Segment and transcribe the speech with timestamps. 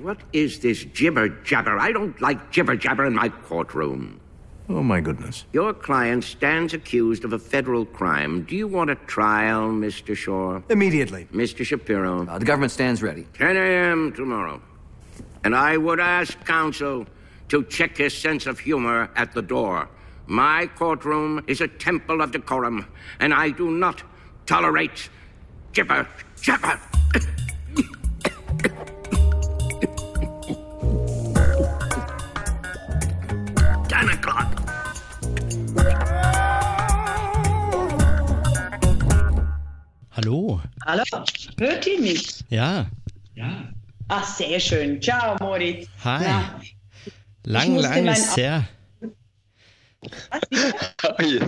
[0.00, 1.78] What is this jibber jabber?
[1.78, 4.20] I don't like jibber jabber in my courtroom.
[4.70, 5.46] Oh, my goodness.
[5.52, 8.42] Your client stands accused of a federal crime.
[8.42, 10.14] Do you want a trial, Mr.
[10.14, 10.60] Shaw?
[10.68, 11.26] Immediately.
[11.32, 11.64] Mr.
[11.64, 12.26] Shapiro?
[12.26, 13.26] Uh, the government stands ready.
[13.32, 14.12] 10 a.m.
[14.12, 14.60] tomorrow.
[15.42, 17.06] And I would ask counsel
[17.48, 19.88] to check his sense of humor at the door.
[20.26, 22.86] My courtroom is a temple of decorum,
[23.20, 24.02] and I do not
[24.44, 25.08] tolerate
[25.72, 26.06] jibber
[26.42, 26.78] jabber.
[40.28, 40.60] Hallo.
[40.84, 41.02] Hallo,
[41.58, 42.44] hört ihr mich?
[42.50, 42.86] Ja.
[44.08, 45.00] Ach, sehr schön.
[45.00, 45.88] Ciao, Moritz.
[46.04, 46.22] Hi.
[46.22, 46.60] Na,
[47.44, 48.68] Lang, lang ist her.
[50.30, 51.40] Hi.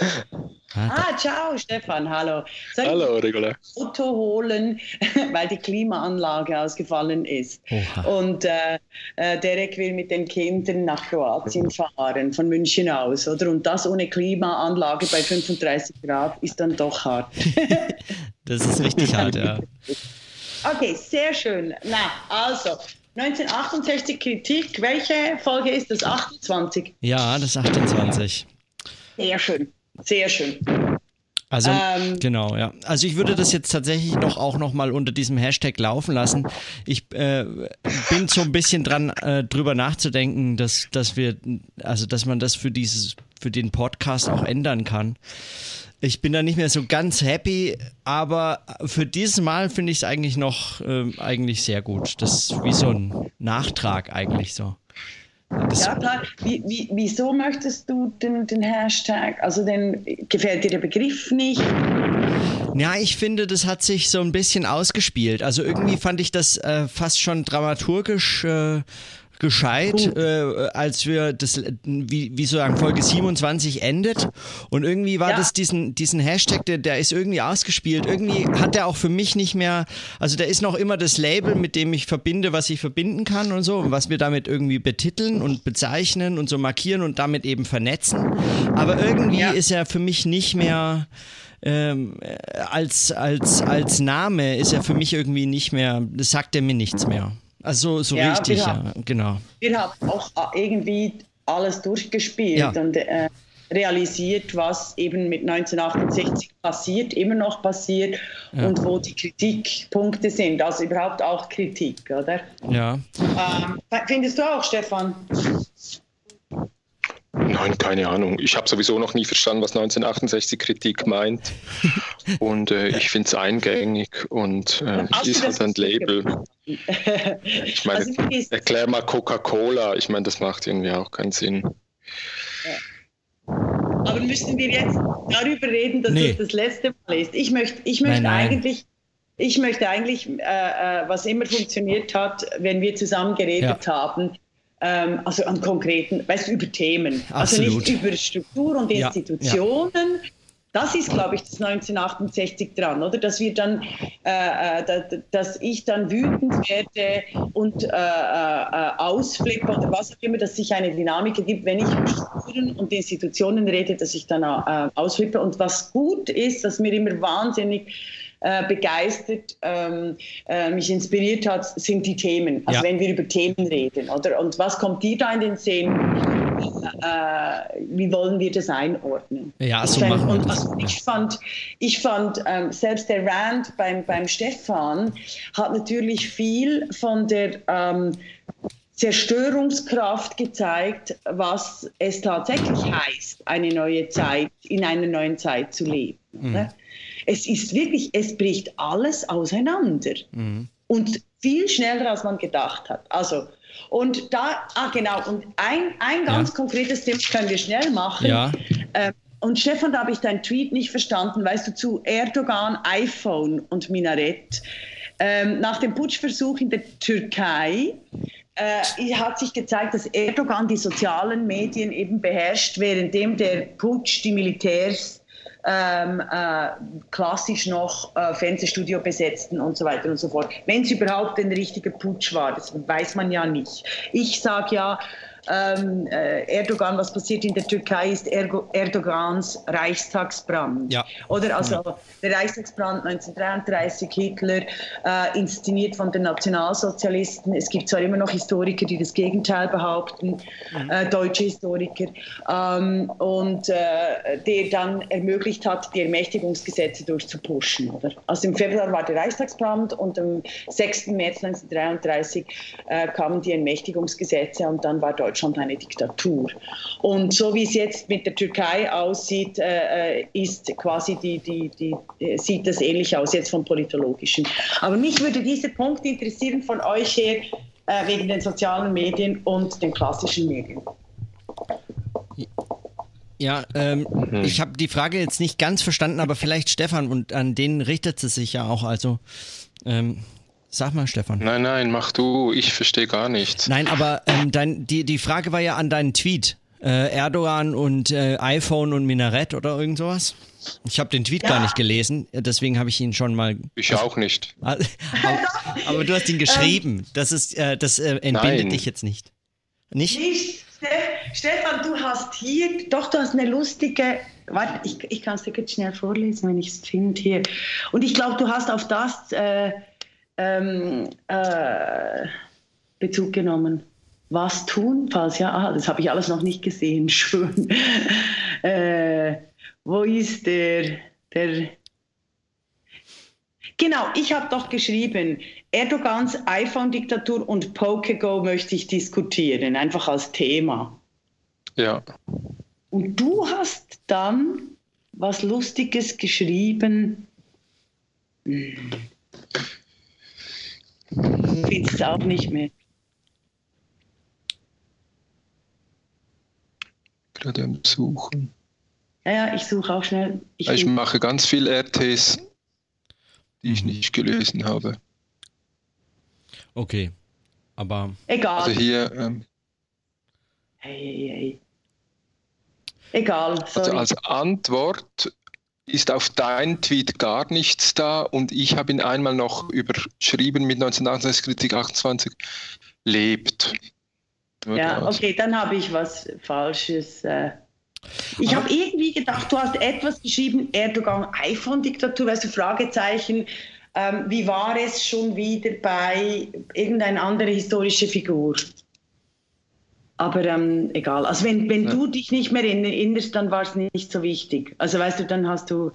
[0.74, 2.44] ah, ciao, Stefan, hallo.
[2.74, 3.48] Soll ich Hallo, Regula.
[3.48, 4.80] ein Auto holen,
[5.32, 7.62] weil die Klimaanlage ausgefallen ist?
[7.70, 8.02] Oha.
[8.02, 8.78] Und äh,
[9.16, 13.50] äh, Derek will mit den Kindern nach Kroatien fahren, von München aus, oder?
[13.50, 17.32] Und das ohne Klimaanlage bei 35 Grad ist dann doch hart.
[18.44, 19.58] Das ist richtig hart, ja.
[20.64, 21.74] Okay, sehr schön.
[21.84, 22.78] Na, also,
[23.18, 24.80] 1968 Kritik.
[24.80, 26.04] Welche Folge ist das?
[26.04, 26.94] 28.
[27.00, 28.46] Ja, das ist 28.
[29.16, 29.72] Sehr schön.
[30.04, 30.58] Sehr schön.
[31.50, 32.72] Also Ähm, genau, ja.
[32.84, 36.46] Also ich würde das jetzt tatsächlich noch auch noch mal unter diesem Hashtag laufen lassen.
[36.84, 37.44] Ich äh,
[38.10, 41.36] bin so ein bisschen dran, äh, drüber nachzudenken, dass dass wir,
[41.82, 45.16] also dass man das für dieses, für den Podcast auch ändern kann.
[46.00, 50.04] Ich bin da nicht mehr so ganz happy, aber für dieses Mal finde ich es
[50.04, 52.22] eigentlich noch ähm, eigentlich sehr gut.
[52.22, 54.76] Das ist wie so ein Nachtrag eigentlich so.
[55.70, 56.22] Das, Ja, klar.
[56.42, 59.42] Wie, wie, wieso möchtest du den, den Hashtag?
[59.42, 61.62] Also, den, gefällt dir der Begriff nicht?
[62.74, 65.42] Ja, ich finde, das hat sich so ein bisschen ausgespielt.
[65.42, 68.82] Also irgendwie fand ich das äh, fast schon dramaturgisch äh,
[69.40, 74.28] gescheit, äh, als wir das, wie, wie sozusagen Folge 27 endet.
[74.70, 75.36] Und irgendwie war Ja.
[75.36, 78.06] das diesen, diesen Hashtag, der, der ist irgendwie ausgespielt.
[78.06, 79.84] Irgendwie hat der auch für mich nicht mehr,
[80.18, 83.52] also da ist noch immer das Label, mit dem ich verbinde, was ich verbinden kann
[83.52, 87.44] und so, und was wir damit irgendwie betiteln und bezeichnen und so markieren und damit
[87.44, 88.32] eben vernetzen.
[88.74, 89.50] Aber irgendwie Ja.
[89.50, 91.06] ist er für mich nicht mehr
[91.60, 92.36] ähm, äh,
[92.70, 96.74] als, als, als Name ist er für mich irgendwie nicht mehr, das sagt er mir
[96.74, 97.32] nichts mehr.
[97.62, 99.38] Also so Ja, richtig, wir ja, haben- genau.
[99.60, 101.14] Wir haben auch irgendwie
[101.46, 102.68] alles durchgespielt Ja.
[102.80, 103.28] und äh,
[103.70, 108.18] realisiert, was eben mit 1968 passiert, immer noch passiert
[108.52, 110.62] und wo die Kritikpunkte sind.
[110.62, 112.40] Also überhaupt auch Kritik, oder?
[112.70, 112.94] Ja.
[113.20, 115.14] Ähm, findest du auch, Stefan?
[117.32, 118.38] Nein, keine Ahnung.
[118.40, 121.52] Ich habe sowieso noch nie verstanden, was 1968 Kritik meint.
[122.40, 126.42] Und äh, ich finde es eingängig und äh, ist das halt ein Label.
[126.64, 128.12] Ich meine, Also,
[128.50, 129.94] erklär mal Coca-Cola.
[129.96, 131.62] Ich meine, das macht irgendwie auch keinen Sinn.
[133.46, 134.96] Aber müssen wir jetzt
[135.30, 136.28] darüber reden, dass Nee.
[136.30, 137.34] das das letzte Mal ist?
[137.34, 138.48] Ich möchte, ich möchte Nein, nein.
[138.50, 138.86] eigentlich,
[139.36, 143.92] ich möchte eigentlich, äh, äh, was immer funktioniert hat, wenn wir zusammen geredet Ja.
[143.94, 144.36] haben,
[144.80, 147.86] ähm, also an konkreten, weißt du, über Themen, also Absolut.
[147.88, 150.20] nicht über Struktur und Ja, Institutionen.
[150.72, 153.16] Das ist, glaube ich, das 1968 dran, oder?
[153.18, 153.82] Dass wir dann,
[154.24, 157.22] äh, äh, da- dass ich dann wütend werde
[157.54, 161.86] und äh, äh, ausflippe oder was auch immer, dass sich eine Dynamik ergibt, wenn ich
[161.86, 165.40] über Strukturen und Institutionen rede, dass ich dann äh, ausflippe.
[165.40, 167.94] Und was gut ist, dass mir immer wahnsinnig
[168.40, 170.16] äh, begeistert, ähm,
[170.48, 172.62] äh, mich inspiriert hat, sind die Themen.
[172.66, 172.84] Also Ja.
[172.88, 174.38] wenn wir über Themen reden, oder?
[174.40, 175.92] Und was kommt dir da in den Sinn?
[177.02, 179.52] Äh, wie wollen wir das einordnen?
[179.58, 181.38] Ja, Ich so fand- machen und also ich fand,
[181.78, 185.12] ich fand ähm, selbst der Rand beim, beim Stefan
[185.56, 188.12] hat natürlich viel von der ähm,
[188.94, 196.18] Zerstörungskraft gezeigt, was es tatsächlich heißt, eine neue Zeit, in einer neuen Zeit zu leben.
[196.32, 196.68] ne?
[197.30, 200.14] Es ist wirklich, es bricht alles auseinander.
[200.86, 203.04] Und viel schneller, als man gedacht hat.
[203.10, 203.46] Also,
[203.90, 206.54] und da, ah genau, und ein, ein ganz Ja.
[206.54, 208.26] konkretes Thema können wir schnell machen.
[208.26, 208.50] Ja.
[208.94, 213.60] Ähm, und Stefan, da habe ich deinen Tweet nicht verstanden, weißt du, zu Erdogan, iPhone
[213.68, 214.62] und Minarett.
[215.20, 217.92] Ähm, nach dem Putschversuch in der Türkei
[218.54, 224.32] äh, hat sich gezeigt, dass Erdogan die sozialen Medien eben beherrscht, währenddem der Putsch die
[224.32, 225.17] Militärs
[225.70, 226.70] ähm, äh,
[227.10, 230.48] klassisch noch äh, Fernsehstudio besetzten und so weiter und so fort.
[230.64, 233.84] Wenn es überhaupt ein richtiger Putsch war, das weiß man ja nicht.
[234.12, 234.98] Ich sage ja,
[235.48, 240.92] ähm, äh, Erdogan, was passiert in der Türkei, ist Ergo Erdogans Reichstagsbrand.
[240.92, 241.04] Ja.
[241.28, 241.82] Oder also
[242.22, 244.60] der Reichstagsbrand 1933, Hitler,
[245.04, 247.54] äh, inszeniert von den Nationalsozialisten.
[247.54, 250.36] Es gibt zwar immer noch Historiker, die das Gegenteil behaupten,
[250.72, 250.90] mhm.
[250.90, 252.06] äh, deutsche Historiker,
[252.48, 257.90] ähm, und äh, der dann ermöglicht hat, die Ermächtigungsgesetze durchzupushen.
[257.90, 258.10] Oder?
[258.26, 261.08] Also im Februar war der Reichstagsbrand und am 6.
[261.08, 262.46] März 1933
[262.88, 266.50] äh, kamen die Ermächtigungsgesetze und dann war Deutschland eine Diktatur.
[267.02, 271.70] Und so wie es jetzt mit der Türkei aussieht, äh, äh ist quasi die, die,
[271.78, 274.46] die, äh, sieht das ähnlich aus, jetzt vom Politologischen.
[274.80, 277.42] Aber mich würde dieser Punkt interessieren von euch her,
[277.86, 280.82] äh, wegen den sozialen Medien und den klassischen Medien.
[283.38, 284.42] Ja, ähm, mhm.
[284.42, 288.22] ich habe die Frage jetzt nicht ganz verstanden, aber vielleicht Stefan, und an den richtet
[288.22, 288.82] es sich ja auch.
[288.82, 289.20] Also,
[289.86, 290.18] ähm,
[290.78, 291.40] sag mal, Stefan.
[291.40, 293.68] Nein, nein, mach du, ich verstehe gar nichts.
[293.68, 296.56] Nein, aber ähm, dein, die, die Frage war ja an deinen Tweet.
[296.80, 300.36] Äh, Erdogan und äh, iPhone und Minarett oder irgend sowas?
[300.84, 301.48] Ich habe den Tweet ja.
[301.48, 303.56] gar nicht gelesen, deswegen habe ich ihn schon mal.
[303.74, 304.54] Ich also, auch nicht.
[304.60, 304.78] aber,
[305.86, 307.04] aber, du hast ihn geschrieben.
[307.14, 308.70] Das ist, äh, das äh, entbindet Nein.
[308.70, 309.32] dich jetzt nicht.
[309.90, 310.20] Nicht?
[310.20, 310.64] Nicht.
[311.32, 315.52] Stefan, du hast hier, doch, du hast eine lustige, warte, ich, ich kann es dir
[315.56, 317.42] jetzt schnell vorlesen, wenn ich es finde hier.
[317.92, 319.72] Und ich glaube, du hast auf das äh,
[320.38, 322.26] ähm, äh,
[322.98, 323.82] Bezug genommen.
[324.30, 327.68] Was tun, falls ja, ah, das habe ich alles noch nicht gesehen, schon.
[328.62, 329.36] äh,
[329.84, 330.98] wo ist der,
[331.34, 331.68] der
[333.78, 335.38] Genau, ich habe doch geschrieben,
[335.70, 341.00] Erdogans iPhone-Diktatur und PokeGo möchte ich diskutieren, einfach als Thema.
[341.76, 342.02] Ja.
[342.90, 344.62] Und du hast dann
[345.12, 347.28] was Lustiges geschrieben.
[348.44, 348.90] Hm.
[351.08, 352.70] Findest es auch nicht mehr.
[357.34, 358.52] Gerade am Suchen.
[359.24, 360.40] Ja, ja, ich suche auch schnell.
[360.56, 362.38] Ich, ich mache ganz viel RTs
[363.62, 364.96] die ich nicht gelesen habe.
[366.74, 367.10] Okay,
[367.76, 368.14] aber.
[368.26, 368.62] Egal.
[368.62, 369.12] Also hier.
[369.12, 369.44] Ähm,
[370.78, 371.60] hey, hey, hey.
[373.12, 373.56] Egal.
[373.66, 373.96] Sorry.
[373.96, 375.32] Also als Antwort
[375.88, 380.76] ist auf dein Tweet gar nichts da und ich habe ihn einmal noch überschrieben mit
[380.76, 382.32] 1968 Kritik 28
[383.04, 383.72] lebt.
[384.66, 387.24] Ja, okay, dann habe ich was Falsches.
[387.24, 387.52] Äh
[388.38, 393.46] ich habe irgendwie gedacht, du hast etwas geschrieben, Erdogan iPhone-Diktatur, weißt du, Fragezeichen.
[393.94, 398.54] Ähm, wie war es schon wieder bei irgendeiner anderen historische Figur?
[400.18, 401.24] Aber ähm, egal.
[401.24, 401.90] Also wenn, wenn ja.
[401.90, 404.74] du dich nicht mehr erinnerst, dann war es nicht so wichtig.
[404.78, 405.92] Also weißt du, dann hast du.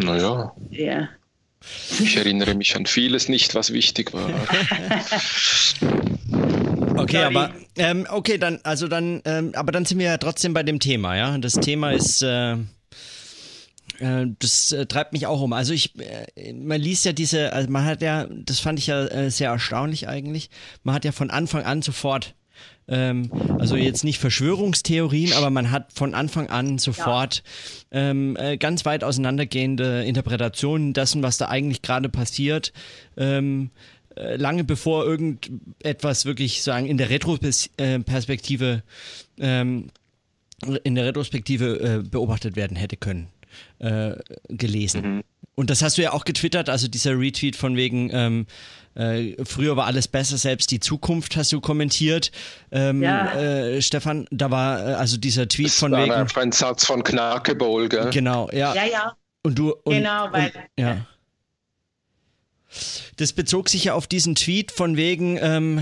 [0.00, 0.52] Naja.
[0.70, 1.08] Ja.
[1.98, 4.30] Ich erinnere mich an vieles nicht, was wichtig war.
[6.98, 7.36] Okay, Sorry.
[7.36, 10.80] aber ähm, okay, dann, also dann, ähm, aber dann sind wir ja trotzdem bei dem
[10.80, 11.38] Thema, ja.
[11.38, 12.54] Das Thema ist, äh,
[14.00, 15.52] äh, das äh, treibt mich auch um.
[15.52, 19.30] Also ich, äh, man liest ja diese, also man hat ja, das fand ich ja
[19.30, 20.50] sehr erstaunlich eigentlich.
[20.82, 22.34] Man hat ja von Anfang an sofort
[22.88, 27.42] ähm, also jetzt nicht Verschwörungstheorien, aber man hat von Anfang an sofort
[27.92, 28.10] ja.
[28.10, 32.72] ähm, äh, ganz weit auseinandergehende Interpretationen dessen, was da eigentlich gerade passiert.
[33.16, 33.70] Ähm,
[34.16, 38.82] äh, lange bevor irgendetwas wirklich sagen in der Retroperspektive
[39.38, 39.90] ähm,
[40.82, 43.28] in der Retrospektive äh, beobachtet werden hätte können,
[43.78, 44.16] äh,
[44.48, 45.02] gelesen.
[45.02, 45.22] Mhm.
[45.54, 48.46] Und das hast du ja auch getwittert, also dieser Retweet von wegen, ähm,
[48.94, 52.30] äh, früher war alles besser, selbst die Zukunft hast du kommentiert.
[52.70, 53.32] Ähm, ja.
[53.34, 56.12] äh, Stefan, da war äh, also dieser Tweet das von war wegen.
[56.12, 58.10] ein Satz von Knarkebowl, gell?
[58.10, 58.74] Genau, ja.
[58.74, 59.16] Ja, ja.
[59.42, 59.72] Und du.
[59.84, 60.46] Und, genau, weil.
[60.46, 61.06] Und, ja.
[63.16, 65.80] Das bezog sich ja auf diesen Tweet von wegen, ähm,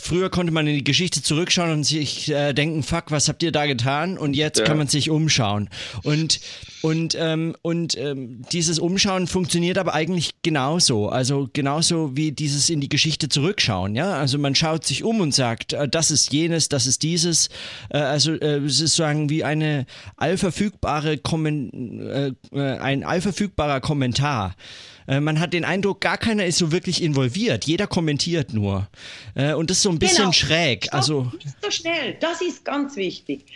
[0.00, 3.52] früher konnte man in die Geschichte zurückschauen und sich äh, denken, fuck, was habt ihr
[3.52, 4.16] da getan?
[4.16, 4.64] Und jetzt ja.
[4.64, 5.68] kann man sich umschauen.
[6.04, 6.40] Und,
[6.82, 11.08] und, ähm, und ähm, dieses Umschauen funktioniert aber eigentlich genauso.
[11.08, 13.96] Also genauso wie dieses in die Geschichte zurückschauen.
[13.96, 14.14] Ja?
[14.14, 17.48] Also man schaut sich um und sagt, äh, das ist jenes, das ist dieses.
[17.90, 24.54] Äh, also äh, es ist sozusagen wie eine allverfügbare Kommen, äh, äh, ein allverfügbarer Kommentar.
[25.08, 27.64] Äh, man hat den Eindruck, gar keiner ist so wirklich involviert.
[27.64, 28.86] Jeder kommentiert nur.
[29.34, 30.32] Äh, und das ist so ein bisschen genau.
[30.32, 30.84] schräg.
[30.84, 32.16] Stopp, also nicht so schnell.
[32.20, 33.46] Das ist ganz wichtig.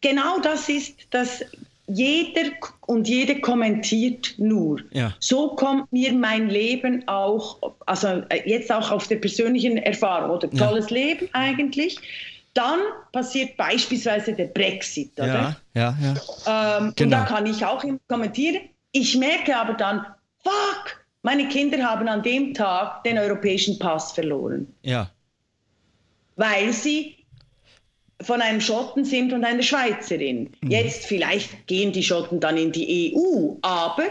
[0.00, 1.44] Genau das ist das.
[1.92, 2.52] Jeder
[2.86, 4.80] und jede kommentiert nur.
[4.92, 5.12] Ja.
[5.18, 10.48] So kommt mir mein Leben auch, also äh, jetzt auch auf der persönlichen Erfahrung oder
[10.48, 10.96] tolles ja.
[10.96, 11.98] Leben eigentlich.
[12.54, 12.78] Dann
[13.12, 15.56] passiert beispielsweise der Brexit, oder?
[15.74, 16.14] Ja, ja,
[16.46, 16.78] ja.
[16.78, 17.04] Ähm, genau.
[17.06, 17.24] Und da genau.
[17.24, 18.60] kann ich auch kommentieren.
[18.92, 20.06] Ich merke aber dann,
[20.42, 24.66] fuck, meine Kinder haben an dem Tag den europäischen Pass verloren.
[24.82, 25.10] Ja.
[26.36, 27.16] Weil sie
[28.22, 30.50] von einem Schotten sind und einer Schweizerin.
[30.60, 30.70] Mhm.
[30.70, 34.04] Jetzt vielleicht gehen die Schotten dann in die EU, aber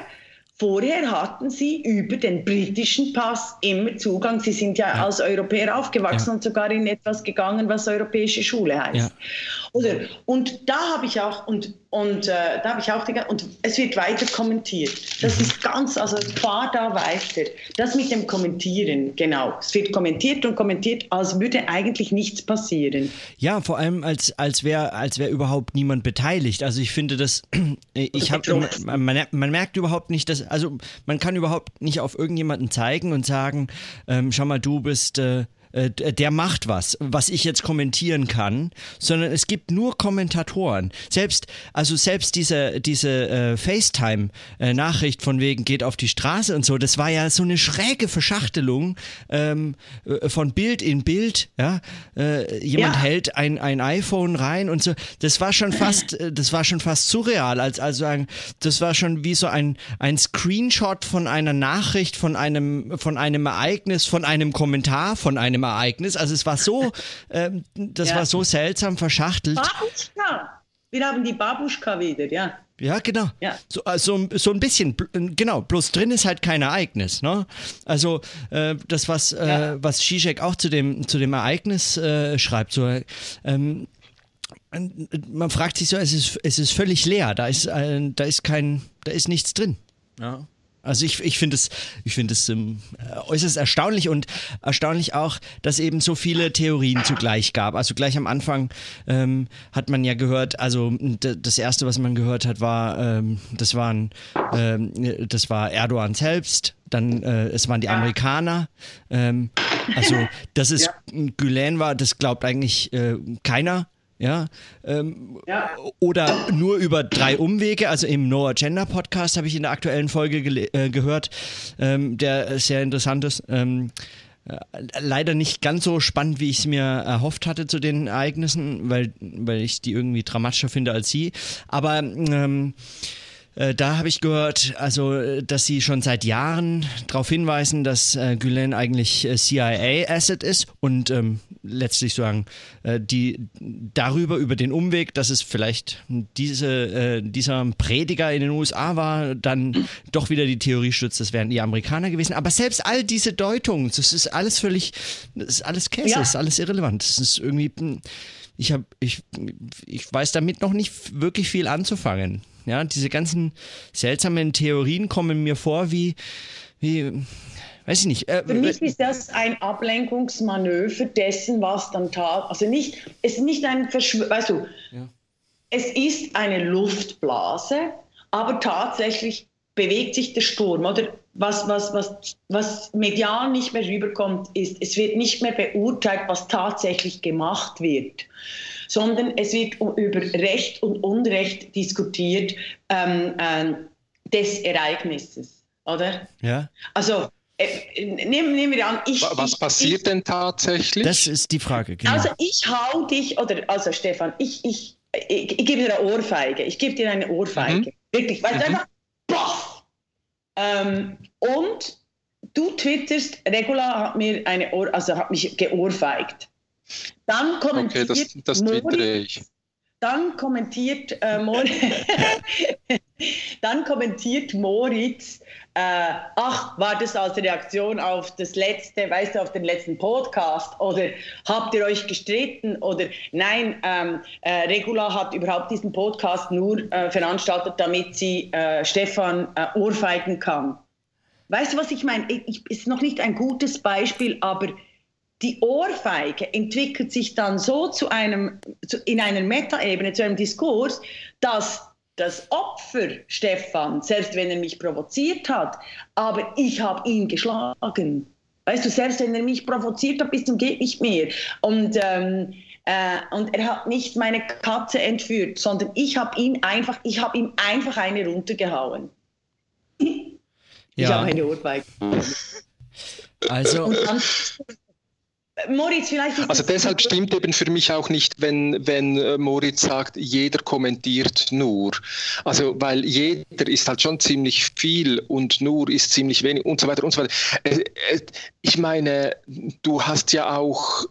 [0.59, 4.41] Vorher hatten sie über den britischen Pass immer Zugang.
[4.41, 5.05] Sie sind ja, ja.
[5.05, 6.33] als Europäer aufgewachsen ja.
[6.33, 9.09] und sogar in etwas gegangen, was europäische Schule heißt.
[9.09, 9.12] Ja.
[9.71, 13.48] Oder, und da habe ich auch, und, und äh, da habe ich auch, die, und
[13.63, 15.24] es wird weiter kommentiert.
[15.24, 15.41] Das mhm.
[15.41, 17.50] ist ganz, also fahr da weiter.
[17.77, 19.58] Das mit dem Kommentieren, genau.
[19.60, 23.12] Es wird kommentiert und kommentiert, als würde eigentlich nichts passieren.
[23.39, 26.62] Ja, vor allem als, als wäre als wär überhaupt niemand beteiligt.
[26.62, 27.41] Also ich finde das,
[27.93, 30.77] ich habe, man, man merkt überhaupt nicht, dass, also
[31.08, 33.67] man kann überhaupt nicht auf irgendjemanden zeigen und sagen,
[34.08, 38.71] ähm, schau mal, du bist, äh, äh, der macht was, was ich jetzt kommentieren kann,
[38.97, 40.91] sondern es gibt nur Kommentatoren.
[41.09, 46.77] Selbst, also selbst diese, diese äh, FaceTime-Nachricht von wegen geht auf die Straße und so,
[46.77, 48.97] das war ja so eine schräge Verschachtelung
[49.29, 51.49] ähm, äh, von Bild in Bild.
[51.57, 51.81] Ja?
[52.17, 53.01] Äh, jemand ja.
[53.01, 54.93] hält ein, ein iPhone rein und so.
[55.19, 57.59] Das war schon fast, äh, das war schon fast surreal.
[57.59, 58.27] Als, also ein,
[58.59, 63.45] das war schon wie so ein, ein Screenshot von einer Nachricht, von einem, von einem
[63.45, 66.17] Ereignis, von einem Kommentar, von einem einem Ereignis.
[66.17, 66.91] Also es war so,
[67.29, 68.15] ähm, das ja.
[68.17, 69.55] war so seltsam verschachtelt.
[69.55, 70.61] Babuschka.
[70.91, 72.57] Wir haben die Babuschka wieder, ja.
[72.79, 73.29] Ja, genau.
[73.41, 73.57] Ja.
[73.71, 74.95] So, also, so ein bisschen,
[75.35, 77.21] genau, bloß drin ist halt kein Ereignis.
[77.21, 77.45] Ne?
[77.85, 79.83] Also äh, das, was, äh, ja.
[79.83, 82.87] was Zizek auch zu dem, zu dem Ereignis äh, schreibt, so,
[83.43, 83.87] ähm,
[84.71, 88.43] man fragt sich so, es ist, es ist völlig leer, da ist, äh, da ist
[88.43, 89.77] kein, da ist nichts drin.
[90.19, 90.47] Ja.
[90.81, 91.69] Also ich, ich finde es,
[92.03, 92.79] ich es ähm,
[93.27, 94.27] äußerst erstaunlich und
[94.62, 97.75] erstaunlich auch, dass eben so viele Theorien zugleich gab.
[97.75, 98.69] Also gleich am Anfang
[99.07, 103.75] ähm, hat man ja gehört, also das erste, was man gehört hat, war, ähm, das
[103.75, 104.12] waren,
[104.53, 104.93] ähm,
[105.27, 106.75] das war Erdogan selbst.
[106.89, 108.69] Dann äh, es waren die Amerikaner.
[109.09, 109.51] Ähm,
[109.95, 110.15] also
[110.53, 111.25] dass es ja.
[111.38, 113.88] Gülen war, das glaubt eigentlich äh, keiner
[114.19, 114.47] ja,
[114.83, 117.89] ähm, ja, oder nur über drei Umwege.
[117.89, 121.29] Also im No Agenda Podcast habe ich in der aktuellen Folge äh, gehört,
[121.79, 123.43] ähm, der sehr interessant ist.
[123.47, 123.91] Ähm,
[124.43, 124.57] äh,
[124.99, 129.13] leider nicht ganz so spannend, wie ich es mir erhofft hatte zu den Ereignissen, weil,
[129.21, 131.31] weil ich die irgendwie dramatischer finde als sie.
[131.69, 132.73] Aber ähm,
[133.55, 138.35] äh, da habe ich gehört, also, dass sie schon seit Jahren darauf hinweisen, dass äh,
[138.38, 142.45] Gülen eigentlich äh, CIA-Asset ist und ähm, letztlich sagen,
[142.83, 146.03] äh, die darüber, über den Umweg, dass es vielleicht
[146.37, 151.33] diese, äh, dieser Prediger in den USA war, dann doch wieder die Theorie stützt, das
[151.33, 152.33] wären die Amerikaner gewesen.
[152.33, 154.93] Aber selbst all diese Deutungen, das ist alles völlig,
[155.35, 156.19] das ist alles Käse, ja.
[156.19, 157.03] das ist alles irrelevant.
[157.03, 158.01] Das ist irgendwie, hm,
[158.57, 159.23] ich habe, ich,
[159.85, 162.41] ich weiß damit noch nicht wirklich viel anzufangen.
[162.65, 163.53] Ja, diese ganzen
[163.93, 166.15] seltsamen Theorien kommen mir vor wie,
[166.79, 167.25] wie
[167.89, 168.29] weiß ich nicht.
[168.29, 172.50] Äh, Für mich ist das ein Ablenkungsmanöver dessen, was dann tat.
[172.50, 175.10] Also nicht, es ist nicht ein Verschwörung, weißt du, ja.
[175.72, 177.91] es ist eine Luftblase,
[178.31, 180.86] aber tatsächlich bewegt sich der Sturm.
[180.86, 186.22] Oder was, was, was, was medial nicht mehr rüberkommt, ist, es wird nicht mehr beurteilt,
[186.27, 188.25] was tatsächlich gemacht wird
[188.91, 192.55] sondern es wird über Recht und Unrecht diskutiert
[192.89, 193.75] ähm, äh,
[194.34, 196.27] des Ereignisses, oder?
[196.41, 196.69] Ja.
[196.96, 199.21] Also äh, nehmen, nehmen wir an, ich.
[199.21, 201.05] Was passiert ich, denn tatsächlich?
[201.05, 202.13] Das ist die Frage, genau.
[202.13, 204.97] Also ich hau dich, oder also Stefan, ich, ich,
[205.27, 206.63] ich, ich gebe dir eine Ohrfeige.
[206.63, 207.89] Ich gebe dir eine Ohrfeige.
[207.89, 207.93] Mhm.
[208.11, 208.61] Wirklich, weil mhm.
[208.61, 208.85] einfach,
[209.27, 209.83] boah!
[210.55, 211.97] Ähm, und
[212.53, 216.49] du twitterst, Regula hat mir eine Ohr, also hat mich geohrfeigt.
[217.25, 219.41] Dann kommentiert okay, das, das Moritz,
[219.99, 221.71] Dann kommentiert, äh, Moritz,
[223.61, 225.39] dann kommentiert Moritz,
[225.75, 230.79] äh, ach, war das als Reaktion auf das letzte, weißt du, auf den letzten Podcast
[230.79, 231.09] oder
[231.47, 237.11] habt ihr euch gestritten oder nein, ähm, äh, Regula hat überhaupt diesen Podcast nur äh,
[237.11, 240.77] veranstaltet, damit sie äh, Stefan äh, ohrfeigen kann.
[241.49, 242.25] Weißt du, was ich meine?
[242.29, 244.69] Ich, ist noch nicht ein gutes Beispiel, aber
[245.41, 251.01] die Ohrfeige entwickelt sich dann so zu einem, zu, in einer Metaebene, zu einem Diskurs,
[251.39, 251.88] dass
[252.19, 255.77] das Opfer Stefan, selbst wenn er mich provoziert hat,
[256.15, 258.27] aber ich habe ihn geschlagen.
[258.65, 261.29] Weißt du, selbst wenn er mich provoziert hat, bis zum geht nicht mehr.
[261.61, 262.53] Und, ähm,
[262.85, 267.38] äh, und er hat nicht meine Katze entführt, sondern ich habe ihn einfach, ich habe
[267.38, 269.09] ihm einfach eine runtergehauen.
[269.97, 270.38] ich
[270.95, 271.09] ja.
[271.09, 271.85] habe eine Ohrfeige.
[273.47, 273.85] Also.
[273.85, 274.21] Und dann
[275.67, 279.81] Moritz, vielleicht ist Also deshalb stimmt eben für mich auch nicht, wenn, wenn äh, Moritz
[279.81, 281.91] sagt, jeder kommentiert nur.
[282.45, 286.87] Also, weil jeder ist halt schon ziemlich viel und nur ist ziemlich wenig und so
[286.87, 287.33] weiter und so weiter.
[287.63, 288.19] Äh, äh,
[288.61, 289.35] ich meine,
[289.81, 291.05] du hast ja auch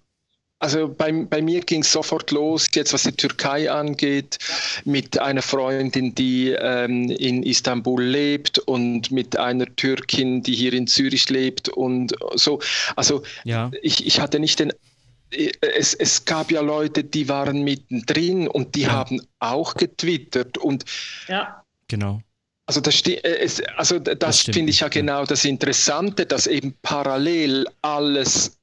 [0.60, 4.38] also bei, bei mir ging es sofort los, jetzt was die Türkei angeht,
[4.84, 10.86] mit einer Freundin, die ähm, in Istanbul lebt und mit einer Türkin, die hier in
[10.86, 12.60] Zürich lebt und so.
[12.96, 13.70] Also ja.
[13.82, 14.72] ich, ich hatte nicht den
[15.30, 18.92] es, es, gab ja Leute, die waren mittendrin und die ja.
[18.92, 20.86] haben auch getwittert und
[21.28, 21.62] ja.
[21.86, 22.22] genau.
[22.64, 27.66] Also das, es, also das, das finde ich ja genau das Interessante, dass eben parallel
[27.82, 28.57] alles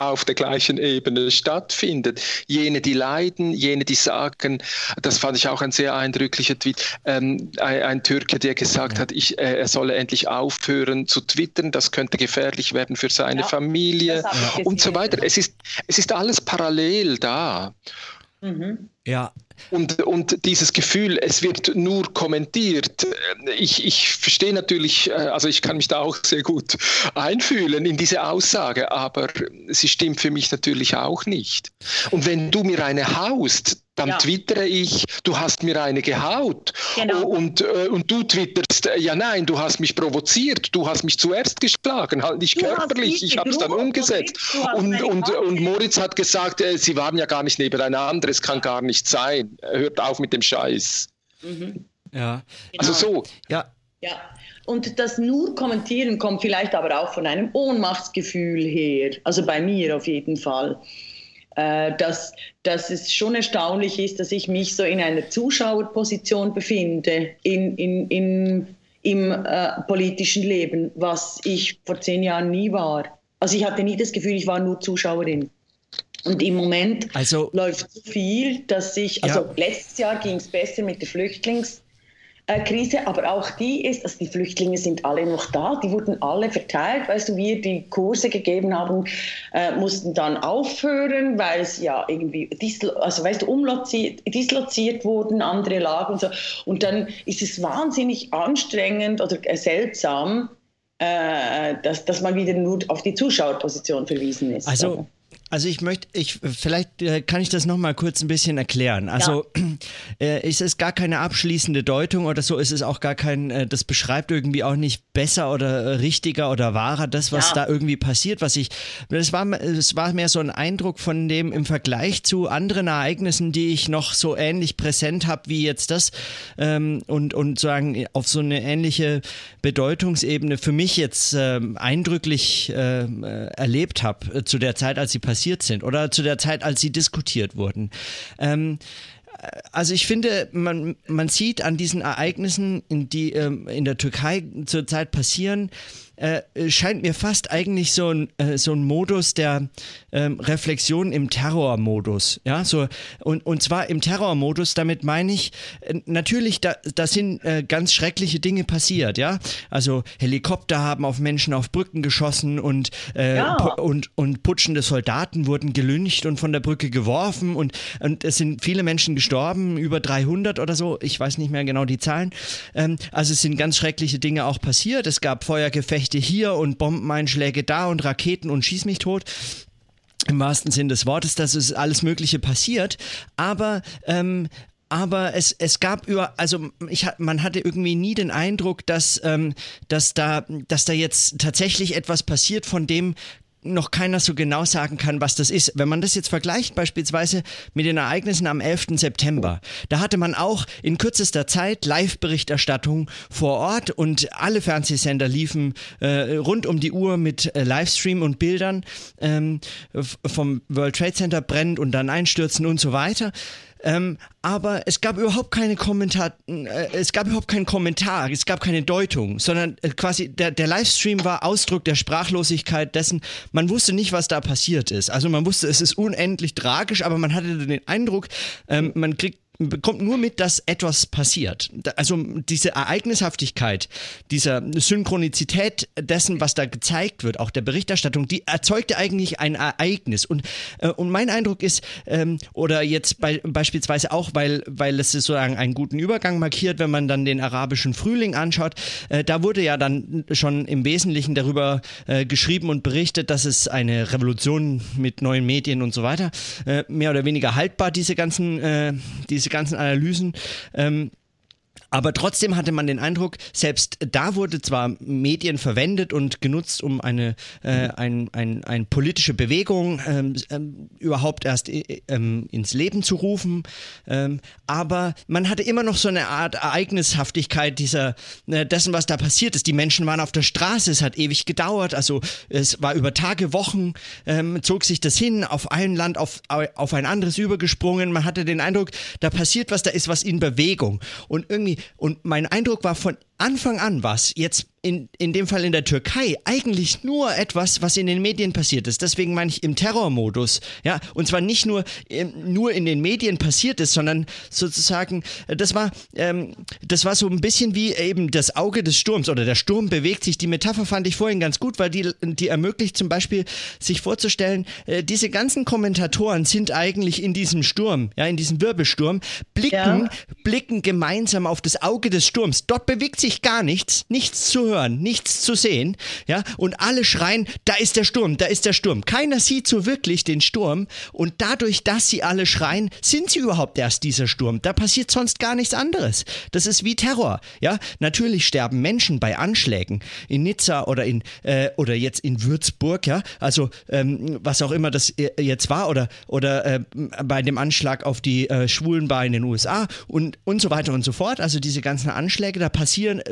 [0.00, 2.20] auf der gleichen Ebene stattfindet.
[2.46, 4.62] Jene, die leiden, jene, die sagen,
[5.00, 9.02] das fand ich auch ein sehr eindrücklicher Tweet, ähm, ein, ein, Türke, der gesagt ja.
[9.02, 13.42] hat, ich, äh, er solle endlich aufhören zu twittern, das könnte gefährlich werden für seine
[13.42, 14.24] ja, Familie
[14.64, 15.18] und so weiter.
[15.22, 15.54] Es ist,
[15.86, 17.74] es ist alles parallel da.
[18.40, 18.88] Mhm.
[19.06, 19.32] Ja,
[19.70, 23.06] und, und dieses Gefühl, es wird nur kommentiert.
[23.58, 26.76] Ich, ich verstehe natürlich, äh, also ich kann mich da auch sehr gut
[27.14, 29.28] einfühlen in diese Aussage, aber
[29.68, 31.70] sie stimmt für mich natürlich auch nicht.
[32.10, 34.18] Und wenn du mir eine haust, dann ja.
[34.18, 36.72] twittere ich, du hast mir eine gehaut.
[36.96, 37.26] Genau.
[37.26, 41.18] Und, äh, und du twitterst, äh, ja nein, du hast mich provoziert, du hast mich
[41.18, 44.38] zuerst geschlagen, halt nicht du körperlich, ich habe es dann umgesetzt.
[44.74, 48.60] Und, und, und Moritz hat gesagt, äh, sie waren ja gar nicht nebeneinander, es kann
[48.62, 49.58] gar nicht sein.
[49.62, 51.08] Hört auf mit dem Scheiß.
[51.42, 51.84] Mhm.
[52.12, 52.42] Ja.
[52.78, 53.22] Also so.
[53.48, 53.70] Ja.
[54.00, 54.12] Ja.
[54.64, 59.10] Und das nur kommentieren kommt vielleicht aber auch von einem Ohnmachtsgefühl her.
[59.24, 60.80] Also bei mir auf jeden Fall.
[61.60, 67.30] Äh, dass, dass es schon erstaunlich ist, dass ich mich so in einer Zuschauerposition befinde
[67.42, 73.18] in, in, in, im äh, politischen Leben, was ich vor zehn Jahren nie war.
[73.40, 75.50] Also ich hatte nie das Gefühl, ich war nur Zuschauerin.
[76.24, 79.52] Und im Moment also, läuft so viel, dass ich, also ja.
[79.56, 81.80] letztes Jahr ging es besser mit der Flüchtlings-
[82.58, 86.50] Krise, aber auch die ist, also die Flüchtlinge sind alle noch da, die wurden alle
[86.50, 89.04] verteilt, weißt du, wir die Kurse gegeben haben,
[89.52, 92.50] äh, mussten dann aufhören, weil es ja irgendwie,
[92.96, 96.28] also weißt du, umloziert, disloziert wurden, andere Lagen und so.
[96.64, 100.50] Und dann ist es wahnsinnig anstrengend oder äh, seltsam,
[100.98, 104.68] äh, dass, dass man wieder nur auf die Zuschauerposition verwiesen ist.
[104.68, 105.06] Also
[105.50, 109.08] also ich möchte, ich vielleicht äh, kann ich das noch mal kurz ein bisschen erklären.
[109.08, 109.64] Also ja.
[110.20, 112.60] äh, es ist gar keine abschließende Deutung oder so.
[112.60, 116.72] Es ist auch gar kein, äh, das beschreibt irgendwie auch nicht besser oder richtiger oder
[116.72, 117.54] wahrer das, was ja.
[117.56, 118.40] da irgendwie passiert.
[118.42, 118.68] Was ich,
[119.08, 123.50] das war, es war mehr so ein Eindruck von dem im Vergleich zu anderen Ereignissen,
[123.50, 126.12] die ich noch so ähnlich präsent habe wie jetzt das
[126.58, 129.20] ähm, und und sagen auf so eine ähnliche
[129.62, 133.06] Bedeutungsebene für mich jetzt ähm, eindrücklich äh,
[133.56, 136.62] erlebt habe äh, zu der Zeit, als sie passiert passiert sind oder zu der Zeit,
[136.62, 137.90] als sie diskutiert wurden.
[138.38, 138.78] Ähm,
[139.72, 145.12] also ich finde, man, man sieht an diesen Ereignissen, die ähm, in der Türkei zurzeit
[145.12, 145.70] passieren,
[146.20, 149.68] äh, scheint mir fast eigentlich so ein, äh, so ein Modus der
[150.12, 152.40] ähm, Reflexion im Terrormodus.
[152.44, 152.88] Ja, so,
[153.20, 157.94] und, und zwar im Terrormodus, damit meine ich, äh, natürlich, da, da sind äh, ganz
[157.94, 159.38] schreckliche Dinge passiert, ja.
[159.70, 163.56] Also Helikopter haben auf Menschen auf Brücken geschossen und, äh, ja.
[163.74, 168.62] und, und putschende Soldaten wurden gelüncht und von der Brücke geworfen und, und es sind
[168.62, 172.30] viele Menschen gestorben, über 300 oder so, ich weiß nicht mehr genau die Zahlen.
[172.74, 175.06] Ähm, also es sind ganz schreckliche Dinge auch passiert.
[175.06, 179.24] Es gab Feuergefechte Gefechte hier und Bombeneinschläge da und Raketen und schieß mich tot.
[180.28, 182.98] Im wahrsten Sinn des Wortes, dass es alles Mögliche passiert,
[183.36, 184.48] aber ähm,
[184.92, 189.54] aber es, es gab über, also ich, man hatte irgendwie nie den Eindruck, dass, ähm,
[189.86, 193.14] dass, da, dass da jetzt tatsächlich etwas passiert, von dem
[193.62, 195.72] noch keiner so genau sagen kann, was das ist.
[195.74, 197.42] Wenn man das jetzt vergleicht beispielsweise
[197.74, 198.86] mit den Ereignissen am 11.
[198.94, 205.74] September, da hatte man auch in kürzester Zeit Live-Berichterstattung vor Ort und alle Fernsehsender liefen
[206.00, 208.84] äh, rund um die Uhr mit äh, Livestream und Bildern
[209.20, 209.60] ähm,
[210.24, 213.32] vom World Trade Center brennend und dann einstürzen und so weiter.
[213.82, 218.60] Ähm, aber es gab überhaupt keine Kommentar, äh, es gab überhaupt keinen Kommentar, es gab
[218.60, 223.20] keine Deutung, sondern äh, quasi der, der Livestream war Ausdruck der Sprachlosigkeit dessen,
[223.52, 225.10] man wusste nicht, was da passiert ist.
[225.10, 228.28] Also man wusste, es ist unendlich tragisch, aber man hatte den Eindruck,
[228.68, 231.70] ähm, man kriegt bekommt nur mit, dass etwas passiert.
[231.96, 233.88] Also diese Ereignishaftigkeit,
[234.30, 240.24] dieser Synchronizität dessen, was da gezeigt wird, auch der Berichterstattung, die erzeugte eigentlich ein Ereignis.
[240.24, 240.42] Und,
[240.78, 245.56] äh, und mein Eindruck ist, ähm, oder jetzt bei, beispielsweise auch, weil, weil es sozusagen
[245.56, 248.74] einen guten Übergang markiert, wenn man dann den arabischen Frühling anschaut,
[249.10, 253.68] äh, da wurde ja dann schon im Wesentlichen darüber äh, geschrieben und berichtet, dass es
[253.68, 256.30] eine Revolution mit neuen Medien und so weiter,
[256.64, 258.94] äh, mehr oder weniger haltbar, diese ganzen, äh,
[259.28, 260.32] diese ganzen Analysen.
[260.74, 261.10] Ähm,
[261.90, 267.00] Aber trotzdem hatte man den Eindruck, selbst da wurde zwar Medien verwendet und genutzt, um
[267.00, 273.02] eine äh, ein, ein, ein politische Bewegung ähm, ähm, überhaupt erst äh, ähm, ins Leben
[273.02, 273.64] zu rufen,
[274.06, 278.14] ähm, aber man hatte immer noch so eine Art Ereignishaftigkeit dieser
[278.46, 279.66] äh, dessen, was da passiert ist.
[279.66, 283.52] Die Menschen waren auf der Straße, es hat ewig gedauert, also es war über Tage,
[283.52, 283.94] Wochen,
[284.26, 286.40] ähm, zog sich das hin, auf ein Land auf,
[286.74, 288.12] auf ein anderes übergesprungen.
[288.12, 292.24] Man hatte den Eindruck, da passiert was, da ist was in Bewegung und irgendwie und
[292.24, 296.36] mein Eindruck war von Anfang an was, jetzt in, in dem Fall in der Türkei,
[296.44, 299.02] eigentlich nur etwas, was in den Medien passiert ist.
[299.02, 300.60] Deswegen meine ich im Terrormodus.
[300.84, 305.56] Ja, und zwar nicht nur, ähm, nur in den Medien passiert ist, sondern sozusagen, äh,
[305.56, 306.54] das war, ähm,
[306.86, 310.24] das war so ein bisschen wie eben das Auge des Sturms oder der Sturm bewegt
[310.24, 310.38] sich.
[310.38, 313.44] Die Metapher fand ich vorhin ganz gut, weil die, die ermöglicht zum Beispiel,
[313.78, 319.20] sich vorzustellen, äh, diese ganzen Kommentatoren sind eigentlich in diesem Sturm, ja, in diesem Wirbelsturm,
[319.52, 320.08] blicken, ja.
[320.42, 322.66] blicken gemeinsam auf das Auge des Sturms.
[322.66, 327.46] Dort bewegt sich gar nichts, nichts zu hören, nichts zu sehen, ja, und alle schreien,
[327.64, 329.04] da ist der Sturm, da ist der Sturm.
[329.04, 333.78] Keiner sieht so wirklich den Sturm und dadurch, dass sie alle schreien, sind sie überhaupt
[333.78, 334.62] erst dieser Sturm.
[334.62, 336.24] Da passiert sonst gar nichts anderes.
[336.52, 337.78] Das ist wie Terror, ja.
[337.98, 343.22] Natürlich sterben Menschen bei Anschlägen in Nizza oder in äh, oder jetzt in Würzburg, ja.
[343.38, 346.80] Also ähm, was auch immer das äh, jetzt war oder oder äh,
[347.24, 351.04] bei dem Anschlag auf die äh, Schwulenbar in den USA und und so weiter und
[351.04, 351.40] so fort.
[351.40, 353.22] Also diese ganzen Anschläge, da passieren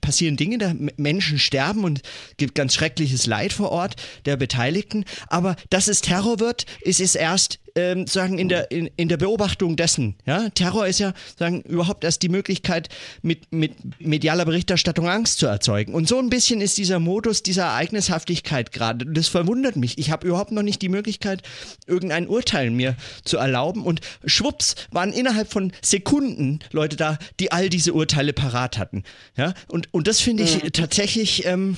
[0.00, 2.02] passieren Dinge, da Menschen sterben und
[2.36, 5.04] gibt ganz schreckliches Leid vor Ort der Beteiligten.
[5.28, 9.16] Aber dass es Terror wird, ist es erst ähm, sagen in der in, in der
[9.16, 10.14] Beobachtung dessen.
[10.26, 12.88] Ja, Terror ist ja sagen überhaupt erst die Möglichkeit
[13.22, 15.94] mit mit medialer Berichterstattung Angst zu erzeugen.
[15.94, 19.06] Und so ein bisschen ist dieser Modus dieser Ereignishaftigkeit gerade.
[19.06, 19.98] Das verwundert mich.
[19.98, 21.42] Ich habe überhaupt noch nicht die Möglichkeit,
[21.86, 23.82] irgendein Urteil mir zu erlauben.
[23.82, 29.02] Und schwupps waren innerhalb von Sekunden Leute da, die all diese Urteile parat hatten.
[29.36, 30.72] Ja, und und das finde ich mhm.
[30.72, 31.76] tatsächlich ähm,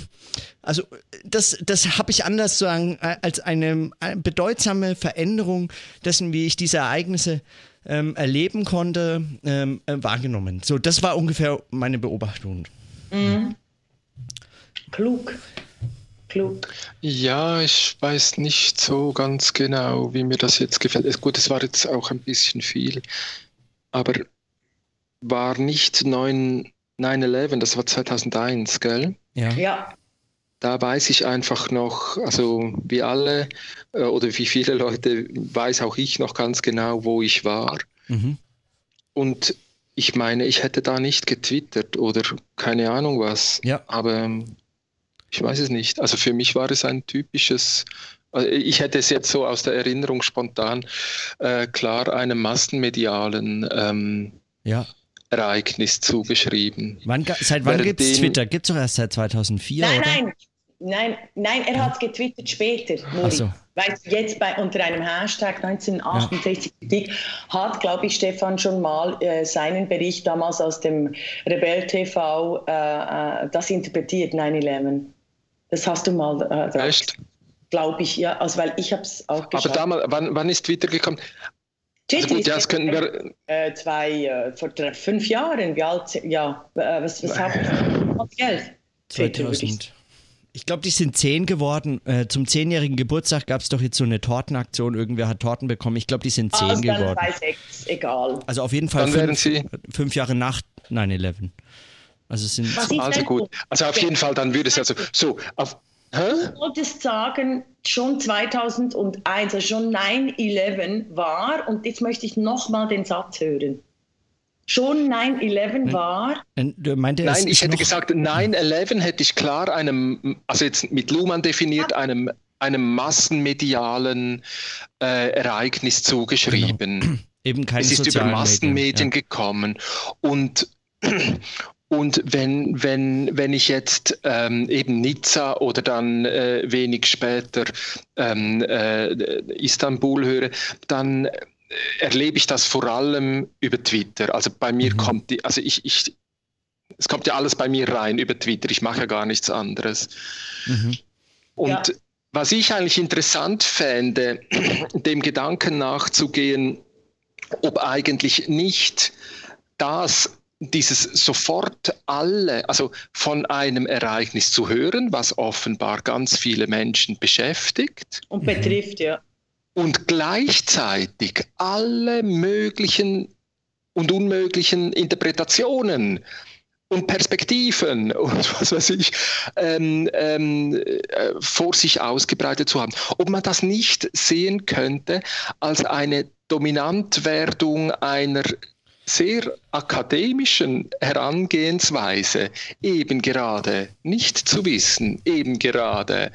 [0.67, 0.83] also
[1.25, 5.73] das, das habe ich anders sagen äh, als eine, eine, bedeutsame Veränderung
[6.05, 7.41] dessen, wie ich diese Ereignisse
[7.85, 10.61] ähm, erleben konnte, ähm, äh, wahrgenommen.
[10.65, 12.67] So, das war ungefähr meine Beobachtung.
[13.11, 13.55] Mhm.
[14.91, 15.35] Klug.
[16.29, 16.69] Klug.
[17.01, 21.21] Ja, ich weiß nicht so ganz genau, wie mir das jetzt gefällt.
[21.21, 23.01] Gut, es war jetzt auch ein bisschen viel,
[23.93, 24.15] aber
[25.21, 29.15] war nicht 9-11, das war 2001, gell?
[29.35, 29.51] Ja.
[29.53, 29.95] ja
[30.61, 33.49] da weiß ich einfach noch, also wie alle
[33.93, 37.79] äh, oder wie viele Leute, weiß auch ich noch ganz genau, wo ich war.
[38.09, 38.39] Mhm.
[39.13, 39.55] Und
[39.95, 42.23] ich meine, ich hätte da nicht getwittert oder
[42.57, 43.61] keine Ahnung was.
[43.65, 43.83] Ja.
[43.87, 44.57] Aber ähm,
[45.31, 46.01] ich weiß es nicht.
[46.01, 47.85] Also für mich war es ein typisches,
[48.35, 50.85] äh, ich hätte es jetzt so aus der Erinnerung spontan
[51.39, 54.33] äh, klar einem massenmedialen ähm,
[54.65, 54.87] ja.
[55.31, 57.01] Ereignis zugeschrieben.
[57.05, 58.47] Wann, seit wann gibt es Twitter?
[58.47, 59.87] Gibt es doch erst seit 2004?
[59.87, 60.07] Nein, oder?
[60.07, 60.33] nein,
[60.79, 62.97] nein, nein, er hat getwittert später.
[63.13, 63.31] Muri.
[63.31, 63.53] So.
[63.75, 67.13] Weißt jetzt bei, unter einem Hashtag 1968 ja.
[67.51, 72.71] hat, glaube ich, Stefan schon mal äh, seinen Bericht damals aus dem Rebell TV äh,
[73.45, 75.03] äh, das interpretiert, 9-11.
[75.69, 76.41] Das hast du mal.
[76.75, 77.19] Äh, Echt?
[77.71, 78.39] Glaube ich, ja.
[78.39, 79.67] Also, weil ich habe es auch geschaut.
[79.67, 81.19] Aber damals, wann, wann ist Twitter gekommen?
[82.13, 83.33] Also gut, ja, das können wir.
[83.47, 87.59] Äh, zwei, äh, vor drei, fünf Jahren, wie alt, ja, äh, was, was habe
[88.31, 88.37] ich?
[88.37, 88.73] Geld.
[89.09, 89.93] 2000.
[90.53, 92.01] Ich glaube, die sind zehn geworden.
[92.31, 94.95] Zum zehnjährigen Geburtstag gab es doch jetzt so eine Tortenaktion.
[94.95, 95.97] Irgendwer hat Torten bekommen.
[95.97, 97.15] Ich glaube, die sind zehn also geworden.
[97.15, 98.41] Bei sechs, egal.
[98.47, 99.47] Also auf jeden Fall fünf,
[99.93, 101.51] fünf, Jahre nach 9-11.
[102.31, 103.51] Also sind also gut.
[103.69, 105.77] Also auf jeden Fall, dann würde es also so auf
[106.15, 106.31] Hä?
[106.55, 113.05] Du wolltest sagen, schon 2001, also schon 9-11 war, und jetzt möchte ich nochmal den
[113.05, 113.81] Satz hören.
[114.67, 116.43] Schon 9-11 war.
[116.97, 121.93] Meinte, Nein, ich hätte gesagt, 9-11 hätte ich klar einem, also jetzt mit Luhmann definiert,
[121.93, 121.99] ja.
[121.99, 124.43] einem, einem massenmedialen
[125.01, 127.01] äh, Ereignis zugeschrieben.
[127.01, 127.19] Genau.
[127.45, 129.21] Eben keine Es ist über Massenmedien ja.
[129.21, 129.79] gekommen.
[130.21, 130.69] Und
[131.89, 137.65] und wenn, wenn, wenn ich jetzt ähm, eben Nizza oder dann äh, wenig später
[138.17, 139.13] ähm, äh,
[139.55, 140.51] Istanbul höre,
[140.89, 141.29] dann
[142.01, 144.35] erlebe ich das vor allem über Twitter.
[144.35, 144.97] Also bei mir mhm.
[144.97, 146.17] kommt die, also ich, ich,
[146.99, 148.69] es kommt ja alles bei mir rein über Twitter.
[148.71, 150.09] Ich mache ja gar nichts anderes.
[150.67, 150.99] Mhm.
[151.55, 151.95] Und ja.
[152.33, 154.41] was ich eigentlich interessant fände,
[154.93, 156.79] dem Gedanken nachzugehen,
[157.63, 159.13] ob eigentlich nicht
[159.79, 167.19] das dieses sofort alle, also von einem Ereignis zu hören, was offenbar ganz viele Menschen
[167.19, 168.23] beschäftigt.
[168.29, 169.21] Und betrifft, ja.
[169.75, 173.35] Und gleichzeitig alle möglichen
[173.93, 176.25] und unmöglichen Interpretationen
[176.89, 179.13] und Perspektiven und was weiß ich
[179.57, 182.93] ähm, ähm, äh, vor sich ausgebreitet zu haben.
[183.19, 185.21] Ob man das nicht sehen könnte
[185.61, 188.45] als eine Dominantwerdung einer
[189.09, 192.51] sehr akademischen Herangehensweise
[192.83, 196.33] eben gerade nicht zu wissen, eben gerade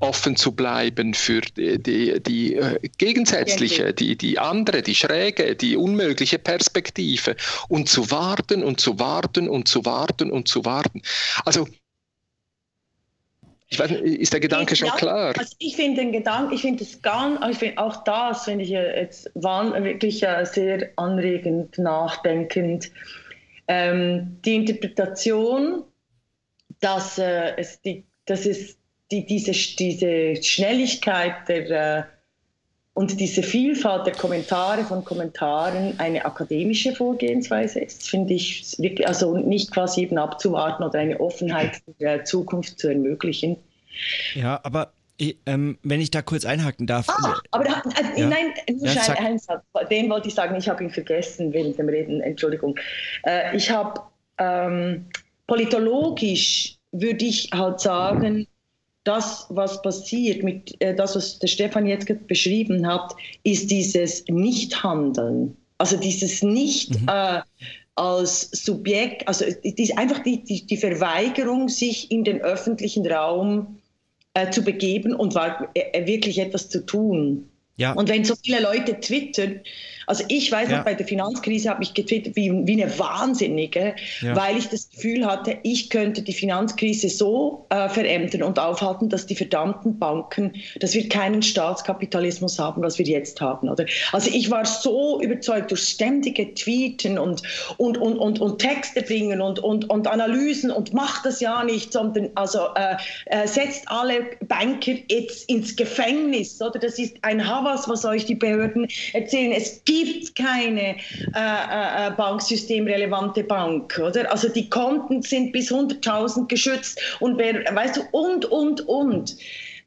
[0.00, 5.76] offen zu bleiben für die, die, die äh, gegensätzliche, die, die andere, die schräge, die
[5.76, 7.36] unmögliche Perspektive
[7.68, 11.00] und zu warten und zu warten und zu warten und zu warten.
[11.46, 11.66] Also
[13.72, 15.32] ich weiß nicht, ist der Gedanke schon klar?
[15.38, 18.70] Also ich finde den Gedanken, ich finde es ganz, ich find auch das finde ich
[18.70, 22.90] jetzt wirklich sehr anregend, nachdenkend.
[23.68, 25.84] Ähm, die Interpretation,
[26.80, 28.76] dass äh, es die, dass es
[29.12, 32.02] die, diese, diese Schnelligkeit der, äh,
[32.94, 39.36] und diese Vielfalt der Kommentare von Kommentaren eine akademische Vorgehensweise ist, finde ich wirklich, also
[39.36, 43.56] nicht quasi eben abzuwarten oder eine Offenheit der Zukunft zu ermöglichen.
[44.34, 44.92] Ja, aber
[45.46, 47.08] ähm, wenn ich da kurz einhaken darf.
[47.08, 47.82] Ah, aber da,
[48.16, 48.26] äh, ja?
[48.26, 49.62] nein, nur ja, einen Satz.
[49.90, 52.78] Den wollte ich sagen, ich habe ihn vergessen während dem Reden, Entschuldigung.
[53.24, 54.00] Äh, ich habe
[54.38, 55.06] ähm,
[55.46, 58.46] politologisch würde ich halt sagen,
[59.04, 65.56] das, was passiert, mit äh, das, was der Stefan jetzt beschrieben hat, ist dieses Nichthandeln.
[65.78, 67.08] Also dieses Nicht mhm.
[67.08, 67.40] äh,
[67.94, 73.78] als Subjekt, also die, einfach die, die, die Verweigerung, sich in den öffentlichen Raum
[74.34, 77.48] äh, zu begeben und äh, wirklich etwas zu tun.
[77.76, 77.92] Ja.
[77.92, 79.60] Und wenn so viele Leute twittern,
[80.10, 80.78] also ich weiß ja.
[80.78, 84.34] noch, bei der Finanzkrise habe ich getwittert wie, wie eine Wahnsinnige, ja.
[84.34, 89.26] weil ich das Gefühl hatte, ich könnte die Finanzkrise so äh, verändern und aufhalten, dass
[89.26, 93.68] die verdammten Banken, dass wir keinen Staatskapitalismus haben, was wir jetzt haben.
[93.68, 93.86] Oder?
[94.10, 97.42] Also ich war so überzeugt durch ständige Tweeten und,
[97.76, 101.92] und, und, und, und Texte bringen und, und, und Analysen und macht das ja nicht,
[101.92, 102.96] sondern also äh,
[103.26, 106.60] äh, setzt alle Banker jetzt ins Gefängnis.
[106.60, 106.80] Oder?
[106.80, 109.52] Das ist ein Havas, was euch die Behörden erzählen.
[109.52, 110.96] Es gibt gibt keine äh,
[111.34, 114.30] äh, äh, banksystemrelevante Bank, oder?
[114.30, 119.36] Also die Konten sind bis 100.000 geschützt und wer, weißt du, und, und, und.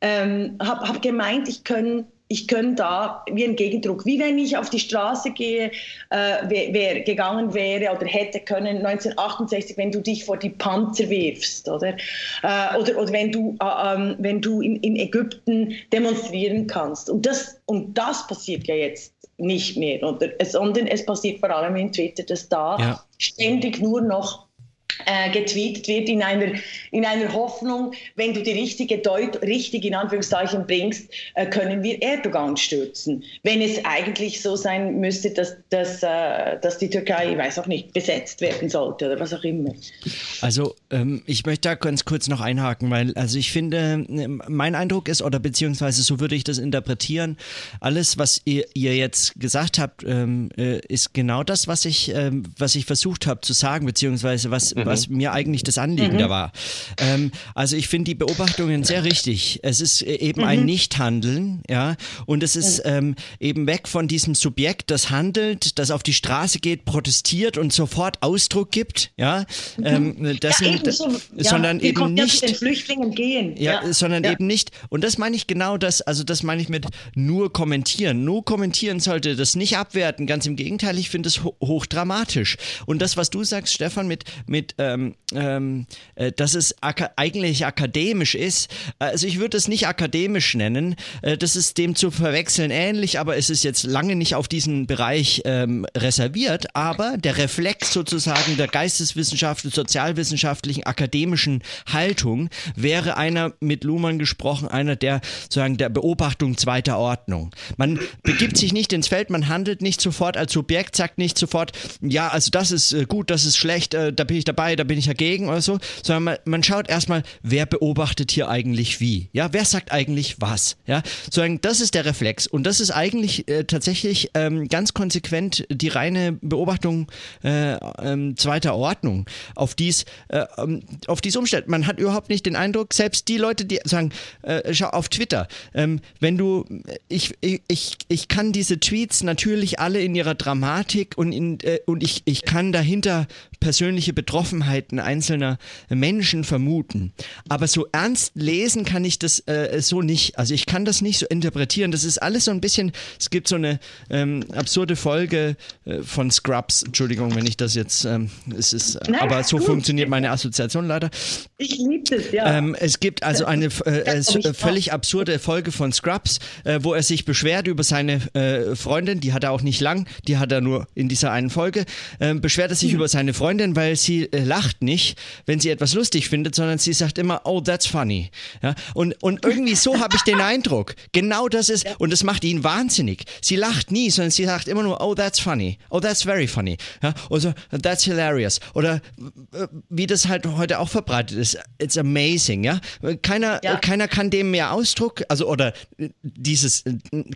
[0.02, 4.58] Ähm, habe hab gemeint, ich kann ich könnte da wie ein Gegendruck, wie wenn ich
[4.58, 5.66] auf die Straße gehe,
[6.10, 11.10] äh, wer, wer, gegangen wäre oder hätte können 1968, wenn du dich vor die Panzer
[11.10, 11.90] wirfst, oder?
[12.42, 17.10] Äh, oder, oder wenn du, äh, ähm, wenn du in, in, Ägypten demonstrieren kannst.
[17.10, 19.13] Und das, und das passiert ja jetzt
[19.44, 20.30] nicht mehr, oder?
[20.44, 23.04] sondern es passiert vor allem in Twitter, dass da ja.
[23.18, 24.48] ständig nur noch
[25.32, 26.54] getweetet wird in einer,
[26.92, 32.02] in einer Hoffnung, wenn du die richtige Deut richtig in Anführungszeichen bringst, äh, können wir
[32.02, 33.24] Erdogan stürzen.
[33.44, 37.68] Wenn es eigentlich so sein müsste, dass, dass, äh, dass die Türkei, ich weiß auch
[37.68, 39.74] nicht, besetzt werden sollte oder was auch immer.
[40.42, 44.06] Also ähm, ich möchte da ganz kurz noch einhaken, weil also ich finde,
[44.48, 47.38] mein Eindruck ist, oder beziehungsweise so würde ich das interpretieren,
[47.80, 52.44] alles, was ihr, ihr jetzt gesagt habt, ähm, äh, ist genau das, was ich, ähm,
[52.58, 54.83] was ich versucht habe zu sagen, beziehungsweise was, mhm.
[54.86, 56.20] Was mir eigentlich das Anliegen mhm.
[56.20, 56.52] da war.
[56.98, 59.60] Ähm, also ich finde die Beobachtungen sehr richtig.
[59.64, 60.48] Es ist äh, eben mhm.
[60.48, 65.92] ein Nichthandeln, ja, und es ist ähm, eben weg von diesem Subjekt, das handelt, das
[65.92, 69.46] auf die Straße geht, protestiert und sofort Ausdruck gibt, ja,
[69.78, 69.86] mhm.
[69.86, 73.94] ähm, das ja, sind, so, ja, sondern eben nicht den Flüchtlingen gehen, ja, ja.
[73.94, 74.72] sondern eben nicht.
[74.90, 78.24] Und das meine ich genau das, also das meine ich mit nur kommentieren.
[78.24, 80.28] Nur kommentieren sollte das nicht abwerten.
[80.28, 82.58] Ganz im Gegenteil, ich finde es ho hochdramatisch.
[82.86, 87.66] Und das, was du sagst, Stefan, mit mit ähm, ähm, äh, dass es aka eigentlich
[87.66, 88.70] akademisch ist.
[89.00, 90.96] Also ich würde es nicht akademisch nennen.
[91.22, 94.88] Äh, das ist dem zu verwechseln ähnlich, aber es ist jetzt lange nicht auf diesen
[94.88, 96.76] Bereich ähm, reserviert.
[96.76, 104.96] Aber der Reflex sozusagen der geisteswissenschaftlichen, sozialwissenschaftlichen, akademischen Haltung wäre einer, mit Luhmann gesprochen, einer
[104.96, 107.52] der sozusagen der Beobachtung zweiter Ordnung.
[107.78, 111.72] Man begibt sich nicht ins Feld, man handelt nicht sofort als Subjekt, sagt nicht sofort,
[112.02, 114.98] ja, also das ist äh, gut, das ist schlecht, da bin ich dabei, da bin
[114.98, 119.30] ich dagegen oder so, sondern man, man schaut erstmal, wer beobachtet hier eigentlich wie.
[119.34, 120.78] Ja, wer sagt eigentlich was?
[120.86, 122.46] Ja, sozusagen, das ist der Reflex.
[122.46, 127.12] Und das ist eigentlich äh, tatsächlich ähm, ganz konsequent die reine Beobachtung
[127.44, 131.68] äh, ähm, zweiter Ordnung, auf dies, äh, ähm, auf dies umstellt.
[131.68, 134.12] Man hat überhaupt nicht den Eindruck, selbst die Leute, die sagen,
[134.44, 136.66] äh, schau auf Twitter, ähm, wenn du,
[137.10, 142.04] ich, ich, ich kann diese Tweets natürlich alle in ihrer Dramatik und, in, äh, und
[142.04, 143.28] ich, ich kann dahinter
[143.60, 145.58] persönliche Betroffenheit Betroffenheiten einzelner
[145.90, 147.14] Menschen vermuten.
[147.48, 150.38] Aber so ernst lesen kann ich das äh, so nicht.
[150.38, 151.92] Also ich kann das nicht so interpretieren.
[151.92, 153.80] Das ist alles so ein bisschen, es gibt so eine
[154.10, 159.22] ähm, absurde Folge äh, von Scrubs, Entschuldigung, wenn ich das jetzt, ähm, es ist, Nein,
[159.22, 159.66] aber so gut.
[159.66, 161.10] funktioniert meine Assoziation leider.
[161.64, 162.58] Ich liebe es, ja.
[162.58, 167.04] Ähm, es gibt also eine äh, äh völlig absurde Folge von Scrubs, äh, wo er
[167.04, 170.60] sich beschwert über seine äh, Freundin, die hat er auch nicht lang, die hat er
[170.60, 171.86] nur in dieser einen Folge,
[172.20, 172.98] ähm, beschwert er sich mhm.
[172.98, 176.92] über seine Freundin, weil sie äh, lacht nicht, wenn sie etwas lustig findet, sondern sie
[176.92, 178.30] sagt immer, oh, that's funny.
[178.62, 178.76] Ja?
[178.94, 180.96] Und, und irgendwie so habe ich den Eindruck.
[181.14, 183.24] Genau das ist, und das macht ihn wahnsinnig.
[183.42, 185.78] Sie lacht nie, sondern sie sagt immer nur, oh, that's funny.
[185.90, 186.76] Oh, that's very funny.
[187.02, 187.14] Ja?
[187.30, 188.60] Oder that's hilarious.
[188.74, 188.96] Oder
[189.54, 192.64] äh, wie das halt heute auch verbreitet ist, it's amazing.
[192.64, 192.80] Ja?
[193.22, 193.78] Keiner, ja.
[193.78, 195.74] keiner kann dem mehr Ausdruck, also oder
[196.22, 196.84] dieses,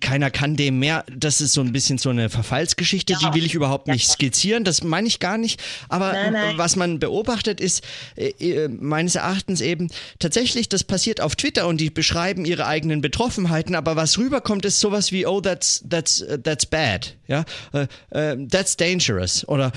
[0.01, 3.19] keiner kann dem mehr, das ist so ein bisschen so eine Verfallsgeschichte, ja.
[3.19, 5.61] die will ich überhaupt nicht skizzieren, das meine ich gar nicht.
[5.89, 6.57] Aber nein, nein.
[6.57, 7.83] was man beobachtet ist,
[8.15, 13.01] äh, äh, meines Erachtens eben tatsächlich, das passiert auf Twitter und die beschreiben ihre eigenen
[13.01, 17.85] Betroffenheiten, aber was rüberkommt, ist sowas wie, oh, that's, that's, uh, that's bad, ja, uh,
[18.15, 19.71] uh, that's dangerous oder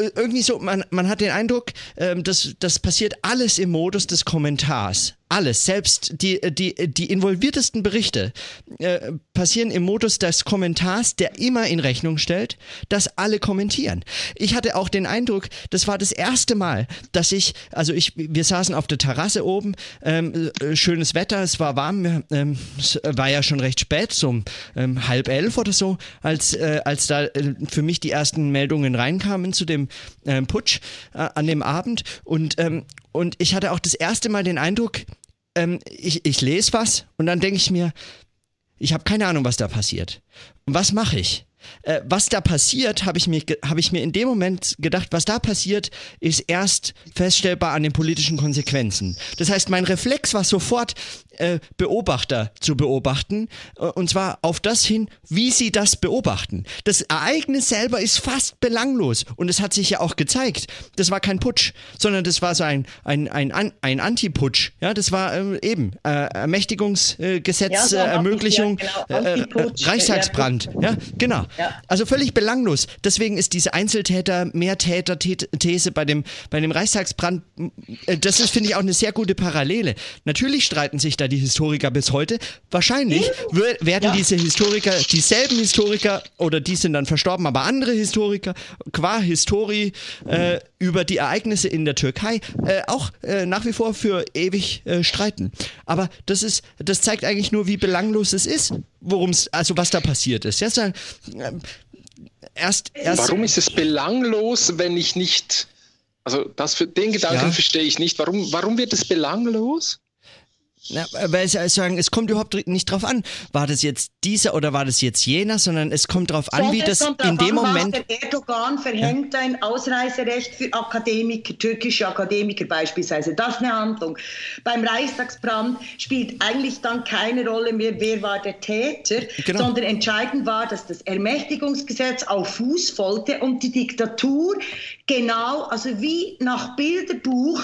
[0.00, 4.24] irgendwie so, man, man hat den Eindruck, ähm, dass das passiert alles im Modus des
[4.24, 8.32] Kommentars alles, selbst die, die, die involviertesten Berichte
[8.78, 14.04] äh, passieren im Modus des Kommentars, der immer in Rechnung stellt, dass alle kommentieren.
[14.34, 18.44] Ich hatte auch den Eindruck, das war das erste Mal, dass ich, also ich, wir
[18.44, 23.28] saßen auf der Terrasse oben, ähm, äh, schönes Wetter, es war warm, ähm, es war
[23.28, 27.24] ja schon recht spät, so um ähm, halb elf oder so, als, äh, als da
[27.24, 29.88] äh, für mich die ersten Meldungen reinkamen zu dem
[30.26, 30.80] ähm, Putsch
[31.14, 35.00] äh, an dem Abend und, ähm, und ich hatte auch das erste Mal den Eindruck,
[35.54, 37.92] ähm, ich, ich lese was und dann denke ich mir,
[38.78, 40.22] ich habe keine Ahnung, was da passiert.
[40.64, 41.46] Und was mache ich?
[41.82, 45.24] Äh, was da passiert, habe ich, mir, hab ich mir in dem Moment gedacht, was
[45.24, 49.16] da passiert, ist erst feststellbar an den politischen Konsequenzen.
[49.38, 50.94] Das heißt, mein Reflex war sofort,
[51.40, 56.64] äh, Beobachter zu beobachten, äh, und zwar auf das hin, wie sie das beobachten.
[56.84, 61.20] Das Ereignis selber ist fast belanglos und es hat sich ja auch gezeigt, das war
[61.20, 64.72] kein Putsch, sondern das war so ein, ein, ein, ein Anti-Putsch.
[64.80, 69.70] Ja, das war äh, eben äh, Ermächtigungsgesetz, ja, so Ermöglichung, ja, genau.
[69.82, 70.70] Reichstagsbrand.
[70.80, 71.46] Ja, genau.
[71.58, 71.74] Ja.
[71.88, 72.86] Also völlig belanglos.
[73.04, 77.42] Deswegen ist diese Einzeltäter-Mehrtäter-These bei dem, bei dem Reichstagsbrand,
[78.20, 79.94] das ist, finde ich, auch eine sehr gute Parallele.
[80.24, 82.38] Natürlich streiten sich da die Historiker bis heute.
[82.70, 83.30] Wahrscheinlich
[83.80, 84.12] werden ja.
[84.12, 88.54] diese Historiker, dieselben Historiker, oder die sind dann verstorben, aber andere Historiker,
[88.92, 89.92] qua Historie,
[90.26, 94.82] äh, über die Ereignisse in der Türkei äh, auch äh, nach wie vor für ewig
[94.86, 95.52] äh, streiten.
[95.84, 99.90] Aber das ist, das zeigt eigentlich nur, wie belanglos es ist, worum es, also was
[99.90, 100.60] da passiert ist.
[100.60, 100.92] Jetzt, äh,
[102.54, 105.68] erst, erst, Warum ist es belanglos, wenn ich nicht
[106.24, 107.50] also das, den Gedanken ja.
[107.50, 108.18] verstehe ich nicht.
[108.18, 110.00] Warum, warum wird es belanglos?
[110.84, 114.72] Ja, weil sie sagen, es kommt überhaupt nicht drauf an, war das jetzt dieser oder
[114.72, 117.94] war das jetzt jener, sondern es kommt drauf an, wie das in dem an, Moment.
[118.08, 119.40] Der Erdogan verhängt ja.
[119.40, 123.34] ein Ausreiserecht für Akademiker, türkische Akademiker beispielsweise.
[123.34, 124.16] Das ist eine Handlung.
[124.64, 129.64] Beim Reichstagsbrand spielt eigentlich dann keine Rolle mehr, wer war der Täter, genau.
[129.64, 134.56] sondern entscheidend war, dass das Ermächtigungsgesetz auf Fuß folgte und die Diktatur
[135.06, 137.60] genau, also wie nach Bilderbuch,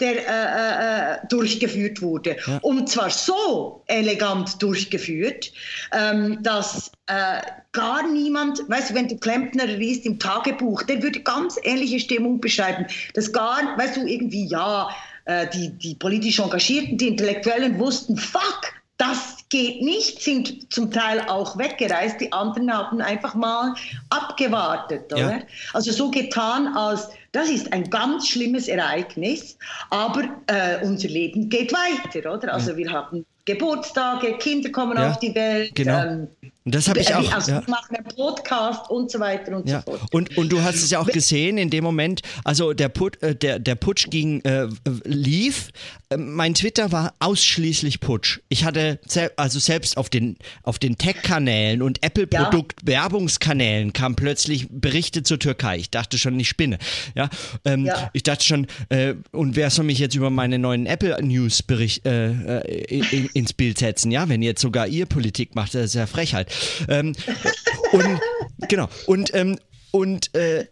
[0.00, 2.36] der äh, äh, durchgeführt wurde.
[2.46, 2.58] Ja.
[2.62, 5.52] Und zwar so elegant durchgeführt,
[5.92, 7.40] ähm, dass äh,
[7.72, 12.40] gar niemand, weißt du, wenn du Klempner liest im Tagebuch, der würde ganz ähnliche Stimmung
[12.40, 12.86] beschreiben.
[13.14, 14.88] Das gar, weißt du, irgendwie, ja,
[15.26, 21.22] äh, die, die politisch Engagierten, die Intellektuellen wussten, fuck, das geht nicht, sind zum Teil
[21.26, 22.20] auch weggereist.
[22.20, 23.74] Die anderen haben einfach mal
[24.10, 25.10] abgewartet.
[25.12, 25.38] Oder?
[25.38, 25.42] Ja.
[25.72, 29.56] Also so getan, als das ist ein ganz schlimmes Ereignis,
[29.90, 32.32] aber äh, unser Leben geht weiter.
[32.32, 32.52] Oder?
[32.52, 32.76] Also ja.
[32.76, 35.74] wir haben Geburtstage, Kinder kommen ja, auf die Welt.
[35.74, 36.02] Genau.
[36.02, 36.28] Ähm,
[36.66, 37.32] das habe ich auch.
[37.32, 37.62] Also ja.
[37.66, 39.82] machen einen Podcast und so weiter und ja.
[39.84, 40.02] so fort.
[40.12, 43.34] Und, und du hast es ja auch gesehen in dem Moment, also der, Put, äh,
[43.34, 44.68] der, der Putsch ging, äh,
[45.04, 45.70] lief.
[46.10, 48.40] Äh, mein Twitter war ausschließlich Putsch.
[48.50, 55.22] Ich hatte, sel also selbst auf den, auf den Tech-Kanälen und Apple-Produkt-Werbungskanälen kam plötzlich Berichte
[55.22, 55.78] zur Türkei.
[55.78, 56.78] Ich dachte schon, ich spinne.
[57.14, 57.30] Ja,
[57.64, 58.10] ähm, ja.
[58.12, 63.28] ich dachte schon, äh, und wer soll mich jetzt über meine neuen Apple-News äh, äh
[63.40, 64.10] ins Bild setzen?
[64.10, 66.52] Ja, wenn jetzt sogar ihr Politik macht, das ist ja Frechheit.
[66.88, 67.14] Ähm,
[67.92, 68.20] und
[68.68, 68.88] genau.
[69.06, 69.58] Und, ähm,
[69.90, 70.66] und, äh,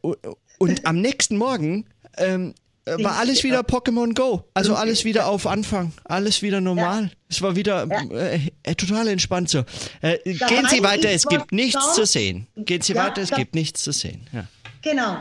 [0.59, 2.55] und am nächsten Morgen ähm,
[2.97, 4.45] war alles wieder Pokémon Go.
[4.55, 5.93] Also alles wieder auf Anfang.
[6.05, 7.05] Alles wieder normal.
[7.05, 7.11] Ja.
[7.29, 9.65] Es war wieder äh, äh, total entspannt so.
[10.01, 12.47] Äh, gehen Sie weiter, es gibt nichts zu sehen.
[12.57, 14.27] Gehen Sie ja, weiter, es gibt nichts zu sehen.
[14.33, 14.47] Ja.
[14.83, 15.19] Genau.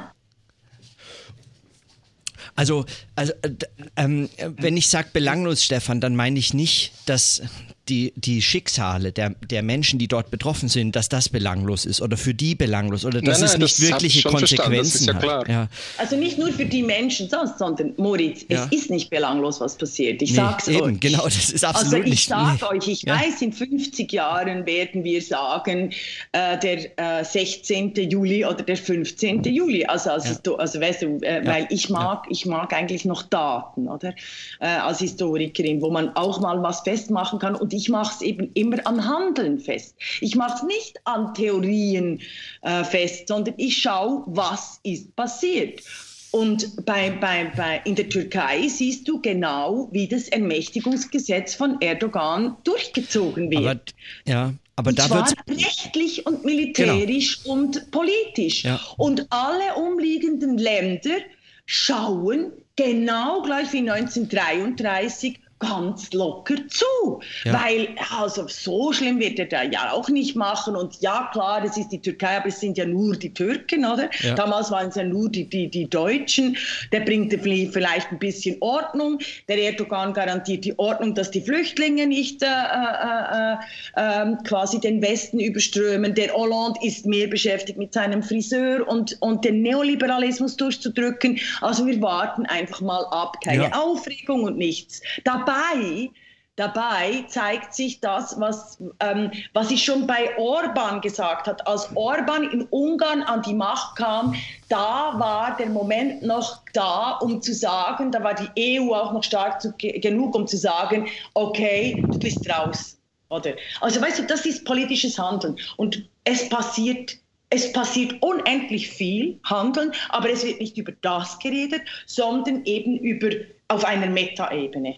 [2.57, 2.85] Also,
[3.15, 3.51] also äh,
[3.95, 7.43] ähm, wenn ich sage belanglos, Stefan, dann meine ich nicht, dass
[7.89, 12.17] die, die Schicksale der, der Menschen, die dort betroffen sind, dass das belanglos ist oder
[12.17, 15.47] für die belanglos oder dass nein, nein, es nicht das wirkliche Konsequenzen ja hat.
[15.47, 15.67] Ja.
[15.97, 18.65] Also nicht nur für die Menschen sonst, sondern Moritz, ja.
[18.65, 20.21] es ist nicht belanglos, was passiert.
[20.21, 20.99] Ich nee, sag's eben, euch.
[20.99, 22.77] Genau, das ist absolut Also ich nicht, sage nee.
[22.77, 25.91] euch, ich weiß, in 50 Jahren werden wir sagen,
[26.31, 27.93] äh, der äh, 16.
[28.09, 29.43] Juli oder der 15.
[29.43, 29.85] Juli.
[29.85, 34.13] Also, also, also weißt du, äh, weil ich mag, ich mag eigentlich noch Daten, oder?
[34.59, 38.49] Äh, als Historikerin, wo man auch mal was festmachen kann und ich mache es eben
[38.55, 39.95] immer am Handeln fest.
[40.19, 42.21] Ich mache es nicht an Theorien
[42.63, 45.83] äh, fest, sondern ich schaue, was ist passiert.
[46.31, 52.57] Und bei, bei, bei, in der Türkei siehst du genau, wie das Ermächtigungsgesetz von Erdogan
[52.63, 53.63] durchgezogen wird.
[53.65, 53.79] Aber,
[54.25, 57.55] ja, aber und da zwar rechtlich und militärisch genau.
[57.55, 58.63] und politisch.
[58.63, 58.79] Ja.
[58.97, 61.17] Und alle umliegenden Länder
[61.65, 67.21] schauen genau gleich wie 1933 ganz locker zu.
[67.43, 67.61] Ja.
[67.61, 70.75] Weil, also so schlimm wird er da ja auch nicht machen.
[70.75, 74.09] Und ja, klar, es ist die Türkei, aber es sind ja nur die Türken, oder?
[74.19, 74.35] Ja.
[74.35, 76.57] Damals waren es ja nur die, die, die Deutschen.
[76.91, 79.19] Der bringt vielleicht ein bisschen Ordnung.
[79.47, 83.55] Der Erdogan garantiert die Ordnung, dass die Flüchtlinge nicht äh, äh, äh,
[83.95, 86.13] ähm, quasi den Westen überströmen.
[86.13, 91.39] Der Hollande ist mehr beschäftigt mit seinem Friseur und, und den Neoliberalismus durchzudrücken.
[91.61, 93.37] Also wir warten einfach mal ab.
[93.43, 93.71] Keine ja.
[93.73, 95.01] Aufregung und nichts.
[95.23, 96.09] Da dabei,
[96.55, 101.65] dabei zeigt sich das, was, ähm, was ich schon bei Orban gesagt habe.
[101.65, 104.35] Als Orban in Ungarn an die Macht kam,
[104.69, 109.23] da war der Moment noch da, um zu sagen, da war die EU auch noch
[109.23, 112.97] stark zu, genug, um zu sagen, okay, du bist raus.
[113.29, 113.53] Oder?
[113.81, 115.57] Also weißt du, das ist politisches Handeln.
[115.77, 117.17] Und es passiert
[117.49, 123.29] es passiert unendlich viel Handeln, aber es wird nicht über das geredet, sondern eben über
[123.69, 124.97] auf einer Metaebene.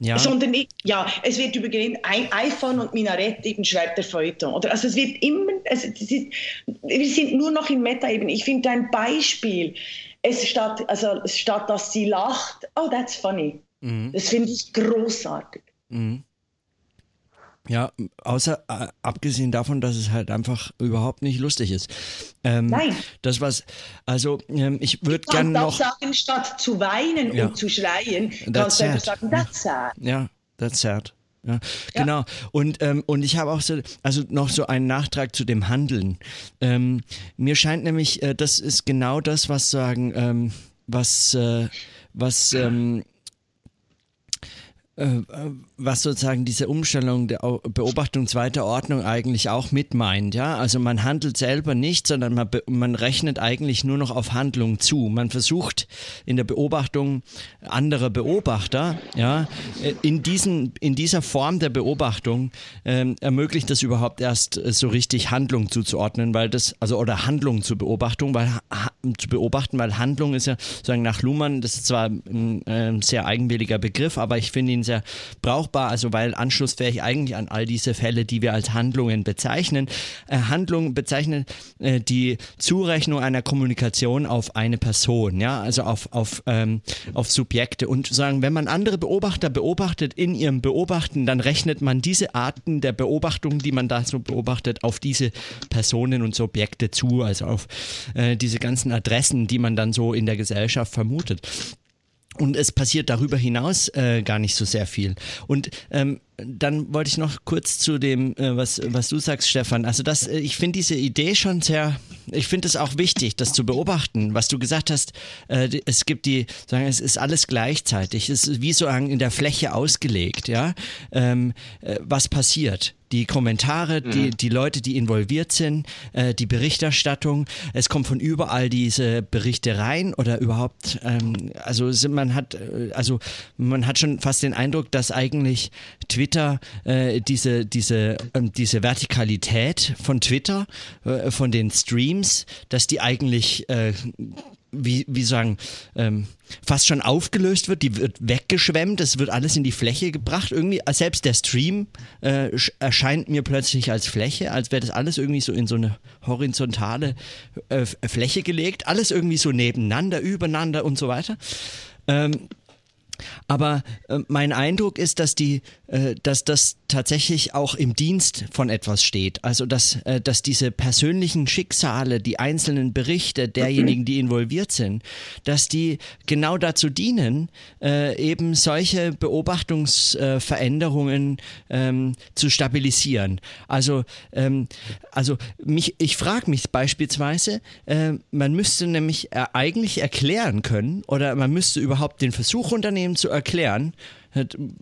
[0.00, 0.18] Ja.
[0.18, 1.56] Sondern ja, es wird
[2.04, 4.54] ein iPhone und Minarett eben schreibt der Feuilleton.
[4.54, 4.70] Oder?
[4.70, 6.30] Also es wird immer, also ist,
[6.82, 8.32] wir sind nur noch in Meta-Ebene.
[8.32, 9.74] Ich finde ein Beispiel,
[10.22, 13.60] es statt, also statt dass sie lacht, oh, that's funny.
[13.80, 14.12] Mhm.
[14.12, 15.62] Das finde ich großartig.
[15.88, 16.22] Mhm.
[17.68, 17.92] Ja,
[18.24, 21.90] außer äh, abgesehen davon, dass es halt einfach überhaupt nicht lustig ist.
[22.42, 22.96] Ähm, Nein.
[23.22, 23.64] Das was,
[24.06, 27.46] also ähm, ich würde gerne noch sagen, statt zu weinen ja.
[27.46, 29.92] und zu schreien, kannst du einfach sagen, that's sad.
[29.98, 31.14] Ja, that's sad.
[31.44, 31.60] Ja, ja.
[31.94, 32.24] Genau.
[32.52, 36.18] Und, ähm, und ich habe auch so, also noch so einen Nachtrag zu dem Handeln.
[36.60, 37.02] Ähm,
[37.36, 40.52] mir scheint nämlich, äh, das ist genau das, was sagen, ähm,
[40.86, 41.68] was, äh,
[42.12, 43.04] was ähm, äh,
[45.76, 50.34] was sozusagen diese Umstellung der Beobachtung zweiter Ordnung eigentlich auch mit meint.
[50.34, 50.56] Ja?
[50.56, 55.08] Also man handelt selber nicht, sondern man, man rechnet eigentlich nur noch auf Handlung zu.
[55.08, 55.86] Man versucht
[56.26, 57.22] in der Beobachtung
[57.60, 59.46] anderer Beobachter, ja,
[59.82, 62.50] äh, in, diesen, in dieser Form der Beobachtung
[62.84, 67.62] ähm, ermöglicht das überhaupt erst äh, so richtig Handlung zuzuordnen, weil das, also oder Handlung
[67.62, 68.50] zur Beobachtung, weil
[69.16, 73.26] zu beobachten, weil Handlung ist ja sozusagen nach Luhmann, das ist zwar ein äh, sehr
[73.26, 75.02] eigenwilliger Begriff, aber ich finde ihn sehr
[75.42, 79.86] brauchbar, also weil anschlussfähig eigentlich an all diese Fälle, die wir als Handlungen bezeichnen.
[80.26, 81.44] Äh, Handlungen bezeichnen
[81.78, 86.80] äh, die Zurechnung einer Kommunikation auf eine Person, ja, also auf, auf, ähm,
[87.14, 87.86] auf Subjekte.
[87.86, 92.80] Und sagen, wenn man andere Beobachter beobachtet in ihrem Beobachten, dann rechnet man diese Arten
[92.80, 95.30] der Beobachtung, die man da so beobachtet, auf diese
[95.70, 97.68] Personen und Subjekte zu, also auf
[98.14, 101.46] äh, diese ganzen Adressen, die man dann so in der Gesellschaft vermutet.
[102.40, 105.14] Und es passiert darüber hinaus äh, gar nicht so sehr viel.
[105.46, 109.84] Und ähm, dann wollte ich noch kurz zu dem, äh, was, was du sagst, Stefan.
[109.84, 113.52] Also das, äh, ich finde diese Idee schon sehr, ich finde es auch wichtig, das
[113.52, 115.12] zu beobachten, was du gesagt hast.
[115.48, 118.30] Äh, es gibt die, sagen, es ist alles gleichzeitig.
[118.30, 120.74] Es ist wie so in der Fläche ausgelegt, ja.
[121.12, 122.94] Ähm, äh, was passiert?
[123.12, 124.10] die Kommentare, mhm.
[124.10, 127.46] die, die Leute, die involviert sind, äh, die Berichterstattung.
[127.72, 132.56] Es kommt von überall diese Berichte rein oder überhaupt, ähm, also man hat,
[132.92, 133.18] also
[133.56, 135.70] man hat schon fast den Eindruck, dass eigentlich
[136.08, 136.27] Twitter
[136.84, 140.66] äh, diese, diese, ähm, diese Vertikalität von Twitter,
[141.04, 143.92] äh, von den Streams, dass die eigentlich äh,
[144.70, 145.56] wie, wie sagen,
[145.96, 146.26] ähm,
[146.66, 150.52] fast schon aufgelöst wird, die wird weggeschwemmt, es wird alles in die Fläche gebracht.
[150.52, 151.86] Irgendwie, äh, selbst der Stream
[152.20, 155.98] äh, erscheint mir plötzlich als Fläche, als wäre das alles irgendwie so in so eine
[156.26, 157.14] horizontale
[157.68, 161.38] äh, Fläche gelegt, alles irgendwie so nebeneinander, übereinander und so weiter.
[162.06, 162.48] Ähm,
[163.46, 168.70] Aber äh, mein Eindruck ist, dass die, äh, dass das tatsächlich auch im Dienst von
[168.70, 169.44] etwas steht.
[169.44, 175.02] Also dass, äh, dass diese persönlichen Schicksale, die einzelnen Berichte derjenigen, die involviert sind,
[175.44, 177.50] dass die genau dazu dienen,
[177.82, 181.38] äh, eben solche Beobachtungsveränderungen
[181.70, 183.40] ähm, zu stabilisieren.
[183.66, 184.68] Also, ähm,
[185.12, 191.34] also mich, ich frage mich beispielsweise, äh, man müsste nämlich äh, eigentlich erklären können oder
[191.34, 193.94] man müsste überhaupt den Versuch unternehmen zu erklären,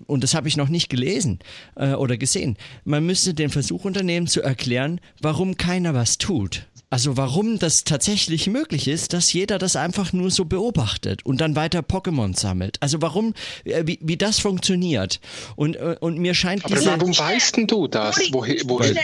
[0.07, 1.39] und das habe ich noch nicht gelesen
[1.77, 6.67] äh, oder gesehen, man müsste den Versuch unternehmen zu erklären, warum keiner was tut.
[6.89, 11.57] Also warum das tatsächlich möglich ist, dass jeder das einfach nur so beobachtet und dann
[11.57, 12.77] weiter Pokémon sammelt.
[12.81, 15.21] Also warum, äh, wie, wie das funktioniert.
[15.57, 16.91] Und, äh, und mir scheint Aber diese...
[16.91, 18.21] warum weißt du das?
[18.31, 18.95] Woher, woher?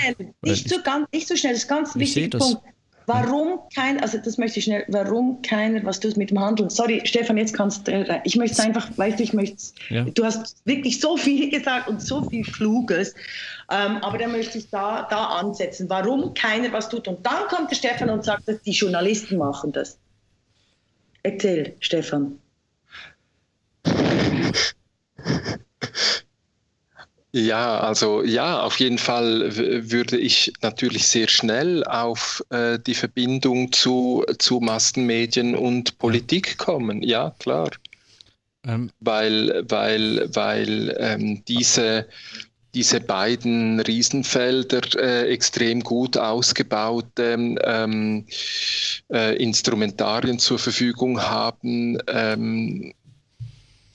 [0.42, 2.62] Nicht, so ganz, nicht so schnell, das ist ganz wichtig Punkt.
[3.06, 6.70] Warum kein, also das möchte ich schnell, warum keiner was tut mit dem Handeln?
[6.70, 9.56] Sorry, Stefan, jetzt kannst du, äh, ich möchte es einfach, weißt du, ich möchte
[9.88, 10.04] ja.
[10.04, 13.14] du hast wirklich so viel gesagt und so viel Kluges,
[13.70, 17.08] ähm, aber da möchte ich da, da ansetzen, warum keiner was tut.
[17.08, 19.98] Und dann kommt der Stefan und sagt, dass die Journalisten machen das.
[21.22, 22.38] Erzähl, Stefan.
[27.34, 33.72] Ja, also ja, auf jeden Fall würde ich natürlich sehr schnell auf äh, die Verbindung
[33.72, 37.02] zu, zu Massenmedien und Politik kommen.
[37.02, 37.70] Ja, klar.
[38.66, 38.90] Ähm.
[39.00, 42.06] Weil, weil, weil ähm, diese,
[42.74, 48.26] diese beiden Riesenfelder äh, extrem gut ausgebaute ähm,
[49.10, 52.92] äh, Instrumentarien zur Verfügung haben, ähm,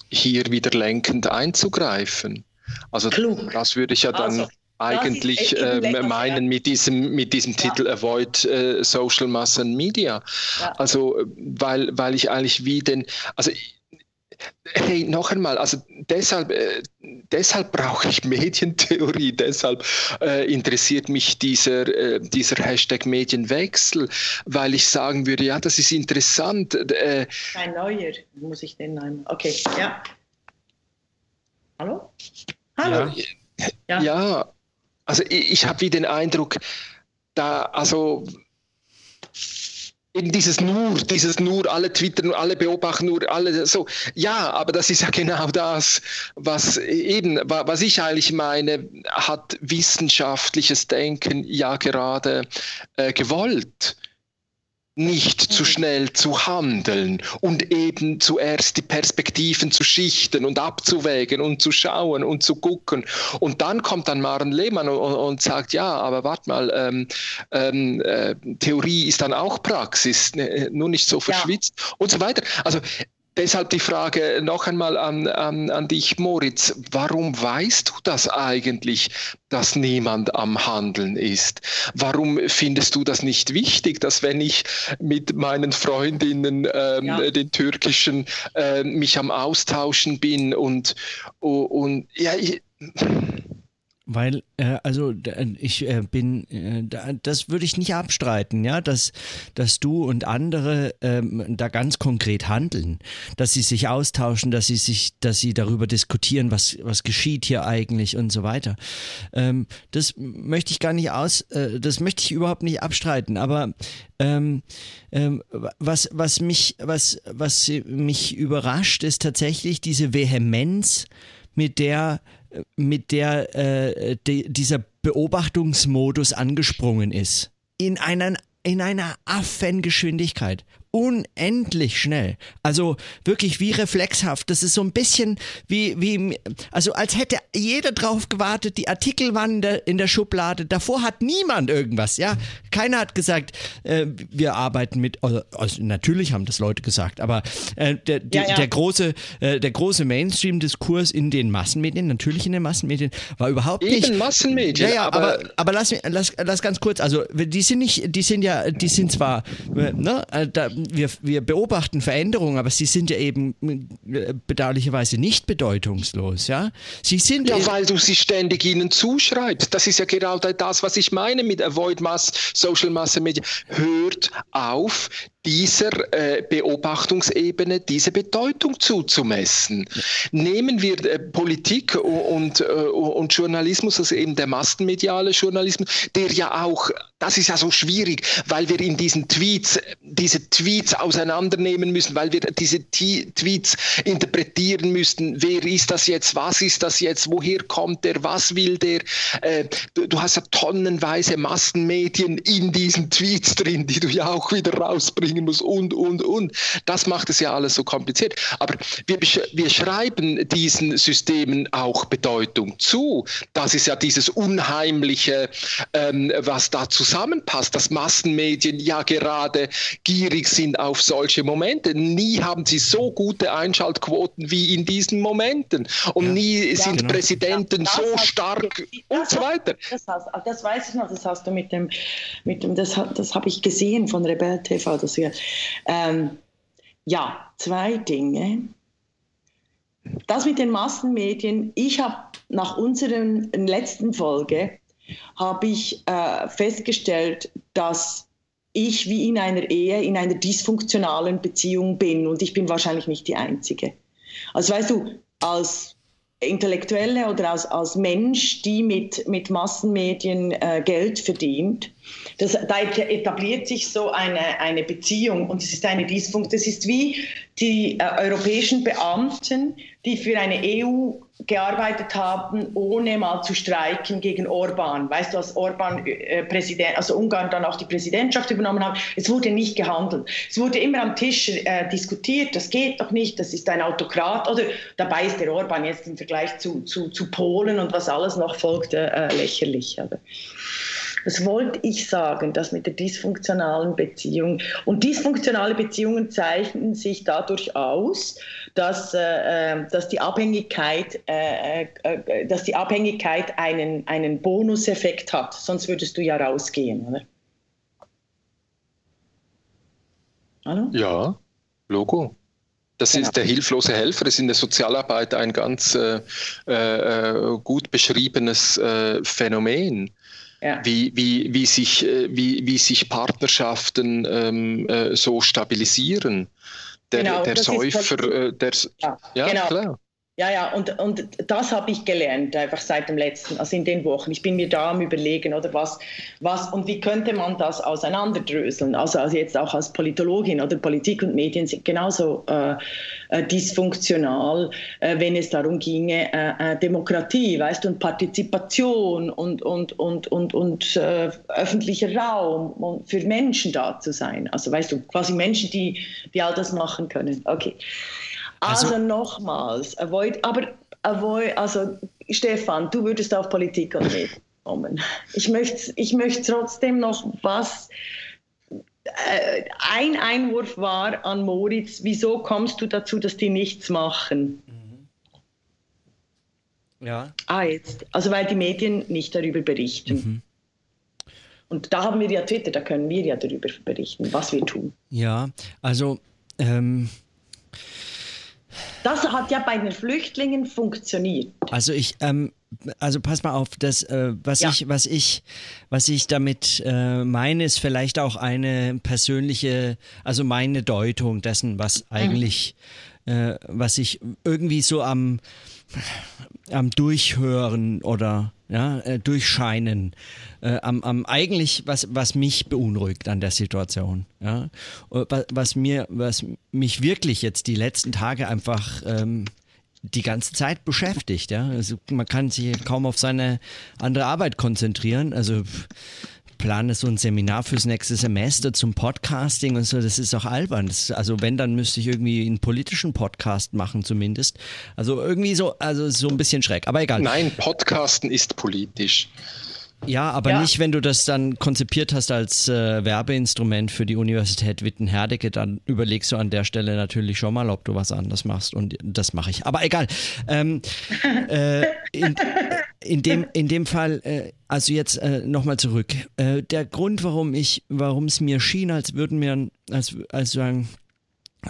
[0.10, 2.44] hier wieder lenkend einzugreifen.
[2.92, 3.52] Also Klug.
[3.52, 4.48] das würde ich ja dann also,
[4.80, 7.58] eigentlich äh, meinen mit diesem, mit diesem ja.
[7.58, 10.24] Titel Avoid äh, Social Mass and Media.
[10.60, 10.72] Ja.
[10.78, 13.06] Also weil, weil ich eigentlich wie den,
[13.36, 13.52] also
[14.74, 16.84] Hey, noch einmal, also deshalb, äh,
[17.32, 19.84] deshalb brauche ich Medientheorie, deshalb
[20.22, 24.08] äh, interessiert mich dieser, äh, dieser Hashtag Medienwechsel,
[24.46, 26.76] weil ich sagen würde, ja, das ist interessant.
[26.76, 29.26] Äh, Ein neuer, muss ich den nennen.
[29.28, 30.04] Okay, ja.
[31.80, 32.12] Hallo?
[32.78, 33.12] Hallo.
[33.88, 34.54] Ja, ja.
[35.06, 36.58] also ich, ich habe wie den Eindruck,
[37.34, 38.26] da, also
[40.14, 43.88] eben dieses nur, dieses nur, alle twittern, alle beobachten nur, alle so.
[44.16, 46.02] Ja, aber das ist ja genau das,
[46.36, 52.44] was eben, was ich eigentlich meine, hat wissenschaftliches Denken ja gerade
[52.96, 53.96] äh, gewollt
[54.98, 61.62] nicht zu schnell zu handeln und eben zuerst die Perspektiven zu schichten und abzuwägen und
[61.62, 63.06] zu schauen und zu gucken.
[63.40, 67.08] Und dann kommt dann Maren Lehmann und, und sagt, ja, aber warte mal, ähm,
[67.52, 71.96] ähm, äh, Theorie ist dann auch Praxis, ne, nur nicht so verschwitzt ja.
[72.00, 72.42] und so weiter.
[72.64, 72.80] Also
[73.38, 76.74] Deshalb die Frage noch einmal an, an, an dich, Moritz.
[76.90, 79.12] Warum weißt du das eigentlich,
[79.50, 81.62] dass niemand am Handeln ist?
[81.94, 84.64] Warum findest du das nicht wichtig, dass wenn ich
[85.00, 87.30] mit meinen Freundinnen ähm, ja.
[87.30, 88.26] den türkischen
[88.56, 90.96] äh, mich am Austauschen bin und,
[91.40, 92.64] und ja, ich,
[94.08, 95.14] weil, äh, also
[95.60, 99.12] ich äh, bin, äh, das würde ich nicht abstreiten, ja, dass,
[99.54, 103.00] dass du und andere ähm, da ganz konkret handeln,
[103.36, 107.68] dass sie sich austauschen, dass sie sich, dass sie darüber diskutieren, was, was geschieht hier
[107.68, 108.78] eigentlich und so weiter.
[109.34, 113.74] Ähm, das möchte ich gar nicht aus, äh, das möchte ich überhaupt nicht abstreiten, aber
[114.20, 114.64] ähm,
[115.12, 115.44] ähm,
[115.80, 121.06] was, was mich, was, was mich überrascht, ist tatsächlich diese Vehemenz,
[121.58, 122.22] mit der
[122.76, 127.52] mit der äh, de, dieser Beobachtungsmodus angesprungen ist.
[127.78, 128.34] In einer,
[128.64, 132.38] in einer Affengeschwindigkeit unendlich schnell.
[132.64, 134.50] Also wirklich wie reflexhaft.
[134.50, 136.40] Das ist so ein bisschen wie, wie,
[136.72, 140.66] also als hätte jeder drauf gewartet, die Artikel waren in der, in der Schublade.
[140.66, 142.38] Davor hat niemand irgendwas, ja.
[142.72, 143.52] Keiner hat gesagt,
[143.84, 147.44] äh, wir arbeiten mit, also, also, natürlich haben das Leute gesagt, aber
[147.76, 148.56] äh, der, ja, ja.
[148.56, 153.84] der große, äh, der große Mainstream-Diskurs in den Massenmedien, natürlich in den Massenmedien, war überhaupt
[153.84, 154.16] Eben nicht.
[154.16, 154.90] Massenmedien.
[154.90, 158.22] Ja, ja, aber, aber, aber lass, lass, lass ganz kurz, also die sind nicht, die
[158.22, 159.44] sind ja, die sind zwar,
[159.76, 163.56] äh, ne, äh, da, wir, wir beobachten Veränderungen, aber sie sind ja eben
[164.12, 166.72] äh, bedauerlicherweise nicht bedeutungslos, ja.
[167.04, 169.74] Sie sind ja, weil du sie ständig ihnen zuschreibst.
[169.74, 173.44] Das ist ja genau das, was ich meine mit Avoid Mass, Social Mass Media.
[173.68, 175.10] Hört auf,
[175.46, 179.88] dieser äh, Beobachtungsebene diese Bedeutung zuzumessen.
[180.32, 186.64] Nehmen wir äh, Politik und, äh, und Journalismus, also eben der massenmediale Journalismus, der ja
[186.64, 192.14] auch das ist ja so schwierig, weil wir in diesen Tweets diese Tweets auseinandernehmen müssen,
[192.14, 193.76] weil wir diese Tweets
[194.06, 195.42] interpretieren müssten.
[195.42, 196.36] Wer ist das jetzt?
[196.36, 197.32] Was ist das jetzt?
[197.32, 198.24] Woher kommt der?
[198.24, 199.02] Was will der?
[199.42, 199.66] Äh,
[199.96, 204.80] du, du, hast ja tonnenweise Massenmedien in diesen Tweets drin, die du ja auch wieder
[205.38, 206.52] rausbringen musst und, und, und.
[206.86, 208.36] Das macht es ja alles so kompliziert.
[208.60, 208.76] Aber
[209.06, 209.20] wir,
[209.54, 213.26] wir schreiben diesen Systemen auch Bedeutung zu.
[213.54, 215.50] Das ist ja dieses Unheimliche,
[215.94, 219.70] ähm, was da zusammenpasst, dass Massenmedien ja gerade
[220.04, 221.94] gierig sind auf solche Momente.
[221.96, 225.88] Nie haben sie so gute Einschaltquoten wie in diesen Momenten.
[226.14, 226.32] Und ja.
[226.34, 227.14] nie sind ja, genau.
[227.14, 229.76] Präsidenten ja, so stark und so weiter.
[229.90, 231.90] Das, hast, das, weiß ich noch, das hast du mit dem,
[232.44, 234.98] mit dem das, das habe ich gesehen von Rebell TV.
[234.98, 235.32] Das wir,
[235.86, 236.38] ähm,
[237.06, 238.64] ja, zwei Dinge.
[240.26, 242.16] Das mit den Massenmedien, ich habe
[242.50, 243.24] nach unserer
[243.56, 244.80] letzten Folge
[245.36, 248.28] habe ich äh, festgestellt, dass
[248.74, 253.28] ich wie in einer Ehe, in einer dysfunktionalen Beziehung bin und ich bin wahrscheinlich nicht
[253.28, 253.94] die Einzige.
[254.54, 255.96] Also weißt du, als
[256.40, 261.92] Intellektuelle oder als, als Mensch, die mit, mit Massenmedien äh, Geld verdient,
[262.38, 266.52] das, da etabliert sich so eine, eine Beziehung und es ist eine Dysfunktion.
[266.52, 267.16] Das ist wie
[267.60, 269.76] die äh, europäischen Beamten,
[270.06, 271.14] die für eine EU
[271.46, 275.10] gearbeitet haben, ohne mal zu streiken gegen Orban.
[275.10, 279.30] Weißt du, als Orban äh, Präsident, also Ungarn dann auch die Präsidentschaft übernommen hat, es
[279.30, 280.28] wurde nicht gehandelt.
[280.50, 284.48] Es wurde immer am Tisch äh, diskutiert, das geht doch nicht, das ist ein Autokrat.
[284.48, 284.64] Oder
[284.98, 288.56] dabei ist der Orban jetzt im Vergleich zu, zu, zu Polen und was alles noch
[288.56, 289.98] folgt, äh, lächerlich.
[290.00, 290.20] Oder?
[291.28, 294.62] Das wollte ich sagen, das mit der dysfunktionalen Beziehung.
[294.86, 298.40] Und dysfunktionale Beziehungen zeichnen sich dadurch aus,
[298.76, 305.54] dass, äh, äh dass, die, Abhängigkeit, äh, äh, dass die Abhängigkeit einen, einen Bonuseffekt hat.
[305.54, 307.22] Sonst würdest du ja rausgehen, oder?
[310.64, 310.90] Hallo?
[310.94, 311.38] Ja,
[311.90, 312.38] Logo.
[313.00, 313.28] Das genau.
[313.28, 316.22] ist der hilflose Helfer, das ist in der Sozialarbeit ein ganz äh,
[316.66, 320.10] äh, gut beschriebenes äh, Phänomen
[320.62, 320.82] ja.
[320.84, 326.48] wie, wie, wie, sich, äh, wie, wie sich Partnerschaften ähm, äh, so stabilisieren.
[327.12, 329.68] Der, genau, der Säufer, halt, der, ja, ja genau.
[329.68, 330.00] klar.
[330.40, 334.06] Ja, ja, und, und das habe ich gelernt, einfach seit dem letzten, also in den
[334.06, 334.30] Wochen.
[334.30, 335.98] Ich bin mir da am Überlegen, oder was,
[336.42, 338.94] was und wie könnte man das auseinanderdröseln?
[338.94, 342.76] Also, also jetzt auch als Politologin oder Politik und Medien sind genauso äh,
[343.30, 344.70] äh, dysfunktional,
[345.00, 350.28] äh, wenn es darum ginge, äh, äh, Demokratie, weißt du, und Partizipation und, und, und,
[350.28, 354.48] und, und äh, öffentlicher Raum und für Menschen da zu sein.
[354.52, 356.00] Also, weißt du, quasi Menschen, die,
[356.36, 357.42] die all das machen können.
[357.46, 357.74] Okay.
[358.60, 361.98] Also, also nochmals, avoid, aber avoid, also
[362.30, 365.00] Stefan, du würdest auf Politik und Medien kommen.
[365.34, 367.90] Ich möchte, ich möchte trotzdem noch was.
[368.70, 374.62] Äh, ein Einwurf war an Moritz, wieso kommst du dazu, dass die nichts machen?
[374.68, 375.08] Mhm.
[377.08, 377.32] Ja.
[377.46, 378.06] Ah, jetzt.
[378.12, 380.16] Also weil die Medien nicht darüber berichten.
[380.16, 380.42] Mhm.
[381.70, 384.94] Und da haben wir ja Twitter, da können wir ja darüber berichten, was wir tun.
[385.10, 385.50] Ja,
[385.82, 386.20] also
[386.60, 387.10] ähm,
[389.04, 391.54] das hat ja bei den Flüchtlingen funktioniert.
[391.72, 392.52] Also ich, ähm,
[393.00, 394.70] also pass mal auf, das, äh, was ja.
[394.70, 395.44] ich, was ich,
[395.90, 402.02] was ich damit äh, meine, ist vielleicht auch eine persönliche, also meine Deutung dessen, was
[402.02, 402.06] mhm.
[402.10, 402.76] eigentlich,
[403.26, 403.34] mhm.
[403.34, 405.40] äh, was ich irgendwie so am,
[406.72, 410.14] am Durchhören oder ja, äh, durchscheinen,
[410.62, 414.26] äh, am, am eigentlich, was, was mich beunruhigt an der Situation.
[414.42, 414.70] Ja?
[415.10, 419.46] Was, mir, was mich wirklich jetzt die letzten Tage einfach ähm,
[420.02, 421.52] die ganze Zeit beschäftigt.
[421.52, 421.70] Ja?
[421.70, 423.60] Also man kann sich kaum auf seine
[424.00, 425.34] andere Arbeit konzentrieren.
[425.34, 425.64] Also
[426.58, 430.88] plane so ein Seminar fürs nächste Semester zum Podcasting und so, das ist auch albern.
[430.88, 434.58] Das, also wenn, dann müsste ich irgendwie einen politischen Podcast machen zumindest.
[434.96, 437.22] Also irgendwie so, also so ein bisschen schräg, aber egal.
[437.22, 439.30] Nein, Podcasten ist politisch.
[440.06, 440.62] Ja, aber ja.
[440.62, 445.82] nicht, wenn du das dann konzipiert hast als äh, Werbeinstrument für die Universität Witten-Herdecke, dann
[445.86, 449.34] überlegst du an der Stelle natürlich schon mal, ob du was anderes machst und das
[449.34, 449.66] mache ich.
[449.66, 450.08] Aber egal.
[450.48, 450.82] Ähm,
[451.50, 452.36] äh, in,
[453.04, 456.14] in, dem, in dem Fall, äh, also jetzt äh, nochmal zurück.
[456.38, 460.88] Äh, der Grund, warum ich, warum es mir schien, als würden wir, als, als sagen,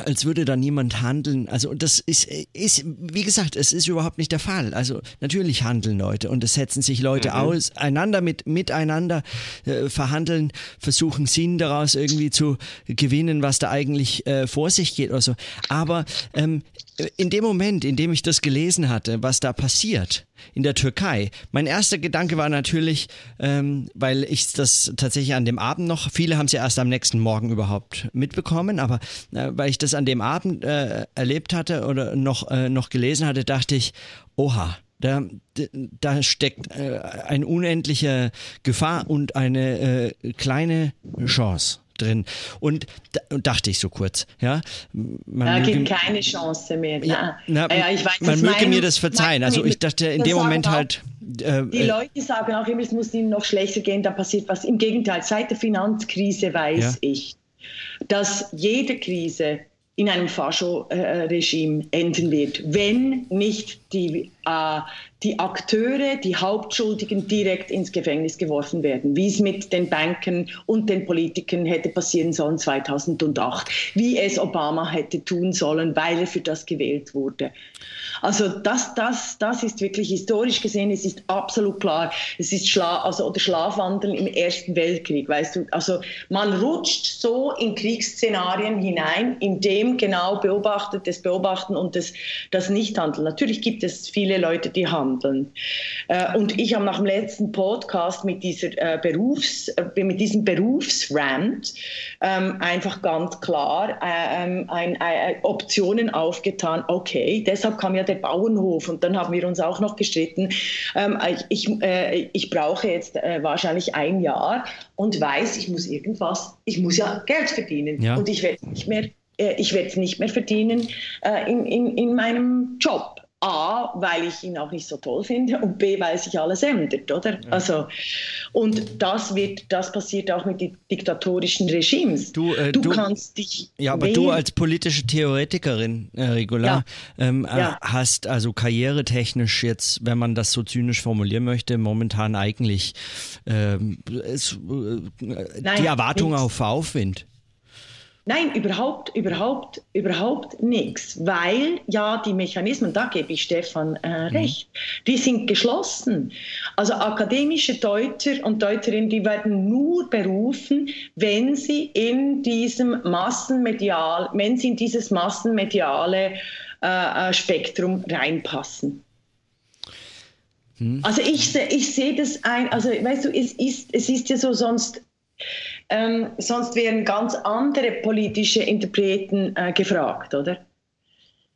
[0.05, 1.49] als würde da niemand handeln.
[1.49, 4.73] Also das ist, ist, wie gesagt, es ist überhaupt nicht der Fall.
[4.73, 7.35] Also natürlich handeln Leute und es setzen sich Leute mhm.
[7.35, 9.23] aus, einander mit, miteinander
[9.65, 15.09] äh, verhandeln, versuchen Sinn daraus irgendwie zu gewinnen, was da eigentlich äh, vor sich geht
[15.09, 15.35] oder so.
[15.69, 16.63] Aber ähm,
[17.17, 21.29] in dem Moment, in dem ich das gelesen hatte, was da passiert, in der Türkei.
[21.51, 23.07] Mein erster Gedanke war natürlich,
[23.39, 26.89] ähm, weil ich das tatsächlich an dem Abend noch, viele haben es ja erst am
[26.89, 28.99] nächsten Morgen überhaupt mitbekommen, aber
[29.31, 33.27] äh, weil ich das an dem Abend äh, erlebt hatte oder noch, äh, noch gelesen
[33.27, 33.93] hatte, dachte ich,
[34.35, 35.21] oha, da,
[35.71, 38.31] da steckt äh, eine unendliche
[38.63, 40.93] Gefahr und eine äh, kleine
[41.25, 42.25] Chance drin.
[42.59, 44.61] Und da, dachte ich so kurz, ja.
[44.93, 47.03] Man da gibt keine Chance mehr.
[47.03, 49.43] Ja, na, ja, ich weiß, man möge mein, mir das verzeihen.
[49.43, 51.01] Also ich dachte in dem Moment halt.
[51.41, 54.47] Äh, die äh, Leute sagen auch immer, es muss ihnen noch schlechter gehen, da passiert
[54.47, 54.63] was.
[54.63, 56.97] Im Gegenteil, seit der Finanzkrise weiß ja.
[57.01, 57.35] ich,
[58.07, 59.59] dass jede Krise
[59.97, 64.79] in einem Fascho-Regime enden wird, wenn nicht die, äh,
[65.23, 70.87] die Akteure, die Hauptschuldigen direkt ins Gefängnis geworfen werden, wie es mit den Banken und
[70.87, 76.41] den Politikern hätte passieren sollen 2008, wie es Obama hätte tun sollen, weil er für
[76.41, 77.51] das gewählt wurde.
[78.21, 83.01] Also das, das, das ist wirklich historisch gesehen, es ist absolut klar, es ist Schla
[83.03, 85.65] also, oder Schlafwandeln im Ersten Weltkrieg, weißt du.
[85.71, 85.99] Also
[86.29, 92.13] man rutscht so in Kriegsszenarien hinein, indem genau beobachtet, das Beobachten und das,
[92.51, 93.23] das Nichthandeln.
[93.23, 95.51] Natürlich gibt es viele Leute, die handeln.
[96.07, 100.43] Äh, und ich habe nach dem letzten Podcast mit, dieser, äh, Berufs, äh, mit diesem
[100.43, 101.73] Berufsrand
[102.21, 104.67] ähm, einfach ganz klar ähm,
[105.43, 106.83] Optionen aufgetan.
[106.87, 110.49] Okay, deshalb kam ja der Bauernhof und dann haben wir uns auch noch gestritten.
[110.95, 111.17] Ähm,
[111.49, 116.79] ich, äh, ich brauche jetzt äh, wahrscheinlich ein Jahr und weiß, ich muss irgendwas, ich
[116.79, 118.15] muss ja Geld verdienen ja.
[118.15, 120.87] und ich werde nicht mehr äh, ich werde es nicht mehr verdienen
[121.21, 123.21] äh, in, in, in meinem Job.
[123.39, 127.11] A, weil ich ihn auch nicht so toll finde und B, weil sich alles ändert,
[127.11, 127.33] oder?
[127.33, 127.49] Ja.
[127.51, 127.87] Also,
[128.51, 130.59] und das wird, das passiert auch mit
[130.89, 132.31] diktatorischen Regimes.
[132.31, 133.69] Du, äh, du, du, kannst dich.
[133.77, 136.83] Ja, aber du als politische Theoretikerin, äh, Regular,
[137.19, 137.27] ja.
[137.27, 137.77] Ähm, äh, ja.
[137.81, 142.95] hast also karrieretechnisch jetzt, wenn man das so zynisch formulieren möchte, momentan eigentlich
[143.45, 144.57] ähm, es, äh,
[145.21, 147.27] Nein, die Erwartung auf Aufwind.
[148.27, 154.35] Nein, überhaupt, überhaupt, überhaupt nichts, weil ja die Mechanismen, da gebe ich Stefan äh, mhm.
[154.35, 155.03] recht, mhm.
[155.07, 156.33] die sind geschlossen.
[156.75, 164.57] Also akademische Deuter und Deuterinnen, die werden nur berufen, wenn sie in diesem Massenmedial, wenn
[164.57, 166.33] sie in dieses massenmediale
[166.83, 169.05] äh, äh Spektrum reinpassen.
[170.79, 170.99] Mhm.
[171.03, 174.51] Also ich, ich sehe das ein, also weißt du, es ist, es ist ja so
[174.51, 175.01] sonst
[175.89, 180.57] ähm, sonst wären ganz andere politische Interpreten äh, gefragt, oder?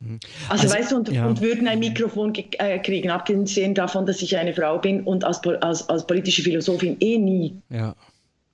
[0.00, 0.20] Mhm.
[0.48, 1.26] Also, also, weißt du, und, ja.
[1.26, 5.44] und würden ein Mikrofon äh, kriegen, abgesehen davon, dass ich eine Frau bin und als,
[5.46, 7.56] als, als politische Philosophin eh nie.
[7.68, 7.94] Ja.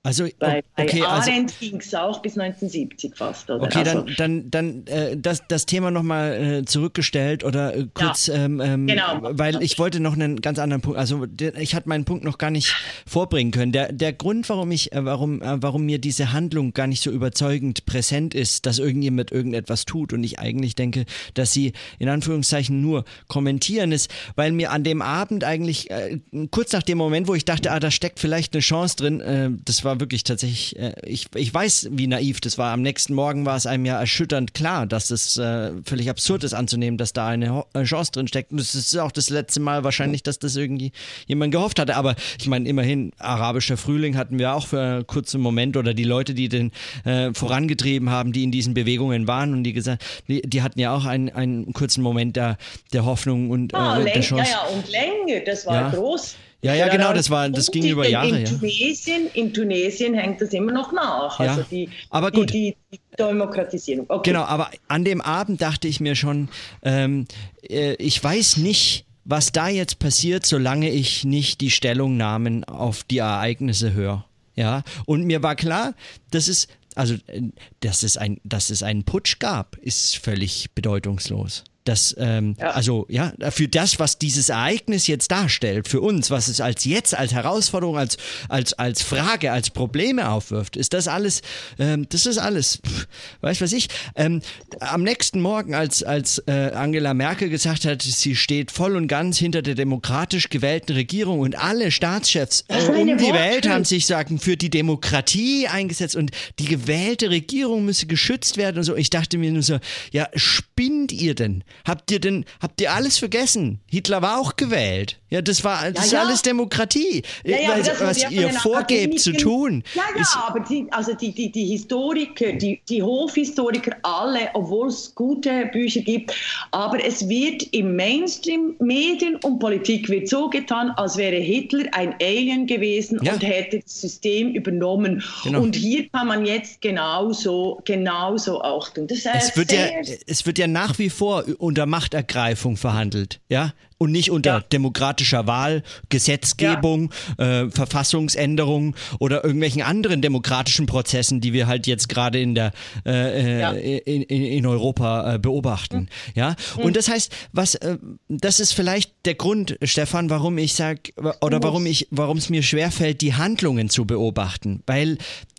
[0.01, 3.49] Also, bei, okay, bei also Arendt also, ging es auch bis 1970 fast.
[3.49, 3.63] Oder?
[3.63, 8.27] Okay, also, dann, dann, dann äh, das, das Thema nochmal äh, zurückgestellt oder äh, kurz,
[8.27, 9.19] ja, ähm, ähm, genau.
[9.21, 12.37] weil ich wollte noch einen ganz anderen Punkt, also der, ich hatte meinen Punkt noch
[12.37, 12.73] gar nicht
[13.05, 13.73] vorbringen können.
[13.73, 17.11] Der, der Grund, warum ich, äh, warum, äh, warum mir diese Handlung gar nicht so
[17.11, 22.81] überzeugend präsent ist, dass irgendjemand irgendetwas tut und ich eigentlich denke, dass sie in Anführungszeichen
[22.81, 26.19] nur kommentieren, ist, weil mir an dem Abend eigentlich äh,
[26.51, 29.49] kurz nach dem Moment, wo ich dachte, ah, da steckt vielleicht eine Chance drin, äh,
[29.65, 32.71] das war war wirklich tatsächlich, äh, ich, ich weiß, wie naiv das war.
[32.71, 36.53] Am nächsten Morgen war es einem ja erschütternd klar, dass es äh, völlig absurd ist
[36.53, 38.51] anzunehmen, dass da eine äh, Chance drin steckt.
[38.51, 40.91] Und es ist auch das letzte Mal wahrscheinlich, dass das irgendwie
[41.25, 41.95] jemand gehofft hatte.
[41.95, 46.03] Aber ich meine, immerhin, arabischer Frühling hatten wir auch für einen kurzen Moment oder die
[46.03, 46.71] Leute, die den
[47.03, 50.95] äh, vorangetrieben haben, die in diesen Bewegungen waren und die gesagt, die, die hatten ja
[50.95, 52.57] auch einen, einen kurzen Moment der,
[52.93, 54.51] der Hoffnung und ah, der Chance.
[54.51, 55.89] Ja, ja, und Länge, das war ja.
[55.89, 56.35] groß.
[56.61, 58.39] Ja, ja, genau, das war, das ging über Jahre.
[58.39, 59.31] In, Tunesien, ja.
[59.33, 61.39] in Tunesien hängt das immer noch nach.
[61.39, 62.51] Ja, also die, aber gut.
[62.53, 64.05] Die, die Demokratisierung.
[64.09, 64.31] Okay.
[64.31, 66.49] Genau, aber an dem Abend dachte ich mir schon,
[66.83, 67.25] ähm,
[67.69, 73.19] äh, ich weiß nicht, was da jetzt passiert, solange ich nicht die Stellungnahmen auf die
[73.19, 74.25] Ereignisse höre.
[74.55, 75.93] Ja, und mir war klar,
[76.31, 77.43] dass es, also, äh,
[77.79, 81.63] dass es, ein, dass es einen Putsch gab, ist völlig bedeutungslos.
[81.89, 82.69] Das, ähm, ja.
[82.69, 87.17] also ja, für das, was dieses Ereignis jetzt darstellt, für uns, was es als jetzt,
[87.17, 88.17] als Herausforderung, als,
[88.47, 91.41] als, als Frage, als Probleme aufwirft, ist das alles,
[91.79, 93.07] ähm, das ist alles, pff,
[93.41, 93.87] weiß was ich.
[94.15, 94.43] Ähm,
[94.81, 99.39] am nächsten Morgen, als, als äh, Angela Merkel gesagt hat, sie steht voll und ganz
[99.39, 104.37] hinter der demokratisch gewählten Regierung und alle Staatschefs äh, um die Welt haben sich sagen,
[104.37, 106.29] für die Demokratie eingesetzt und
[106.59, 108.95] die gewählte Regierung müsse geschützt werden und so.
[108.95, 109.79] Ich dachte mir nur so,
[110.11, 111.63] ja, spinnt ihr denn?
[111.85, 113.79] Habt ihr denn, habt ihr alles vergessen?
[113.87, 115.19] Hitler war auch gewählt.
[115.29, 116.21] Ja, das war das ja, ist ja.
[116.21, 117.21] alles Demokratie.
[117.43, 119.83] Ja, ja, was, was ihr vorgebt zu tun.
[119.93, 125.13] Ja, ja, aber die, also die, die, die Historiker, die, die Hofhistoriker, alle, obwohl es
[125.13, 126.33] gute Bücher gibt,
[126.71, 132.15] aber es wird im Mainstream, Medien und Politik wird so getan, als wäre Hitler ein
[132.21, 135.23] Alien gewesen und hätte das System übernommen.
[135.43, 135.61] Genau.
[135.61, 139.05] Und hier kann man jetzt genauso, genauso auch tun.
[139.05, 139.85] Das heißt, es, wird ja,
[140.25, 143.41] es wird ja nach wie vor unter Machtergreifung verhandelt.
[143.49, 144.59] Ja, und nicht unter ja.
[144.61, 147.63] demokratischer Wahl, Gesetzgebung, ja.
[147.63, 152.71] äh, Verfassungsänderung oder irgendwelchen anderen demokratischen Prozessen, die wir halt jetzt gerade in der
[153.05, 153.71] äh, äh ja.
[153.71, 155.97] in, in, Europa äh, beobachten.
[155.97, 156.07] Mhm.
[156.33, 156.83] Ja, mhm.
[156.83, 157.97] und das heißt, was äh,
[158.29, 162.63] das ist vielleicht der Grund, Stefan, warum ich sag oder warum ich warum es mir
[162.63, 165.17] schwerfällt, die Handlungen zu beobachten, weil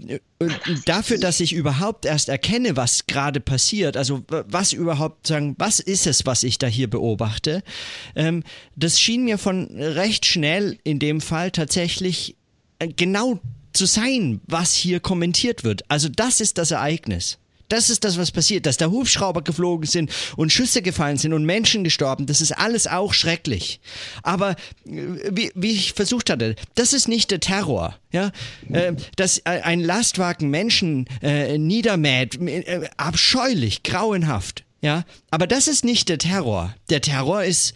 [0.08, 0.18] äh,
[0.86, 6.06] dafür, dass ich überhaupt erst erkenne, was gerade passiert, also was überhaupt sagen, was ist
[6.06, 7.62] es, was ich da hier beobachte,
[8.16, 8.29] ähm,
[8.76, 12.36] das schien mir von recht schnell in dem Fall tatsächlich
[12.78, 13.40] äh, genau
[13.72, 15.82] zu sein, was hier kommentiert wird.
[15.88, 17.38] Also das ist das Ereignis.
[17.70, 21.44] Das ist das, was passiert, dass da Hubschrauber geflogen sind und Schüsse gefallen sind und
[21.44, 22.26] Menschen gestorben.
[22.26, 23.80] Das ist alles auch schrecklich.
[24.22, 24.56] Aber
[24.86, 27.96] äh, wie, wie ich versucht hatte, das ist nicht der Terror.
[28.12, 28.32] Ja,
[28.72, 34.64] äh, dass ein Lastwagen Menschen äh, niedermäht, äh, abscheulich, grauenhaft.
[34.82, 36.74] Ja, aber das ist nicht der Terror.
[36.88, 37.74] Der Terror ist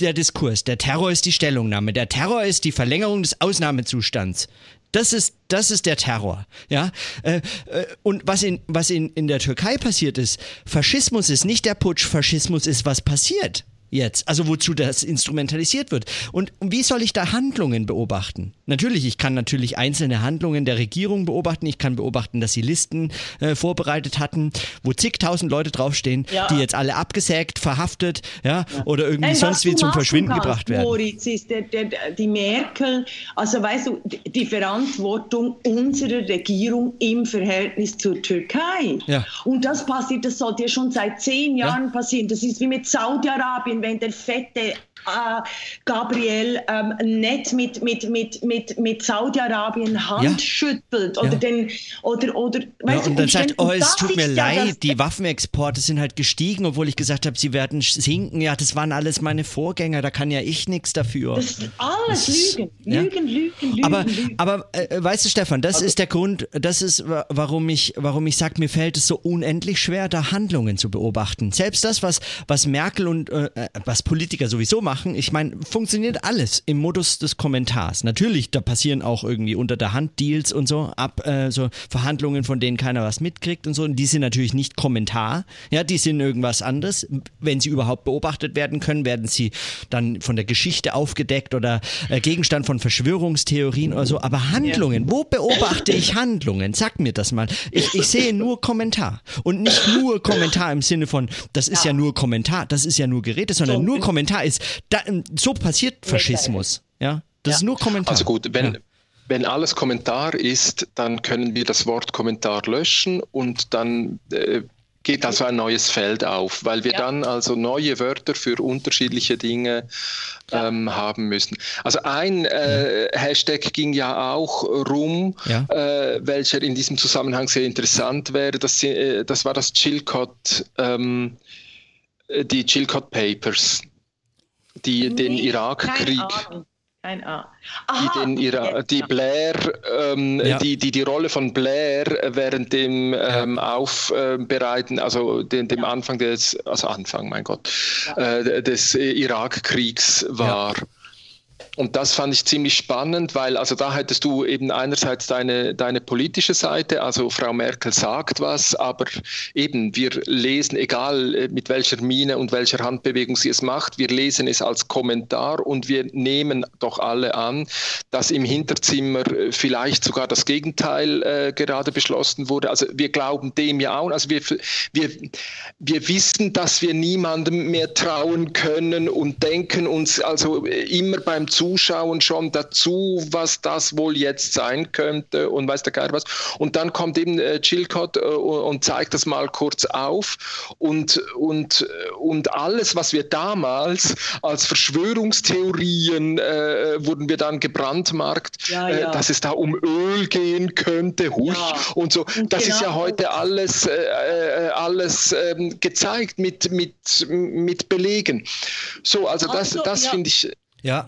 [0.00, 0.64] der Diskurs.
[0.64, 1.92] Der Terror ist die Stellungnahme.
[1.92, 4.48] Der Terror ist die Verlängerung des Ausnahmezustands.
[4.92, 6.46] Das ist, das ist der Terror.
[6.68, 6.92] Ja?
[7.22, 11.64] Äh, äh, und was, in, was in, in der Türkei passiert ist, Faschismus ist nicht
[11.64, 13.64] der Putsch, Faschismus ist, was passiert
[13.94, 14.28] jetzt?
[14.28, 16.04] Also wozu das instrumentalisiert wird?
[16.32, 18.52] Und wie soll ich da Handlungen beobachten?
[18.66, 21.66] Natürlich, ich kann natürlich einzelne Handlungen der Regierung beobachten.
[21.66, 26.46] Ich kann beobachten, dass sie Listen äh, vorbereitet hatten, wo zigtausend Leute draufstehen, ja.
[26.48, 28.84] die jetzt alle abgesägt, verhaftet, ja, ja.
[28.84, 30.84] oder irgendwie Nein, sonst wie zum Verschwinden kannst, gebracht werden.
[30.84, 33.04] Moritz, ist der, der, die Merkel,
[33.36, 38.98] also weißt du, die Verantwortung unserer Regierung im Verhältnis zur Türkei.
[39.06, 39.24] Ja.
[39.44, 42.28] Und das passiert, das sollte ja schon seit zehn Jahren passieren.
[42.28, 44.74] Das ist wie mit Saudi-Arabien wenn der fette
[45.06, 45.40] äh,
[45.84, 50.38] Gabriel ähm, nicht mit, mit, mit, mit, mit Saudi-Arabien Hand ja.
[50.38, 51.34] schüttelt oder ja.
[51.36, 51.70] den
[52.02, 56.16] oder oder ja, und dann sagt, oh, es tut mir leid, die Waffenexporte sind halt
[56.16, 58.40] gestiegen, obwohl ich gesagt habe, sie werden sinken.
[58.40, 61.36] Ja, das waren alles meine Vorgänger, da kann ja ich nichts dafür.
[61.36, 63.84] Das ist alles das Lügen, Lügen, Lügen, Lügen.
[63.84, 64.34] Aber, Lügen.
[64.38, 68.26] aber äh, weißt du, Stefan, das also, ist der Grund, das ist, warum ich, warum
[68.26, 71.52] ich sage, mir fällt es so unendlich schwer, da Handlungen zu beobachten.
[71.52, 75.16] Selbst das, was, was Merkel und äh, äh was Politiker sowieso machen, machen.
[75.16, 78.04] Ich meine, funktioniert alles im Modus des Kommentars.
[78.04, 82.44] Natürlich, da passieren auch irgendwie unter der Hand Deals und so, ab, äh, so Verhandlungen,
[82.44, 83.82] von denen keiner was mitkriegt und so.
[83.82, 85.46] Und die sind natürlich nicht Kommentar.
[85.72, 87.08] Ja, die sind irgendwas anderes.
[87.40, 89.50] Wenn sie überhaupt beobachtet werden können, werden sie
[89.90, 94.20] dann von der Geschichte aufgedeckt oder äh, Gegenstand von Verschwörungstheorien oder so.
[94.20, 96.72] Aber Handlungen, wo beobachte ich Handlungen?
[96.72, 97.48] Sag mir das mal.
[97.72, 99.22] Ich, ich sehe nur Kommentar.
[99.42, 102.96] Und nicht nur Kommentar im Sinne von, das ist ja, ja nur Kommentar, das ist
[102.96, 105.00] ja nur Gerede, sondern nur Kommentar ist, da,
[105.38, 106.82] so passiert Faschismus.
[107.00, 107.56] Ja, das ja.
[107.56, 108.12] ist nur Kommentar.
[108.12, 108.80] Also gut, wenn, ja.
[109.28, 114.62] wenn alles Kommentar ist, dann können wir das Wort Kommentar löschen und dann äh,
[115.04, 116.98] geht also ein neues Feld auf, weil wir ja.
[116.98, 119.86] dann also neue Wörter für unterschiedliche Dinge
[120.50, 120.68] ja.
[120.68, 121.56] ähm, haben müssen.
[121.84, 125.66] Also ein äh, Hashtag ging ja auch rum, ja.
[125.68, 128.58] Äh, welcher in diesem Zusammenhang sehr interessant wäre.
[128.58, 131.36] Das, äh, das war das Chilcot, ähm,
[132.28, 133.82] äh, die Chilcot Papers
[134.86, 136.20] die nee, den Irakkrieg.
[137.02, 137.52] Kein A.
[138.00, 139.54] die, den Ira die Blair,
[140.00, 140.56] ähm, ja.
[140.56, 145.84] die, die die Rolle von Blair während dem ähm, Aufbereiten, also dem, dem ja.
[145.84, 147.70] Anfang des, also Anfang, mein Gott,
[148.16, 148.38] ja.
[148.38, 150.74] äh, des Irakkriegs war.
[151.76, 156.00] Und das fand ich ziemlich spannend, weil also da hättest du eben einerseits deine, deine
[156.00, 159.06] politische Seite, also Frau Merkel sagt was, aber
[159.54, 164.08] eben wir lesen, egal äh, mit welcher Miene und welcher Handbewegung sie es macht, wir
[164.08, 167.66] lesen es als Kommentar und wir nehmen doch alle an,
[168.12, 172.70] dass im Hinterzimmer äh, vielleicht sogar das Gegenteil äh, gerade beschlossen wurde.
[172.70, 174.10] Also wir glauben dem ja auch.
[174.10, 174.42] Also wir,
[174.92, 175.10] wir,
[175.80, 181.63] wir wissen, dass wir niemandem mehr trauen können und denken uns also immer beim Zu
[181.64, 186.24] Zuschauern schon dazu, was das wohl jetzt sein könnte und weiß der Geil was.
[186.58, 190.36] Und dann kommt eben äh, Chilcott äh, und zeigt das mal kurz auf
[190.78, 191.86] und, und,
[192.18, 199.08] und alles, was wir damals als Verschwörungstheorien äh, wurden wir dann gebrandmarkt, ja, ja.
[199.08, 201.76] Äh, dass es da um Öl gehen könnte, huch ja.
[201.94, 202.24] und so.
[202.24, 202.56] Das genau.
[202.56, 208.46] ist ja genau heute alles, äh, äh alles ähm, gezeigt mit, mit, mit Belegen.
[209.02, 210.52] So, also das, das finde ich.
[210.82, 211.06] Ja.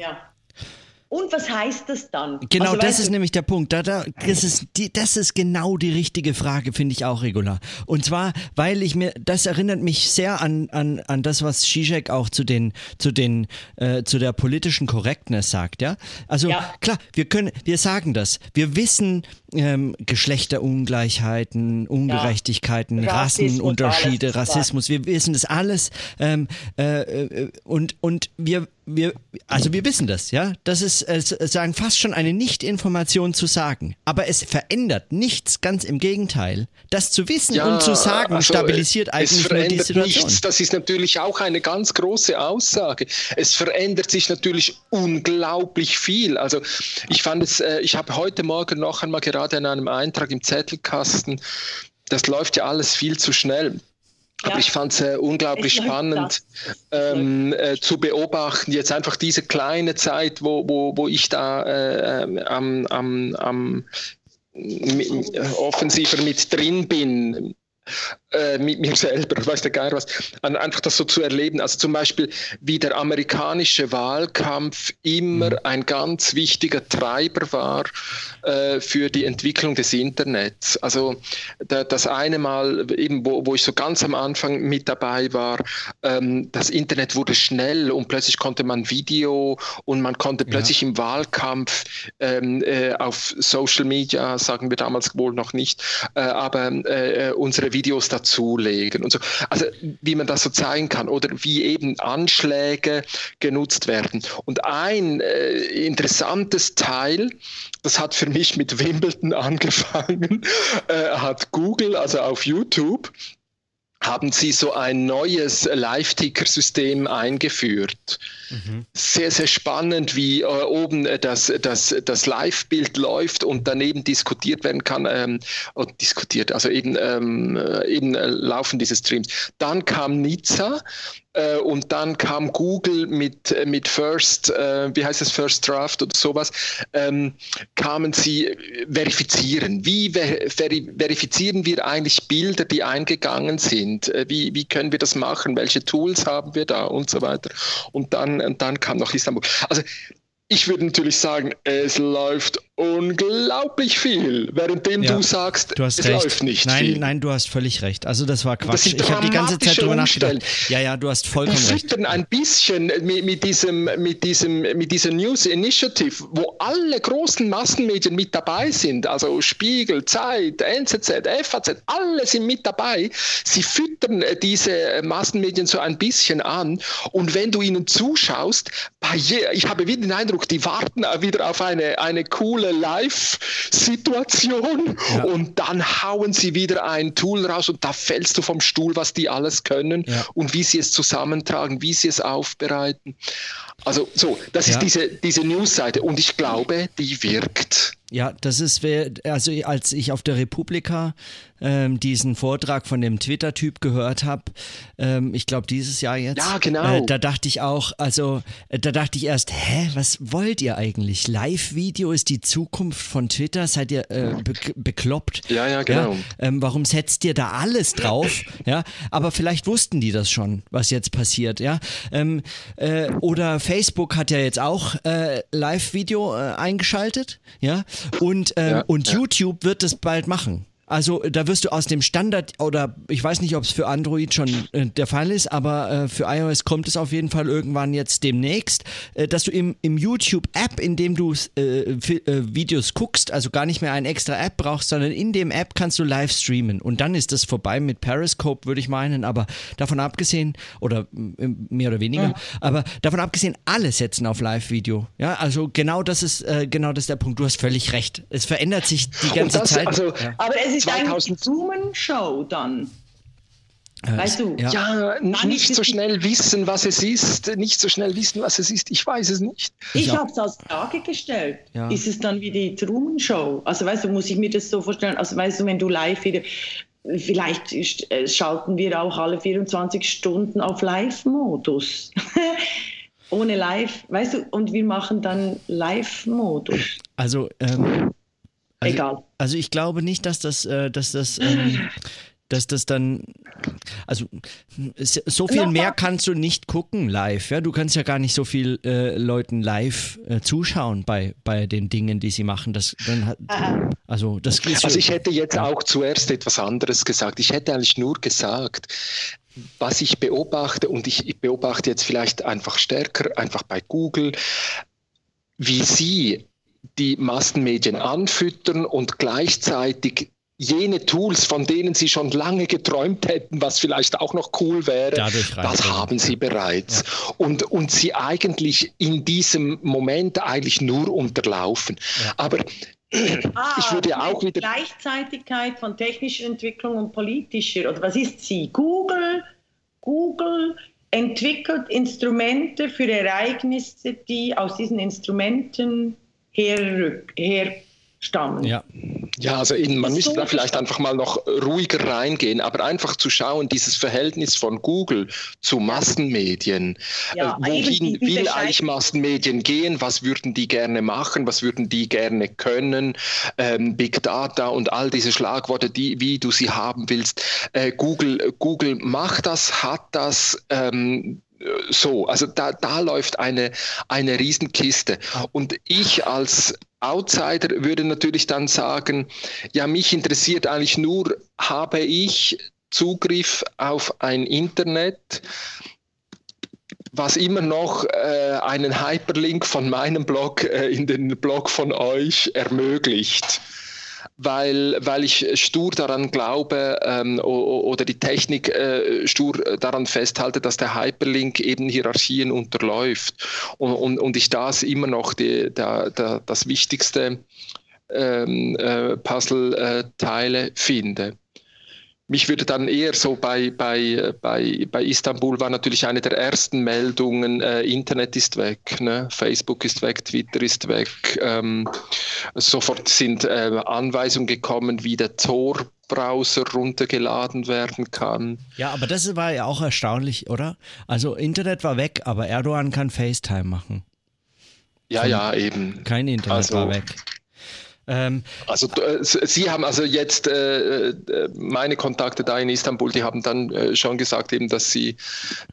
[1.16, 2.40] Und was heißt das dann?
[2.50, 3.72] Genau, also, das ist du, nämlich der Punkt.
[3.72, 7.58] Da, da, das, ist die, das ist genau die richtige Frage, finde ich auch, Regula.
[7.86, 12.10] Und zwar, weil ich mir, das erinnert mich sehr an, an, an das, was Zizek
[12.10, 13.46] auch zu den, zu den,
[13.76, 15.96] äh, zu der politischen Correctness sagt, ja?
[16.28, 16.74] Also, ja.
[16.82, 18.38] klar, wir können, wir sagen das.
[18.52, 19.22] Wir wissen,
[19.56, 23.12] ähm, Geschlechterungleichheiten, Ungerechtigkeiten, ja.
[23.12, 25.90] Rassenunterschiede, Rassismus, wir wissen das alles.
[26.18, 26.48] Ähm,
[26.78, 29.12] äh, äh, und, und wir, wir,
[29.46, 30.52] also wir wissen das, ja.
[30.64, 33.96] Das ist äh, sagen fast schon eine Nicht-Information zu sagen.
[34.04, 36.68] Aber es verändert nichts, ganz im Gegenteil.
[36.90, 40.24] Das zu wissen ja, und zu sagen also stabilisiert eigentlich nur die Situation.
[40.24, 40.40] Nichts.
[40.40, 43.06] Das ist natürlich auch eine ganz große Aussage.
[43.36, 46.38] Es verändert sich natürlich unglaublich viel.
[46.38, 46.60] Also
[47.08, 50.42] ich fand es, äh, ich habe heute Morgen noch einmal gerade in einem Eintrag im
[50.42, 51.40] Zettelkasten,
[52.08, 53.80] das läuft ja alles viel zu schnell.
[54.42, 54.58] Aber ja.
[54.58, 56.42] ich fand es äh, unglaublich spannend
[56.90, 62.22] ähm, äh, zu beobachten, jetzt einfach diese kleine Zeit, wo, wo, wo ich da äh,
[62.22, 63.84] ähm, am, am, am
[65.56, 67.54] offensiver mit drin bin
[68.36, 70.06] äh, mit mir selber, weiß der Geier was,
[70.42, 71.60] einfach das so zu erleben.
[71.60, 72.30] Also zum Beispiel,
[72.60, 75.58] wie der amerikanische Wahlkampf immer mhm.
[75.64, 77.84] ein ganz wichtiger Treiber war
[78.42, 80.76] äh, für die Entwicklung des Internets.
[80.78, 81.16] Also
[81.66, 85.58] da, das eine Mal, eben, wo, wo ich so ganz am Anfang mit dabei war,
[86.02, 90.88] ähm, das Internet wurde schnell und plötzlich konnte man Video und man konnte plötzlich ja.
[90.88, 91.84] im Wahlkampf
[92.20, 95.82] ähm, äh, auf Social Media, sagen wir damals wohl noch nicht,
[96.14, 99.18] äh, aber äh, unsere Videos dazulegen und so.
[99.50, 99.66] Also
[100.02, 103.02] wie man das so zeigen kann oder wie eben Anschläge
[103.40, 104.22] genutzt werden.
[104.44, 107.30] Und ein äh, interessantes Teil,
[107.82, 110.44] das hat für mich mit Wimbledon angefangen,
[110.88, 113.12] äh, hat Google, also auf YouTube,
[114.06, 118.18] haben sie so ein neues Live-Ticker-System eingeführt.
[118.50, 118.86] Mhm.
[118.94, 124.64] Sehr, sehr spannend, wie äh, oben äh, das, das, das Live-Bild läuft und daneben diskutiert
[124.64, 125.06] werden kann.
[125.10, 125.40] Ähm,
[126.00, 129.52] diskutiert, also eben, ähm, äh, eben äh, laufen diese Streams.
[129.58, 130.80] Dann kam Nizza,
[131.36, 136.02] äh, und dann kam Google mit, äh, mit First, äh, wie heißt es, First Draft
[136.02, 136.50] oder sowas,
[136.94, 137.34] ähm,
[137.74, 138.56] kamen sie
[138.90, 139.84] verifizieren.
[139.84, 144.12] Wie ver verifizieren wir eigentlich Bilder, die eingegangen sind?
[144.28, 145.56] Wie, wie können wir das machen?
[145.56, 147.50] Welche Tools haben wir da und so weiter?
[147.92, 149.42] Und dann, und dann kam noch Istanbul.
[149.68, 149.82] Also
[150.48, 156.22] ich würde natürlich sagen, es läuft unglaublich viel, währenddem ja, du sagst, du es recht.
[156.22, 156.98] läuft nicht nein, viel.
[156.98, 158.06] Nein, du hast völlig recht.
[158.06, 158.92] Also das war Quatsch.
[158.92, 160.42] Das ich habe die ganze Zeit drüber nachgedacht.
[160.68, 161.96] Ja, ja, du hast vollkommen recht.
[161.96, 167.48] Wir ein bisschen mit, mit, diesem, mit, diesem, mit dieser News Initiative, wo alle großen
[167.48, 173.10] Massenmedien mit dabei sind, also Spiegel, Zeit, NZZ, FAZ, alle sind mit dabei.
[173.44, 176.78] Sie füttern diese Massenmedien so ein bisschen an
[177.12, 178.70] und wenn du ihnen zuschaust,
[179.14, 185.24] ich habe wieder den Eindruck, die warten wieder auf eine, eine coole tolle Live-Situation ja.
[185.24, 189.12] und dann hauen sie wieder ein Tool raus und da fällst du vom Stuhl, was
[189.12, 190.24] die alles können ja.
[190.34, 193.16] und wie sie es zusammentragen, wie sie es aufbereiten.
[193.84, 194.74] Also so, das ja.
[194.74, 197.96] ist diese, diese News-Seite und ich glaube, die wirkt.
[198.10, 198.84] Ja, das ist,
[199.24, 201.14] also als ich auf der Republika
[201.60, 204.44] ähm, diesen Vortrag von dem Twitter-Typ gehört habe,
[204.98, 206.38] ähm, ich glaube dieses Jahr jetzt.
[206.38, 206.98] Ja, genau.
[206.98, 210.76] Äh, da dachte ich auch, also äh, da dachte ich erst, hä, was wollt ihr
[210.76, 211.26] eigentlich?
[211.26, 213.66] Live-Video ist die Zukunft von Twitter?
[213.66, 215.50] Seid ihr äh, be bekloppt?
[215.50, 216.12] Ja, ja, genau.
[216.12, 216.18] Ja?
[216.38, 218.42] Ähm, warum setzt ihr da alles drauf?
[218.66, 221.80] ja, aber vielleicht wussten die das schon, was jetzt passiert, ja.
[222.12, 222.42] Ähm,
[222.76, 227.84] äh, oder Facebook hat ja jetzt auch äh, Live-Video äh, eingeschaltet, ja.
[228.20, 229.14] Und, ähm, ja, und ja.
[229.14, 230.66] YouTube wird es bald machen.
[230.86, 234.32] Also da wirst du aus dem Standard oder ich weiß nicht, ob es für Android
[234.32, 237.92] schon äh, der Fall ist, aber äh, für iOS kommt es auf jeden Fall irgendwann
[237.92, 238.84] jetzt demnächst,
[239.14, 243.66] äh, dass du im, im YouTube-App, in dem du äh, äh, Videos guckst, also gar
[243.66, 247.00] nicht mehr eine extra App brauchst, sondern in dem App kannst du live streamen und
[247.00, 252.00] dann ist das vorbei mit Periscope, würde ich meinen, aber davon abgesehen, oder mehr oder
[252.00, 252.34] weniger, ja.
[252.60, 255.08] aber davon abgesehen, alle setzen auf Live-Video.
[255.18, 257.40] Ja, also genau das ist äh, genau das ist der Punkt.
[257.40, 258.22] Du hast völlig recht.
[258.30, 259.86] Es verändert sich die ganze das, Zeit.
[259.86, 260.34] Also, ja.
[260.38, 262.90] Aber es ist 2000 eine Zoom-Show dann.
[264.02, 264.56] Weißt du?
[264.58, 268.70] Ja, ja nicht so schnell wissen, was es ist, nicht so schnell wissen, was es
[268.70, 268.90] ist.
[268.90, 269.72] Ich weiß es nicht.
[269.94, 271.60] Ich habe es als Frage gestellt.
[271.72, 271.88] Ja.
[271.88, 273.62] Ist es dann wie die Truman Show?
[273.64, 275.16] Also weißt du, muss ich mir das so vorstellen?
[275.16, 276.42] Also weißt du, wenn du live wieder,
[277.16, 282.10] vielleicht äh, schalten wir auch alle 24 Stunden auf Live-Modus.
[283.30, 286.98] Ohne Live, weißt du, und wir machen dann Live-Modus.
[287.16, 288.12] Also, ähm,
[288.80, 289.24] also, Egal.
[289.38, 291.88] Also ich glaube nicht, dass das, äh, dass das ähm,
[292.48, 293.24] dass das dann,
[294.06, 294.26] also
[294.98, 297.50] so viel mehr kannst du nicht gucken live.
[297.50, 297.60] Ja?
[297.60, 301.88] Du kannst ja gar nicht so viel äh, Leuten live äh, zuschauen bei, bei den
[301.88, 302.72] Dingen, die sie machen.
[302.72, 303.38] Das, dann hat,
[304.06, 307.40] also, das also ich hätte jetzt auch zuerst etwas anderes gesagt.
[307.40, 308.94] Ich hätte eigentlich nur gesagt,
[309.78, 314.32] was ich beobachte, und ich, ich beobachte jetzt vielleicht einfach stärker, einfach bei Google,
[315.58, 316.46] wie sie
[316.98, 323.78] die Massenmedien anfüttern und gleichzeitig jene Tools, von denen Sie schon lange geträumt hätten, was
[323.78, 327.04] vielleicht auch noch cool wäre, das haben Sie bereits.
[327.06, 327.34] Ja.
[327.36, 331.96] Und, und Sie eigentlich in diesem Moment eigentlich nur unterlaufen.
[332.24, 332.32] Ja.
[332.38, 332.58] Aber
[333.54, 334.60] ah, ich würde auch wieder.
[334.60, 338.70] Gleichzeitigkeit von technischer Entwicklung und politischer, oder was ist sie?
[338.72, 339.44] Google,
[340.00, 340.76] Google
[341.10, 346.16] entwickelt Instrumente für Ereignisse, die aus diesen Instrumenten
[346.56, 347.22] her.
[348.64, 348.82] Ja,
[349.38, 353.30] ja also in, man müsste da vielleicht einfach mal noch ruhiger reingehen, aber einfach zu
[353.30, 355.28] schauen, dieses Verhältnis von Google
[355.60, 356.98] zu Massenmedien.
[357.34, 360.00] Ja, äh, wohin will eigentlich Massenmedien gehen?
[360.00, 361.46] Was würden die gerne machen?
[361.46, 363.16] Was würden die gerne können?
[363.58, 367.42] Ähm, Big Data und all diese Schlagworte, die, wie du sie haben willst.
[367.74, 370.64] Äh, Google, Google macht das, hat das.
[370.70, 371.42] Ähm,
[371.90, 373.72] so, also da, da läuft eine,
[374.08, 375.18] eine Riesenkiste.
[375.52, 379.26] Und ich als Outsider würde natürlich dann sagen,
[379.72, 382.58] ja, mich interessiert eigentlich nur, habe ich
[382.90, 385.42] Zugriff auf ein Internet,
[387.12, 392.50] was immer noch äh, einen Hyperlink von meinem Blog äh, in den Blog von euch
[392.54, 393.60] ermöglicht
[394.38, 400.76] weil, weil ich stur daran glaube ähm, oder die Technik äh, stur daran festhalte, dass
[400.76, 403.34] der Hyperlink eben Hierarchien unterläuft
[403.78, 407.38] und, und, und ich das immer noch die, der, der, das wichtigste
[408.10, 411.36] ähm, äh, Puzzleteile finde.
[412.28, 416.80] Mich würde dann eher so bei, bei, bei, bei Istanbul war natürlich eine der ersten
[416.80, 419.28] Meldungen, äh, Internet ist weg, ne?
[419.30, 421.08] Facebook ist weg, Twitter ist weg.
[421.40, 421.88] Ähm,
[422.56, 428.58] sofort sind äh, Anweisungen gekommen, wie der Tor Browser runtergeladen werden kann.
[428.76, 430.76] Ja, aber das war ja auch erstaunlich, oder?
[431.06, 434.02] Also Internet war weg, aber Erdogan kann FaceTime machen.
[435.08, 436.04] Ja, Von, ja, eben.
[436.04, 437.04] Kein Internet also, war weg.
[438.08, 443.22] Ähm, also äh, Sie haben also jetzt äh, äh, meine Kontakte da in Istanbul, die
[443.22, 445.16] haben dann äh, schon gesagt eben, dass sie,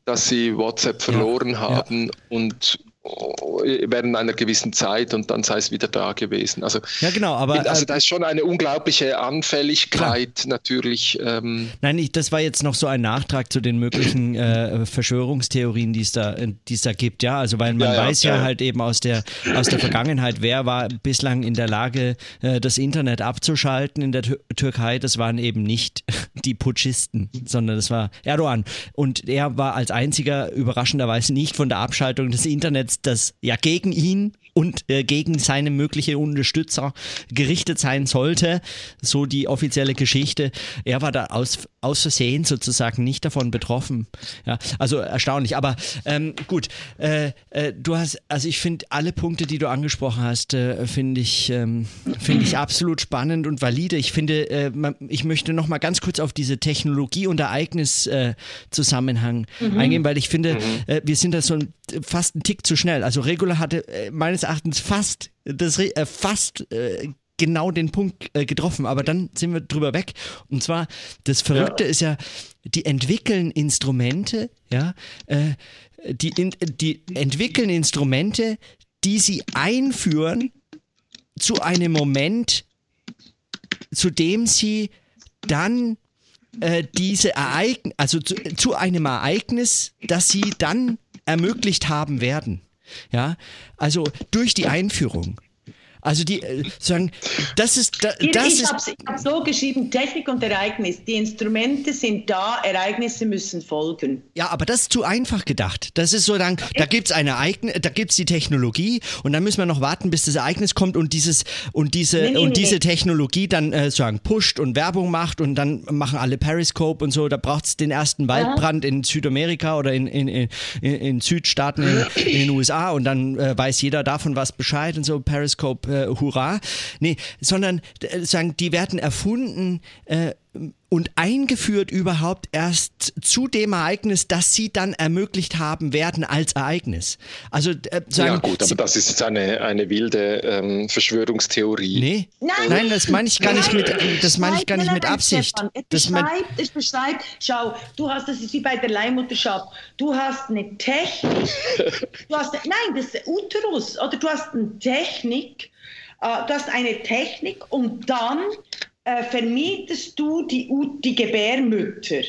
[0.06, 2.12] dass sie WhatsApp verloren ja, haben ja.
[2.30, 6.64] und während einer gewissen Zeit und dann sei es wieder da gewesen.
[6.64, 7.68] Also, ja, genau, aber.
[7.68, 10.48] Also, äh, da ist schon eine unglaubliche Anfälligkeit klar.
[10.48, 11.20] natürlich.
[11.22, 15.92] Ähm Nein, ich, das war jetzt noch so ein Nachtrag zu den möglichen äh, Verschwörungstheorien,
[15.92, 17.40] die es da, die es da gibt, ja.
[17.40, 19.24] Also, weil man ja, weiß ja, ja, halt eben aus der,
[19.54, 24.22] aus der Vergangenheit, wer war bislang in der Lage, äh, das Internet abzuschalten in der
[24.22, 25.00] Tür Türkei.
[25.00, 26.04] Das waren eben nicht
[26.46, 28.64] die Putschisten, sondern das war Erdogan.
[28.94, 33.92] Und er war als einziger überraschenderweise nicht von der Abschaltung des Internets das ja gegen
[33.92, 36.94] ihn und äh, gegen seine mögliche Unterstützer
[37.30, 38.62] gerichtet sein sollte,
[39.02, 40.52] so die offizielle Geschichte.
[40.86, 44.08] Er war da aus, aus Versehen sozusagen nicht davon betroffen.
[44.46, 45.58] Ja, also erstaunlich.
[45.58, 45.76] Aber
[46.06, 46.68] ähm, gut,
[46.98, 51.22] äh, äh, du hast, also ich finde alle Punkte, die du angesprochen hast, äh, finde
[51.22, 51.88] ich, ähm,
[52.20, 53.98] finde ich absolut spannend und valide.
[53.98, 59.48] Ich finde, äh, man, ich möchte noch mal ganz kurz auf diese Technologie- und Ereignis-Zusammenhang
[59.60, 59.78] mhm.
[59.78, 60.60] eingehen, weil ich finde, mhm.
[60.88, 63.04] Äh, wir sind da so ein, fast einen Tick zu schnell.
[63.04, 67.10] Also Regula hatte meines Erachtens fast das äh, fast äh,
[67.46, 70.14] genau den Punkt äh, getroffen, aber dann sind wir drüber weg.
[70.50, 70.88] Und zwar,
[71.24, 71.90] das Verrückte ja.
[71.90, 72.18] ist ja,
[72.64, 74.94] die entwickeln Instrumente, ja,
[75.26, 75.54] äh,
[76.06, 78.58] die, in, die entwickeln Instrumente,
[79.04, 80.52] die sie einführen
[81.38, 82.66] zu einem Moment,
[83.94, 84.90] zu dem sie
[85.42, 85.98] dann
[86.62, 92.62] äh, diese Ereignis, also zu, zu einem Ereignis, das sie dann ermöglicht haben werden.
[93.12, 93.38] Ja,
[93.78, 95.40] also durch die Einführung.
[96.04, 97.12] Also die äh, sagen,
[97.56, 98.78] das ist da, das ich habe
[99.08, 101.04] hab so geschrieben, Technik und Ereignis.
[101.06, 104.22] Die Instrumente sind da, Ereignisse müssen folgen.
[104.36, 105.92] Ja, aber das ist zu einfach gedacht.
[105.94, 109.60] Das ist so dann, da gibt's ein Ereignis, da gibt's die Technologie und dann müssen
[109.60, 112.76] wir noch warten, bis das Ereignis kommt und dieses und diese nee, nee, und diese
[112.76, 112.80] nee.
[112.80, 117.30] Technologie dann äh, sagen pusht und Werbung macht und dann machen alle Periscope und so.
[117.30, 118.90] Da braucht's den ersten Waldbrand ja.
[118.90, 120.50] in Südamerika oder in, in, in,
[120.82, 125.06] in Südstaaten in, in, den USA und dann äh, weiß jeder davon was Bescheid und
[125.06, 126.60] so Periscope äh, Hurra.
[127.00, 130.34] Nee, sondern äh, sagen, die werden erfunden äh,
[130.90, 137.18] und eingeführt überhaupt erst zu dem Ereignis, das sie dann ermöglicht haben werden als Ereignis.
[137.50, 142.00] Also äh, sagen, ja gut, aber das ist jetzt eine, eine wilde ähm, Verschwörungstheorie.
[142.00, 143.92] Nee, nein, nein, das meine ich gar nicht mit,
[144.22, 145.56] das meine ich gar nicht mit Absicht.
[145.90, 150.52] Es beschreibt, es beschreibt, schau, du hast, das ist wie bei der Leihmutterschaft, du hast
[150.52, 151.50] eine Technik,
[152.30, 155.72] du hast, nein, das ist Uterus, oder du hast eine Technik,
[156.24, 158.40] du hast eine Technik und dann
[159.04, 160.72] äh, vermietest du die,
[161.04, 162.22] die Gebärmütter.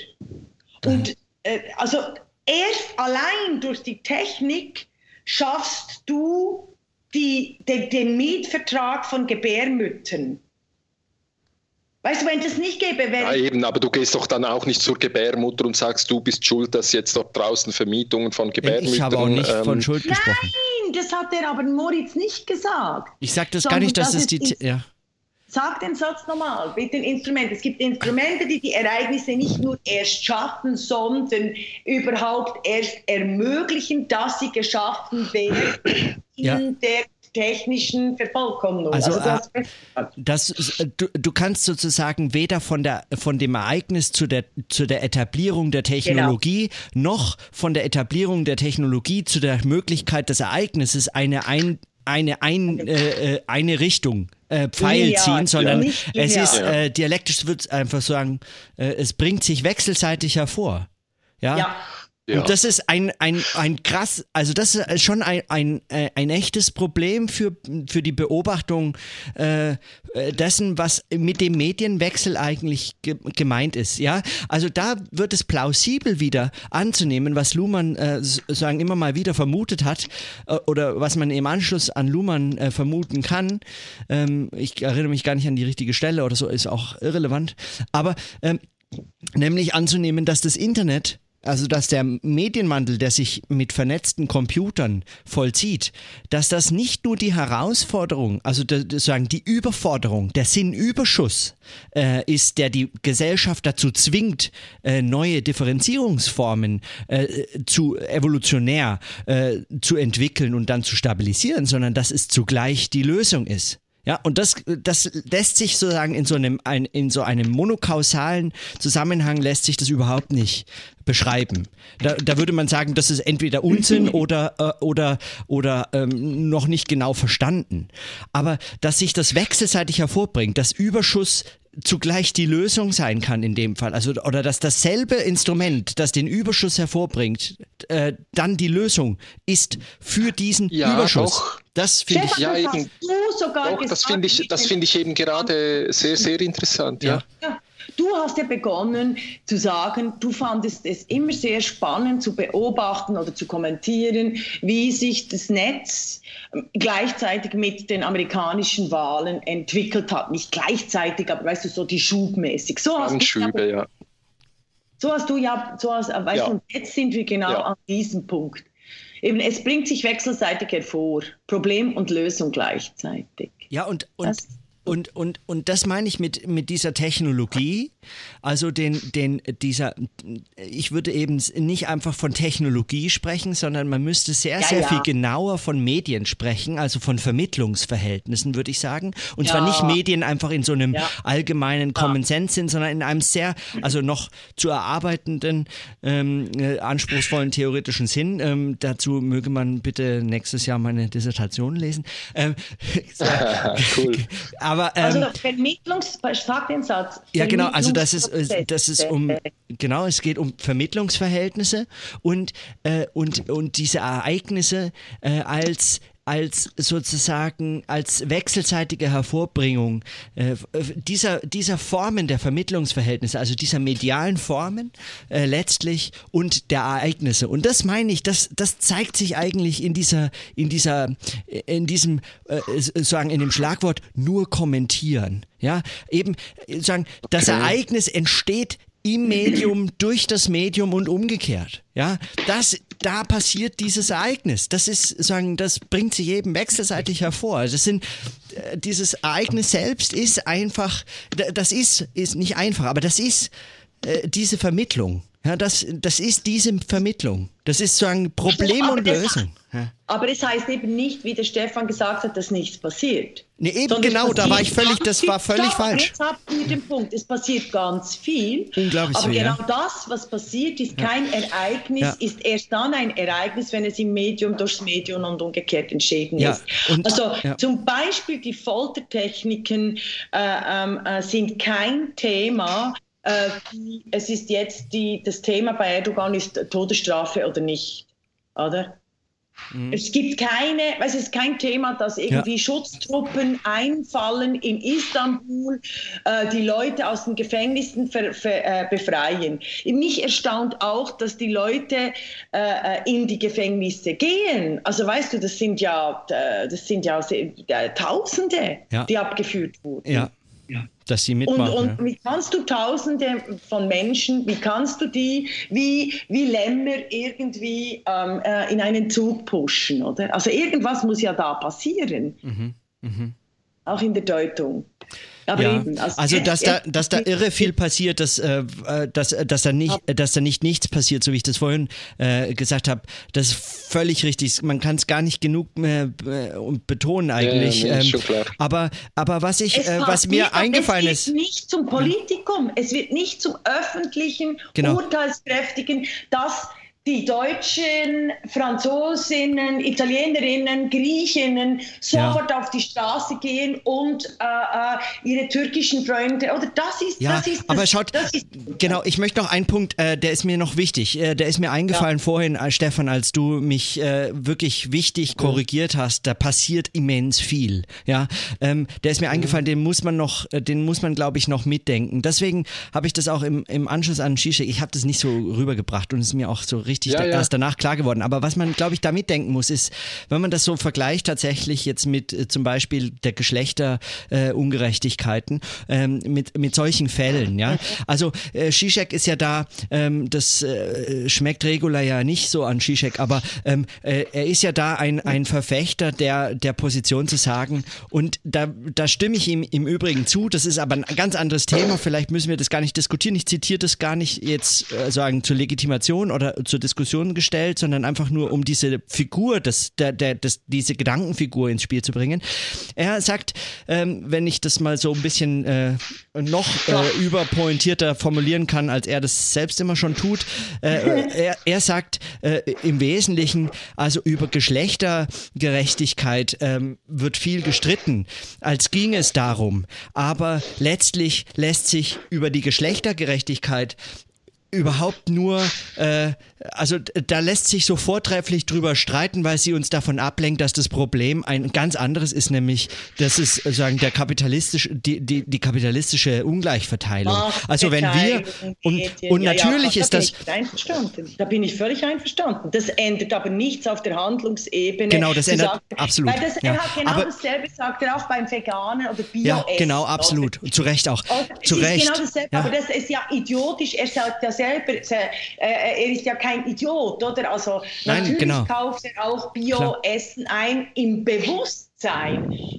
[0.85, 1.99] Und äh, also
[2.47, 4.87] erst allein durch die Technik
[5.25, 6.77] schaffst du
[7.15, 10.41] die, de, den Mietvertrag von Gebärmüttern.
[12.03, 13.25] Weißt du, wenn das nicht gäbe, wäre.
[13.25, 16.45] Ja, eben, aber du gehst doch dann auch nicht zur Gebärmutter und sagst, du bist
[16.45, 18.93] schuld, dass jetzt dort draußen Vermietungen von Gebärmüttern.
[18.93, 20.37] Ich habe auch nicht ähm, von Schuld gesprochen.
[20.43, 23.13] Nein, das hat der aber Moritz nicht gesagt.
[23.21, 24.57] Ich sage das gar nicht, dass das es die.
[24.61, 24.81] Ja.
[25.47, 27.55] Sag den Satz nochmal mit den Instrumenten.
[27.55, 31.55] Es gibt Instrumente, die die Ereignisse nicht nur erst schaffen, sondern
[31.85, 36.59] überhaupt erst ermöglichen, dass sie geschaffen werden ja.
[36.59, 37.05] in der
[37.35, 38.95] technischen Vervollkommnung.
[38.95, 40.55] Also, also das, äh, das,
[40.97, 45.71] du, du, kannst sozusagen weder von, der, von dem Ereignis zu der, zu der Etablierung
[45.71, 47.13] der Technologie genau.
[47.13, 52.87] noch von der Etablierung der Technologie zu der Möglichkeit des Ereignisses eine ein eine, ein,
[52.87, 55.93] äh, äh, eine Richtung äh, Pfeil ja, ziehen, sondern ja.
[56.15, 58.41] es ist äh, dialektisch wird einfach sagen,
[58.77, 60.89] äh, es bringt sich wechselseitig hervor.
[61.41, 61.57] Ja.
[61.57, 61.77] ja.
[62.27, 62.41] Ja.
[62.41, 66.31] Und das ist ein, ein, ein krass, also das ist schon ein, ein, äh, ein
[66.31, 67.55] echtes Problem für,
[67.87, 68.97] für die Beobachtung
[69.35, 69.77] äh,
[70.33, 73.99] dessen, was mit dem Medienwechsel eigentlich ge gemeint ist.
[73.99, 79.35] Ja, also da wird es plausibel wieder anzunehmen, was Luhmann äh, sagen immer mal wieder
[79.35, 80.09] vermutet hat
[80.47, 83.61] äh, oder was man im Anschluss an Luhmann äh, vermuten kann.
[84.09, 87.55] Ähm, ich erinnere mich gar nicht an die richtige Stelle oder so, ist auch irrelevant.
[87.93, 88.61] Aber ähm,
[89.35, 95.93] nämlich anzunehmen, dass das Internet also dass der Medienwandel, der sich mit vernetzten Computern vollzieht,
[96.31, 98.65] dass das nicht nur die Herausforderung, also
[98.99, 101.55] sagen die Überforderung, der Sinnüberschuss
[101.95, 104.51] äh, ist, der die Gesellschaft dazu zwingt,
[104.83, 107.27] äh, neue Differenzierungsformen äh,
[107.67, 113.47] zu evolutionär äh, zu entwickeln und dann zu stabilisieren, sondern dass es zugleich die Lösung
[113.47, 113.81] ist.
[114.07, 118.53] Ja, und das, das lässt sich sozusagen in so einem, ein, in so einem monokausalen
[118.79, 120.67] Zusammenhang lässt sich das überhaupt nicht
[121.05, 121.67] beschreiben.
[121.99, 126.67] Da, da würde man sagen, das ist entweder Unsinn oder, äh, oder, oder ähm, noch
[126.67, 127.89] nicht genau verstanden.
[128.33, 131.45] Aber dass sich das wechselseitig hervorbringt, dass Überschuss
[131.83, 133.95] zugleich die Lösung sein kann in dem Fall.
[133.95, 137.57] Also, oder dass dasselbe Instrument, das den Überschuss hervorbringt,
[137.89, 141.33] äh, dann die Lösung ist für diesen ja, Überschuss.
[141.33, 141.61] Doch.
[141.75, 146.17] Das finde ich, ja, eben, doch, das finde ich, das finde ich eben gerade sehr,
[146.17, 147.03] sehr interessant.
[147.03, 147.23] ja.
[147.43, 147.59] ja.
[147.97, 153.35] Du hast ja begonnen zu sagen, du fandest es immer sehr spannend zu beobachten oder
[153.35, 156.21] zu kommentieren, wie sich das Netz
[156.53, 160.31] ähm, gleichzeitig mit den amerikanischen Wahlen entwickelt hat.
[160.31, 162.79] Nicht gleichzeitig, aber weißt du, so die schubmäßig.
[162.79, 163.87] So hast Schübe, ja.
[164.99, 166.47] So hast du ja, so hast, weißt ja.
[166.47, 167.61] du, und jetzt sind wir genau ja.
[167.61, 168.65] an diesem Punkt.
[169.23, 173.51] Eben, es bringt sich wechselseitig hervor, Problem und Lösung gleichzeitig.
[173.71, 174.49] Ja, und, und das,
[174.85, 177.93] und, und, und das meine ich mit, mit dieser Technologie,
[178.43, 179.95] also den, den, dieser,
[180.57, 184.89] ich würde eben nicht einfach von Technologie sprechen, sondern man müsste sehr, ja, sehr ja.
[184.89, 189.15] viel genauer von Medien sprechen, also von Vermittlungsverhältnissen, würde ich sagen.
[189.37, 189.53] Und ja.
[189.53, 193.55] zwar nicht Medien einfach in so einem allgemeinen Common Sense sind, sondern in einem sehr,
[193.81, 195.67] also noch zu erarbeitenden,
[196.03, 198.41] ähm, äh, anspruchsvollen theoretischen Sinn.
[198.41, 202.05] Ähm, dazu möge man bitte nächstes Jahr meine Dissertation lesen.
[202.35, 202.55] Ähm,
[203.97, 204.17] cool.
[204.59, 207.21] Aber, ähm, also Vermittlungs, sag den Satz.
[207.35, 209.31] Ja, genau, also das ist, äh, das ist um,
[209.69, 211.87] genau, es geht um Vermittlungsverhältnisse
[212.23, 212.53] und,
[212.83, 220.03] äh, und, und diese Ereignisse äh, als als sozusagen als wechselseitige Hervorbringung
[220.35, 220.57] äh,
[220.95, 224.93] dieser, dieser Formen der Vermittlungsverhältnisse, also dieser medialen Formen
[225.29, 227.49] äh, letztlich und der Ereignisse.
[227.49, 231.15] Und das meine ich, das, das zeigt sich eigentlich in dieser, in dieser,
[231.67, 235.45] in diesem, äh, sagen, in dem Schlagwort nur kommentieren.
[235.61, 236.37] Ja, eben
[236.81, 241.85] sagen, das Ereignis entsteht im Medium, durch das Medium und umgekehrt.
[241.95, 244.69] Ja, das, da passiert dieses Ereignis.
[244.69, 247.59] Das ist, sagen, das bringt sich eben wechselseitig hervor.
[247.59, 248.05] Also das sind,
[248.55, 251.05] äh, dieses Ereignis selbst ist einfach,
[251.53, 253.51] das ist, ist nicht einfach, aber das ist
[254.07, 255.23] äh, diese Vermittlung.
[255.45, 257.51] Ja, das, das ist diese Vermittlung.
[257.65, 259.53] Das ist sozusagen Problem und Lösung.
[259.73, 259.93] Ja.
[260.07, 263.45] Aber es heißt eben nicht, wie der Stefan gesagt hat, dass nichts passiert.
[263.59, 266.07] Nee, eben genau, da war ich völlig, das war völlig Stopp, falsch.
[266.09, 267.13] Jetzt habt ihr den Punkt.
[267.13, 268.71] Es passiert ganz viel.
[268.77, 269.65] Unglaublich aber viel, genau ja.
[269.67, 272.17] das, was passiert, ist kein Ereignis, Ja.
[272.21, 276.53] ist erst dann ein Ereignis, wenn es im Medium durchs Medium und umgekehrt entschieden Ja,
[276.53, 276.65] ist.
[276.91, 277.57] und- also ja.
[277.59, 279.99] zum Beispiel die Foltertechniken
[280.33, 280.39] äh,
[280.69, 282.95] ähm, äh, sind kein Thema.
[283.25, 288.07] Äh, die, es ist jetzt die, das Thema bei Erdogan ist Todesstrafe oder nicht,
[288.55, 288.97] oder?
[289.73, 289.93] Mhm.
[289.93, 295.81] Es gibt keine, es ist kein Thema, dass irgendwie Schutztruppen einfallen in Istanbul,
[296.25, 299.61] äh, die Leute aus den Gefängnissen ver, ver, äh, befreien.
[299.85, 302.13] Mich erstaunt auch, dass die Leute
[302.53, 304.81] äh, in die Gefängnisse gehen.
[304.85, 309.05] Also weißt du, das sind ja, äh, das sind ja äh, Tausende, Ja.
[309.05, 310.11] die abgeführt wurden.
[310.11, 310.31] Ja.
[311.07, 311.75] Dass sie Und, mitmachen.
[311.75, 312.05] und ja.
[312.05, 318.41] wie kannst du Tausende von Menschen, wie kannst du die wie, wie Lämmer irgendwie ähm,
[318.45, 320.33] äh, in einen Zug pushen, oder?
[320.35, 322.35] Also irgendwas muss ja da passieren.
[323.85, 324.87] Auch in der Deutung.
[325.47, 329.09] Aber Mhm, Ja, eben, also dass da, dass da irre viel passiert, dass, äh, äh,
[329.13, 331.89] dass, äh, dass, da nicht, dass da nicht nichts passiert, so wie ich das vorhin
[332.19, 333.03] äh, gesagt habe,
[333.33, 334.63] das ist völlig richtig.
[334.63, 336.09] Man kann es gar nicht genug äh, äh,
[336.87, 337.83] betonen eigentlich.
[337.83, 338.45] Ja, ja, nee, ist ähm, schon klar.
[338.59, 341.87] aber, aber was ich, Es äh, was mir aber eingefallen es ist, wird nicht zum
[341.87, 344.95] Politikum, es wird nicht zum öffentlichen, Genau.
[344.97, 346.69] urteilskräftigen, dass
[347.07, 356.07] die Deutschen, Franzosinnen, Italienerinnen, Griechinnen sofort auf die Straße gehen und äh, äh, ihre türkischen
[356.07, 358.47] Freunde, oder das ist, Ja, das ist das, aber schaut, das ist,
[358.79, 361.21] genau, ich möchte noch einen Punkt, äh, der ist mir noch wichtig.
[361.21, 365.97] Äh, der ist mir eingefallen vorhin, äh, Stefan, als du mich äh, wirklich wichtig korrigiert
[365.97, 366.27] hast.
[366.27, 367.83] Da passiert immens viel.
[368.07, 368.29] Ja,
[368.63, 371.67] ähm, der ist mir eingefallen, den muss man noch, den muss man, glaube ich, noch
[371.67, 372.23] mitdenken.
[372.23, 372.65] Deswegen
[372.95, 376.15] habe ich das auch im, im Anschluss an Shisha, ich habe das nicht so rübergebracht
[376.15, 377.33] und es ist mir auch so richtig Ja, da, ja.
[377.33, 378.23] erst danach klar geworden.
[378.23, 379.93] Aber was man, glaube ich, da mitdenken muss, ist,
[380.29, 386.21] wenn man das so vergleicht tatsächlich jetzt mit äh, zum Beispiel der Geschlechterungerechtigkeiten, äh, ähm,
[386.27, 387.79] mit, mit solchen Fällen, ja.
[388.07, 392.81] Also äh, Zizek ist ja da, ähm, das äh, schmeckt Regula ja nicht so an
[392.81, 397.37] Zizek, aber ähm, äh, er ist ja da ein, ein Verfechter der, der Position zu
[397.37, 401.35] sagen und da, da stimme ich ihm im Übrigen zu, das ist aber ein ganz
[401.35, 404.93] anderes Thema, vielleicht müssen wir das gar nicht diskutieren, ich zitiere das gar nicht jetzt
[404.93, 409.95] äh, sagen zur Legitimation oder zur Diskussion gestellt, sondern einfach nur um diese Figur, das,
[409.97, 412.43] der, der, das, diese Gedankenfigur ins Spiel zu bringen.
[412.95, 413.55] Er sagt,
[413.89, 415.95] ähm, wenn ich das mal so ein bisschen äh,
[416.35, 420.47] noch äh, überpointierter formulieren kann, als er das selbst immer schon tut,
[420.83, 428.27] äh, er, er sagt äh, im Wesentlichen, also über Geschlechtergerechtigkeit ähm, wird viel gestritten,
[428.61, 429.87] als ging es darum.
[430.13, 433.97] Aber letztlich lässt sich über die Geschlechtergerechtigkeit
[434.75, 435.63] überhaupt nur,
[435.97, 436.33] äh,
[436.73, 440.89] also da lässt sich so vortrefflich drüber streiten, weil sie uns davon ablenkt, dass das
[440.89, 442.89] Problem ein ganz anderes ist, nämlich
[443.19, 447.35] das ist äh, sagen der kapitalistische, die, die, die kapitalistische Ungleichverteilung.
[447.69, 448.43] also wenn wir
[448.83, 451.37] und, und Ja, ja, natürlich da ist bin das.
[451.37, 452.71] Da bin ich völlig einverstanden.
[452.71, 455.09] Das ändert aber nichts auf der Handlungsebene.
[455.09, 456.73] Genau, das ändert- absolut, Weil das, ja.
[456.73, 460.59] er hat genau Aber- dasselbe sagt er auch beim Veganen oder Bio ja genau absolut
[460.73, 461.23] zu Recht auch
[461.63, 462.07] Es zu ist Recht.
[462.07, 462.59] Genau dasselbe, ja.
[462.61, 463.95] aber das ist ja idiotisch.
[463.95, 465.03] Er sagt ja selber, äh,
[465.59, 467.51] er ist ja kein Idiot, oder?
[467.51, 468.65] Also Nein, natürlich genau.
[468.65, 469.53] kauft er auch.
[469.53, 471.94] Bio-Essen ein im Bewusstsein,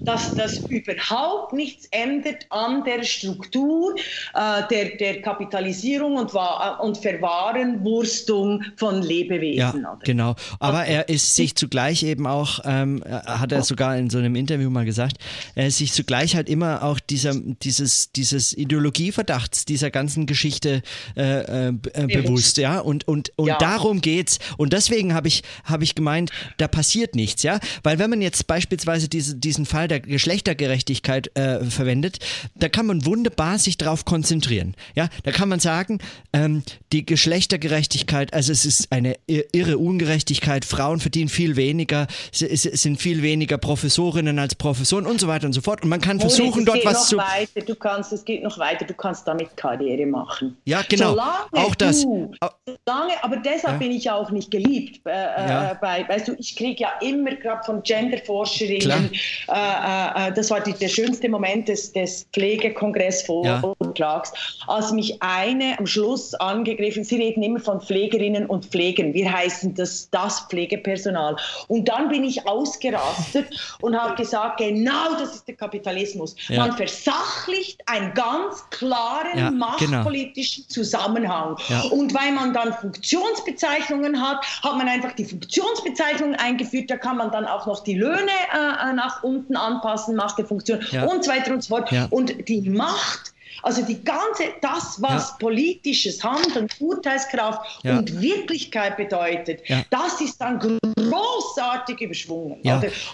[0.01, 3.95] dass das überhaupt nichts ändert an der Struktur
[4.33, 9.79] äh, der, der Kapitalisierung und, Wa- und Verwarenwurstung von Ja, Lebewesen.
[9.85, 9.99] oder?
[10.03, 10.35] genau.
[10.59, 14.69] Aber er ist sich zugleich eben auch, ähm, hat er sogar in so einem Interview
[14.69, 15.17] mal gesagt,
[15.55, 17.33] er ist sich zugleich halt immer auch dieser,
[17.63, 20.81] dieses, dieses Ideologieverdachts dieser ganzen Geschichte
[21.17, 22.79] äh, äh, äh, bewusst, ja.
[22.79, 23.57] Und, und, und Ja.
[23.57, 24.39] darum geht's.
[24.57, 27.59] Und deswegen habe ich, habe ich gemeint, da passiert nichts, ja.
[27.83, 32.19] Weil wenn man jetzt beispielsweise beispielsweise diese, diesen Fall der Geschlechtergerechtigkeit äh, verwendet,
[32.55, 34.75] da kann man wunderbar sich darauf konzentrieren.
[34.95, 35.99] Ja, da kann man sagen,
[36.33, 43.01] ähm, die Geschlechtergerechtigkeit, also es ist eine irre Ungerechtigkeit, Frauen verdienen viel weniger, es sind
[43.01, 45.83] viel weniger Professorinnen als Professoren und so weiter und so fort.
[45.83, 47.17] Und man kann versuchen, oh, dort was zu.
[47.17, 47.61] Weiter.
[47.65, 50.57] Du kannst, es geht noch weiter, du kannst damit Karriere machen.
[50.65, 51.11] Ja, genau.
[51.11, 52.01] Solange auch das.
[52.01, 52.31] Du,
[52.85, 53.79] solange, aber deshalb ja.
[53.79, 55.01] bin ich auch nicht geliebt.
[55.05, 55.77] Äh, äh ja.
[55.79, 60.61] bei, weißt du, ich kriege ja immer gerade von Genderforscherinnen, äh, äh, äh, das war
[60.61, 64.73] die, der schönste Moment des, des Pflegekongressvortrags, ja.
[64.73, 69.75] als mich eine am Schluss angegriffen, sie reden immer von Pflegerinnen und Pflegern, wir heißen
[69.75, 71.35] das, das Pflegepersonal.
[71.67, 73.47] Und dann bin ich ausgerastet
[73.81, 76.35] und habe gesagt, genau das ist der Kapitalismus.
[76.49, 79.51] Man versachlicht einen ganz klaren genau.
[79.51, 80.73] machtpolitischen genau.
[80.73, 81.55] Zusammenhang.
[81.91, 87.31] Und weil man dann Funktionsbezeichnungen hat, hat man einfach die Funktionsbezeichnungen eingeführt, da kann man
[87.31, 88.57] dann auch noch die Löhne äh,
[88.93, 91.05] nach unten anpassen, Macht der Funktion ja.
[91.05, 91.91] und so weiter und so fort.
[91.91, 92.07] Ja.
[92.09, 95.35] Und die Macht also die ganze, das, was ja.
[95.39, 97.97] politisches Handeln, Urteilskraft ja.
[97.97, 99.83] und Wirklichkeit bedeutet, ja.
[99.89, 102.59] das ist dann großartig überschwungen.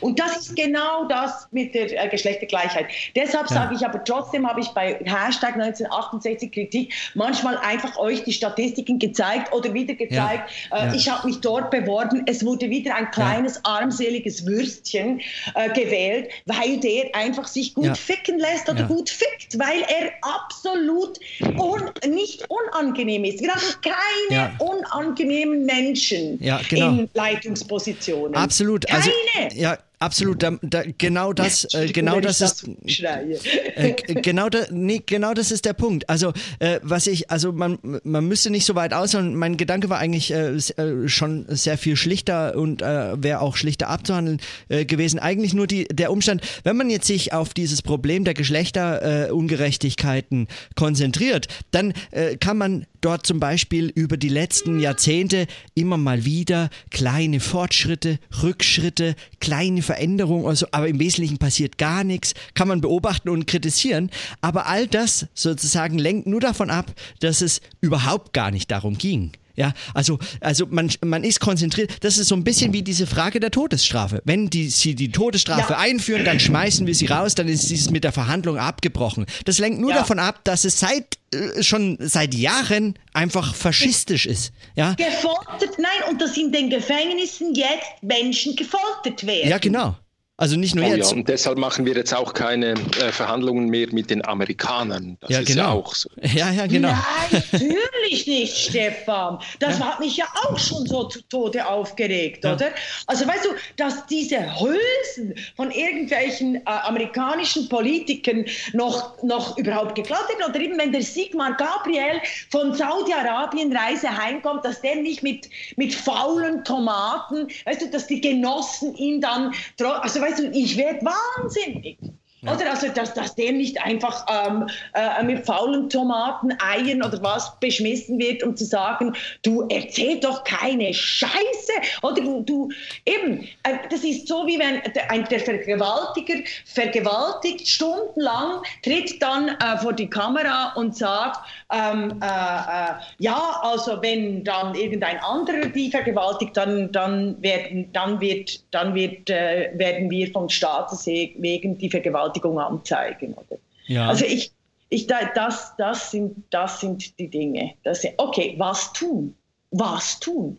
[0.01, 2.87] Und das ist genau das mit der äh, Geschlechtergleichheit.
[3.15, 8.33] Deshalb sage ich aber trotzdem, habe ich bei Hashtag 1968 Kritik manchmal einfach euch die
[8.33, 10.49] Statistiken gezeigt oder wieder gezeigt.
[10.71, 12.23] Äh, ich habe mich dort beworben.
[12.25, 15.21] Es wurde wieder ein kleines armseliges Würstchen
[15.55, 21.19] äh, gewählt, weil der einfach sich gut ficken lässt oder gut fickt, weil er absolut
[21.57, 23.41] un nicht unangenehm ist.
[23.41, 23.95] Wir haben keine
[24.29, 24.51] ja.
[24.59, 26.89] unangenehmen Menschen ja, genau.
[26.89, 28.35] in Leitungspositionen.
[28.35, 28.85] Absolut.
[28.87, 29.03] Keine.
[29.03, 35.03] Also, ja, Absolut, da, da, genau das, äh, genau das ist, äh, genau da, nee,
[35.05, 36.09] genau das ist der Punkt.
[36.09, 39.13] Also äh, was ich, also man, man müsste nicht so weit aus.
[39.13, 43.55] Und mein Gedanke war eigentlich äh, äh schon sehr viel schlichter und äh, wäre auch
[43.55, 45.19] schlichter abzuhandeln äh, gewesen.
[45.19, 51.47] Eigentlich nur die, der Umstand, wenn man jetzt sich auf dieses Problem der Geschlechterungerechtigkeiten konzentriert,
[51.69, 57.39] dann äh, kann man dort zum Beispiel über die letzten Jahrzehnte immer mal wieder kleine
[57.39, 63.47] Fortschritte, Rückschritte, kleine Veränderungen, also, aber im Wesentlichen passiert gar nichts, kann man beobachten und
[63.47, 64.09] kritisieren.
[64.41, 69.31] Aber all das sozusagen lenkt nur davon ab, dass es überhaupt gar nicht darum ging.
[69.55, 71.91] Ja, also, also man, man ist konzentriert.
[72.01, 74.21] Das ist so ein bisschen wie diese Frage der Todesstrafe.
[74.25, 75.79] Wenn die, sie die Todesstrafe ja.
[75.79, 79.25] einführen, dann schmeißen wir sie raus, dann ist dieses mit der Verhandlung abgebrochen.
[79.45, 79.97] Das lenkt nur ja.
[79.97, 84.51] davon ab, dass es seit äh, schon seit Jahren einfach faschistisch ist.
[84.75, 84.95] Ja?
[84.95, 89.49] Gefoltert, nein, und dass in den Gefängnissen jetzt Menschen gefoltert werden.
[89.49, 89.95] Ja, genau.
[90.41, 91.11] Also nicht nur oh, jetzt.
[91.11, 95.15] Ja, und deshalb machen wir jetzt auch keine äh, Verhandlungen mehr mit den Amerikanern.
[95.21, 95.61] Das ja, ist genau.
[95.61, 96.09] ja auch so.
[96.33, 96.87] Ja, ja, genau.
[96.87, 99.37] Nein, natürlich nicht, Stefan.
[99.59, 99.85] Das ja.
[99.85, 102.55] hat mich ja auch schon so zu Tode aufgeregt, ja.
[102.55, 102.71] oder?
[103.05, 110.27] Also weißt du, dass diese Hülsen von irgendwelchen äh, amerikanischen Politikern noch, noch überhaupt geglaubt
[110.29, 112.19] werden, oder eben wenn der Sigmar Gabriel
[112.49, 118.19] von Saudi-Arabien Reise heimkommt, dass der nicht mit, mit faulen Tomaten, weißt du, dass die
[118.19, 121.97] Genossen ihn dann, also weißt weißt du, ich werde wahnsinnig.
[122.43, 122.55] Ja.
[122.55, 127.59] Oder also, dass, dass der nicht einfach ähm, äh, mit faulen Tomaten, Eiern oder was
[127.59, 129.13] beschmissen wird, um zu sagen,
[129.43, 131.73] du erzähl doch keine Scheiße.
[132.01, 132.69] Oder du, du
[133.05, 139.77] eben, äh, das ist so wie wenn der, der Vergewaltiger vergewaltigt stundenlang, tritt dann äh,
[139.77, 145.91] vor die Kamera und sagt, ähm, äh, äh, ja, also wenn dann irgendein anderer die
[145.91, 151.89] vergewaltigt, dann, dann, werden, dann, wird, dann wird, äh, werden wir vom Staates wegen die
[151.89, 153.33] Vergewaltigung Vergewaltigung anzeigen.
[153.33, 153.59] Oder?
[153.87, 154.07] Ja.
[154.07, 154.51] Also ich,
[154.89, 157.73] ich, das, das, sind, das sind die Dinge.
[157.83, 159.35] Das, okay, was tun?
[159.71, 160.57] Was tun?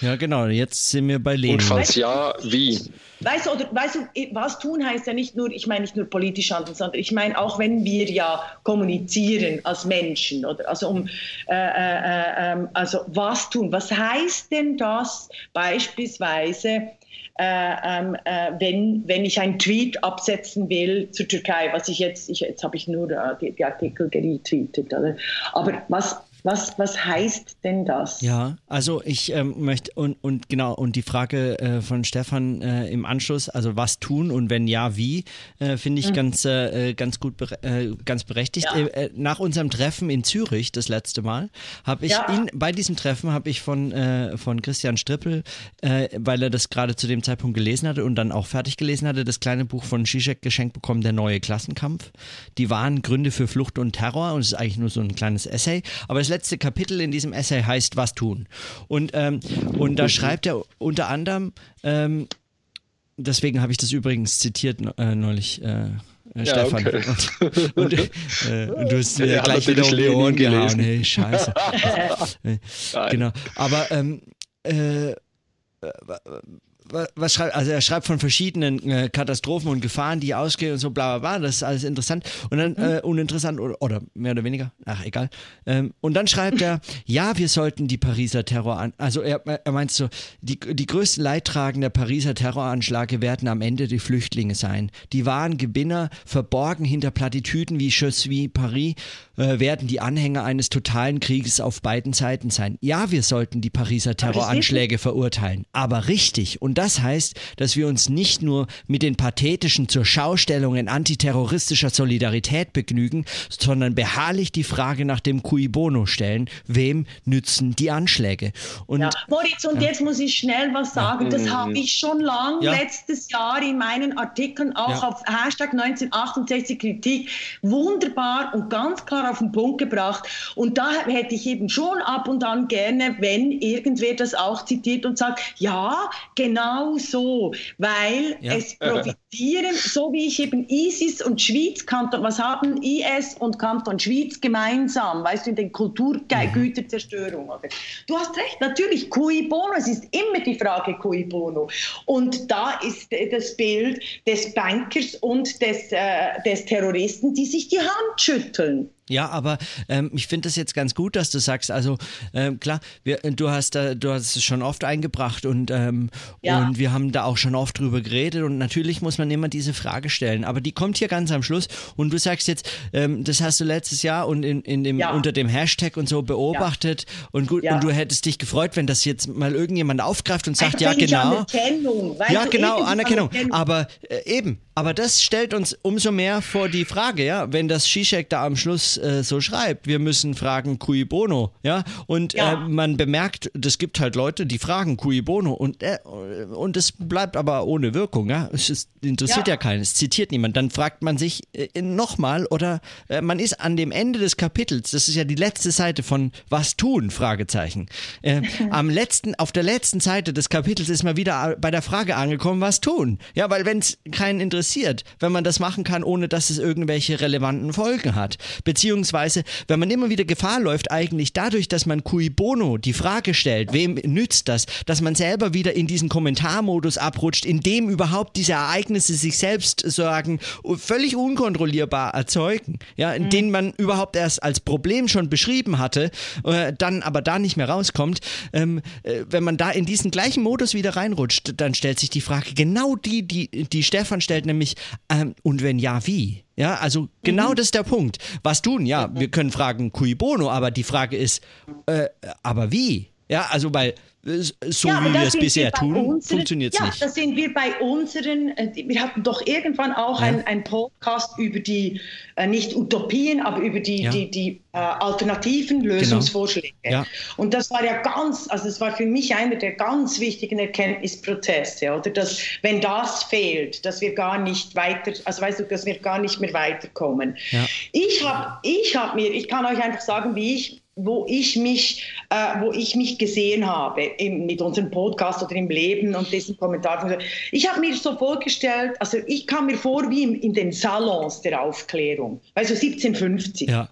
[0.00, 0.46] Ja, genau.
[0.46, 1.56] Jetzt sind wir bei Lenin.
[1.56, 2.80] Und falls ja, wie?
[3.20, 4.00] Weißt du, oder, weißt du,
[4.32, 7.38] was tun heißt ja nicht nur, ich meine nicht nur politisch handeln, sondern ich meine
[7.38, 11.06] auch, wenn wir ja kommunizieren als Menschen oder also um,
[11.48, 13.70] äh, äh, äh, ähm, also was tun?
[13.72, 16.88] Was heißt denn das beispielsweise?
[17.38, 22.28] Äh, ähm, äh, wenn, wenn ich einen Tweet absetzen will zur Türkei, was ich jetzt,
[22.28, 24.92] ich, jetzt habe ich nur äh, die, die, Artikel geretweetet,
[25.52, 28.20] aber was, was, was heißt denn das?
[28.20, 32.88] Ja, also ich ähm, möchte und, und genau und die Frage äh, von Stefan äh,
[32.88, 35.24] im Anschluss, also was tun und wenn ja, wie,
[35.58, 36.14] äh, finde ich mhm.
[36.14, 38.68] ganz, äh, ganz gut äh, ganz berechtigt.
[38.74, 38.86] Ja.
[38.86, 41.50] Äh, nach unserem Treffen in Zürich das letzte Mal
[41.84, 42.32] habe ich ja.
[42.32, 43.92] ihn bei diesem Treffen habe ich von,
[44.36, 45.42] von Christian Strippel,
[45.82, 49.24] weil er das gerade zu dem Zeitpunkt gelesen hatte und dann auch fertig gelesen hatte,
[49.24, 52.10] das kleine Buch von Zizek geschenkt bekommen, der neue Klassenkampf.
[52.58, 55.46] Die wahren Gründe für Flucht und Terror und es ist eigentlich nur so ein kleines
[55.46, 58.48] Essay, aber es letzte Kapitel in diesem Essay heißt Was tun.
[58.88, 59.40] Und, ähm,
[59.78, 61.52] und da schreibt er unter anderem,
[61.82, 62.28] ähm,
[63.18, 65.62] deswegen habe ich das übrigens zitiert äh, neulich.
[65.62, 65.88] Äh,
[66.34, 66.86] äh, ja, Stefan.
[66.86, 67.02] Okay.
[67.74, 70.78] Und, und, äh, und, du hast mir ja, gleich wieder um die Ohren gehauen.
[70.78, 71.52] Hey, scheiße.
[73.10, 73.32] genau.
[73.56, 74.22] Aber ähm,
[74.62, 75.14] äh,
[77.14, 80.90] was schreibt, also er schreibt von verschiedenen äh, Katastrophen und Gefahren, die ausgehen und so,
[80.90, 82.82] bla bla bla, das ist alles interessant und dann mhm.
[82.82, 85.30] äh, uninteressant oder, oder, mehr oder weniger, ach egal.
[85.66, 89.72] Ähm, und dann schreibt er, ja, wir sollten die Pariser Terror an, also er, er
[89.72, 90.08] meint so,
[90.40, 94.90] die, die größten Leidtragenden der Pariser Terroranschläge werden am Ende die Flüchtlinge sein.
[95.12, 98.94] Die wahren Gewinner, verborgen hinter Plattitüden wie Je suis Paris,
[99.40, 102.76] äh, werden die Anhänger eines totalen Krieges auf beiden Seiten sein.
[102.82, 108.10] Ja, wir sollten die Pariser Terroranschläge verurteilen, aber richtig und das heißt, dass wir uns
[108.10, 115.42] nicht nur mit den pathetischen Zurschaustellungen antiterroristischer Solidarität begnügen, sondern beharrlich die Frage nach dem
[115.42, 118.52] Cui Bono stellen, wem nützen die Anschläge?
[118.86, 119.10] Und, ja.
[119.28, 119.88] Moritz, und ja.
[119.88, 121.50] jetzt muss ich schnell was sagen, das mhm.
[121.50, 122.72] habe ich schon lang ja.
[122.72, 127.30] letztes Jahr in meinen Artikeln auch auf Hashtag 1968 Kritik
[127.62, 130.28] wunderbar und ganz klar auf den Punkt gebracht.
[130.56, 135.06] Und da hätte ich eben schon ab und an gerne, wenn irgendwer das auch zitiert
[135.06, 138.54] und sagt, ja, genau so, weil ja.
[138.54, 143.98] es profitieren, so wie ich eben ISIS und Schweiz, Kanton, was haben IS und Kanton
[143.98, 147.48] Schweiz gemeinsam, weißt du, in den Kulturgüterzerstörung.
[147.48, 147.68] Oder?
[148.06, 151.68] Du hast recht, natürlich, cui bono, es ist immer die Frage cui bono.
[152.06, 157.78] Und da ist das Bild des Bankers und des, äh, des Terroristen, die sich die
[157.78, 158.90] Hand schütteln.
[159.10, 159.58] Ja, aber
[159.88, 161.98] ähm, ich finde es jetzt ganz gut, dass du sagst, also
[162.32, 166.10] ähm, klar, wir, du hast da, du hast es schon oft eingebracht und, ähm,
[166.42, 166.58] ja.
[166.60, 169.74] und wir haben da auch schon oft drüber geredet und natürlich muss man immer diese
[169.74, 171.66] Frage stellen, aber die kommt hier ganz am Schluss
[171.96, 175.10] und du sagst jetzt, ähm, das hast du letztes Jahr und in, in dem, ja.
[175.10, 177.28] unter dem Hashtag und so beobachtet ja.
[177.32, 180.80] und gut, und du hättest dich gefreut, wenn das jetzt mal irgendjemand aufgreift und sagt,
[180.80, 181.20] ja genau.
[181.20, 183.28] Anerkennung, ja, genau, Anerkennung.
[183.30, 183.52] Anerkennung.
[183.52, 187.88] Aber äh, eben, aber das stellt uns umso mehr vor die Frage, ja, wenn das
[187.88, 192.52] Shishak da am Schluss äh, so schreibt, wir müssen fragen cui bono, ja, und ja.
[192.52, 195.98] Äh, man bemerkt, es gibt halt Leute, die fragen cui bono und äh,
[196.54, 199.54] und es bleibt aber ohne Wirkung, ja, es ist, interessiert ja.
[199.54, 203.60] ja keinen, es zitiert niemand, dann fragt man sich äh, nochmal oder äh, man ist
[203.60, 207.88] an dem Ende des Kapitels, das ist ja die letzte Seite von was tun, Fragezeichen,
[208.22, 212.16] äh, am letzten, auf der letzten Seite des Kapitels ist man wieder bei der Frage
[212.16, 216.04] angekommen, was tun, ja, weil wenn es keinen interessiert interessiert, wenn man das machen kann,
[216.04, 218.36] ohne dass es irgendwelche relevanten Folgen hat.
[218.64, 218.89] Beziehungsweise,
[219.68, 223.72] wenn man immer wieder Gefahr läuft, eigentlich dadurch, dass man cui bono die Frage stellt,
[223.72, 228.52] wem nützt das, dass man selber wieder in diesen Kommentarmodus abrutscht, in dem überhaupt diese
[228.52, 230.38] Ereignisse sich selbst sagen,
[230.76, 233.30] völlig unkontrollierbar erzeugen, ja, in mhm.
[233.30, 236.10] denen man überhaupt erst als Problem schon beschrieben hatte,
[236.44, 238.20] äh, dann aber da nicht mehr rauskommt.
[238.52, 242.20] Ähm, äh, wenn man da in diesen gleichen Modus wieder reinrutscht, dann stellt sich die
[242.20, 244.74] Frage, genau die, die, die Stefan stellt, nämlich nämlich,
[245.08, 246.44] ähm, und wenn ja, wie?
[246.60, 247.54] Ja, also genau mhm.
[247.54, 248.18] das ist der Punkt.
[248.42, 248.84] Was tun?
[248.84, 251.42] Ja, wir können fragen cui bono, aber die Frage ist,
[251.86, 252.04] äh,
[252.42, 253.08] aber wie?
[253.30, 257.00] Ja, also weil so ja, wie wir es bisher tun, funktioniert es ja, nicht.
[257.00, 260.42] Ja, da sind wir bei unseren, äh, wir hatten doch irgendwann auch ja.
[260.44, 261.98] einen Podcast über die,
[262.36, 264.10] äh, nicht Utopien, aber über die, ja.
[264.10, 265.94] die, die äh, alternativen genau.
[265.94, 266.74] Lösungsvorschläge.
[266.82, 267.04] Genau.
[267.38, 271.90] Und das war ja ganz, also es war für mich einer der ganz wichtigen Erkenntnisprozesse,
[271.90, 272.10] oder?
[272.10, 276.18] Dass, wenn das fehlt, dass wir gar nicht weiter, also weißt du, dass wir gar
[276.18, 277.38] nicht mehr weiterkommen.
[277.92, 282.04] Ich habe ich hab mir, ich kann euch einfach sagen, wie ich wo ich mich,
[282.30, 286.56] äh, wo ich mich gesehen habe im, mit unserem Podcast oder im Leben und diesen
[286.56, 287.18] Kommentaren.
[287.52, 291.42] Ich habe mir so vorgestellt, also ich kam mir vor wie in, in den Salons
[291.42, 293.68] der Aufklärung, also 1750.
[293.68, 293.88] Ja.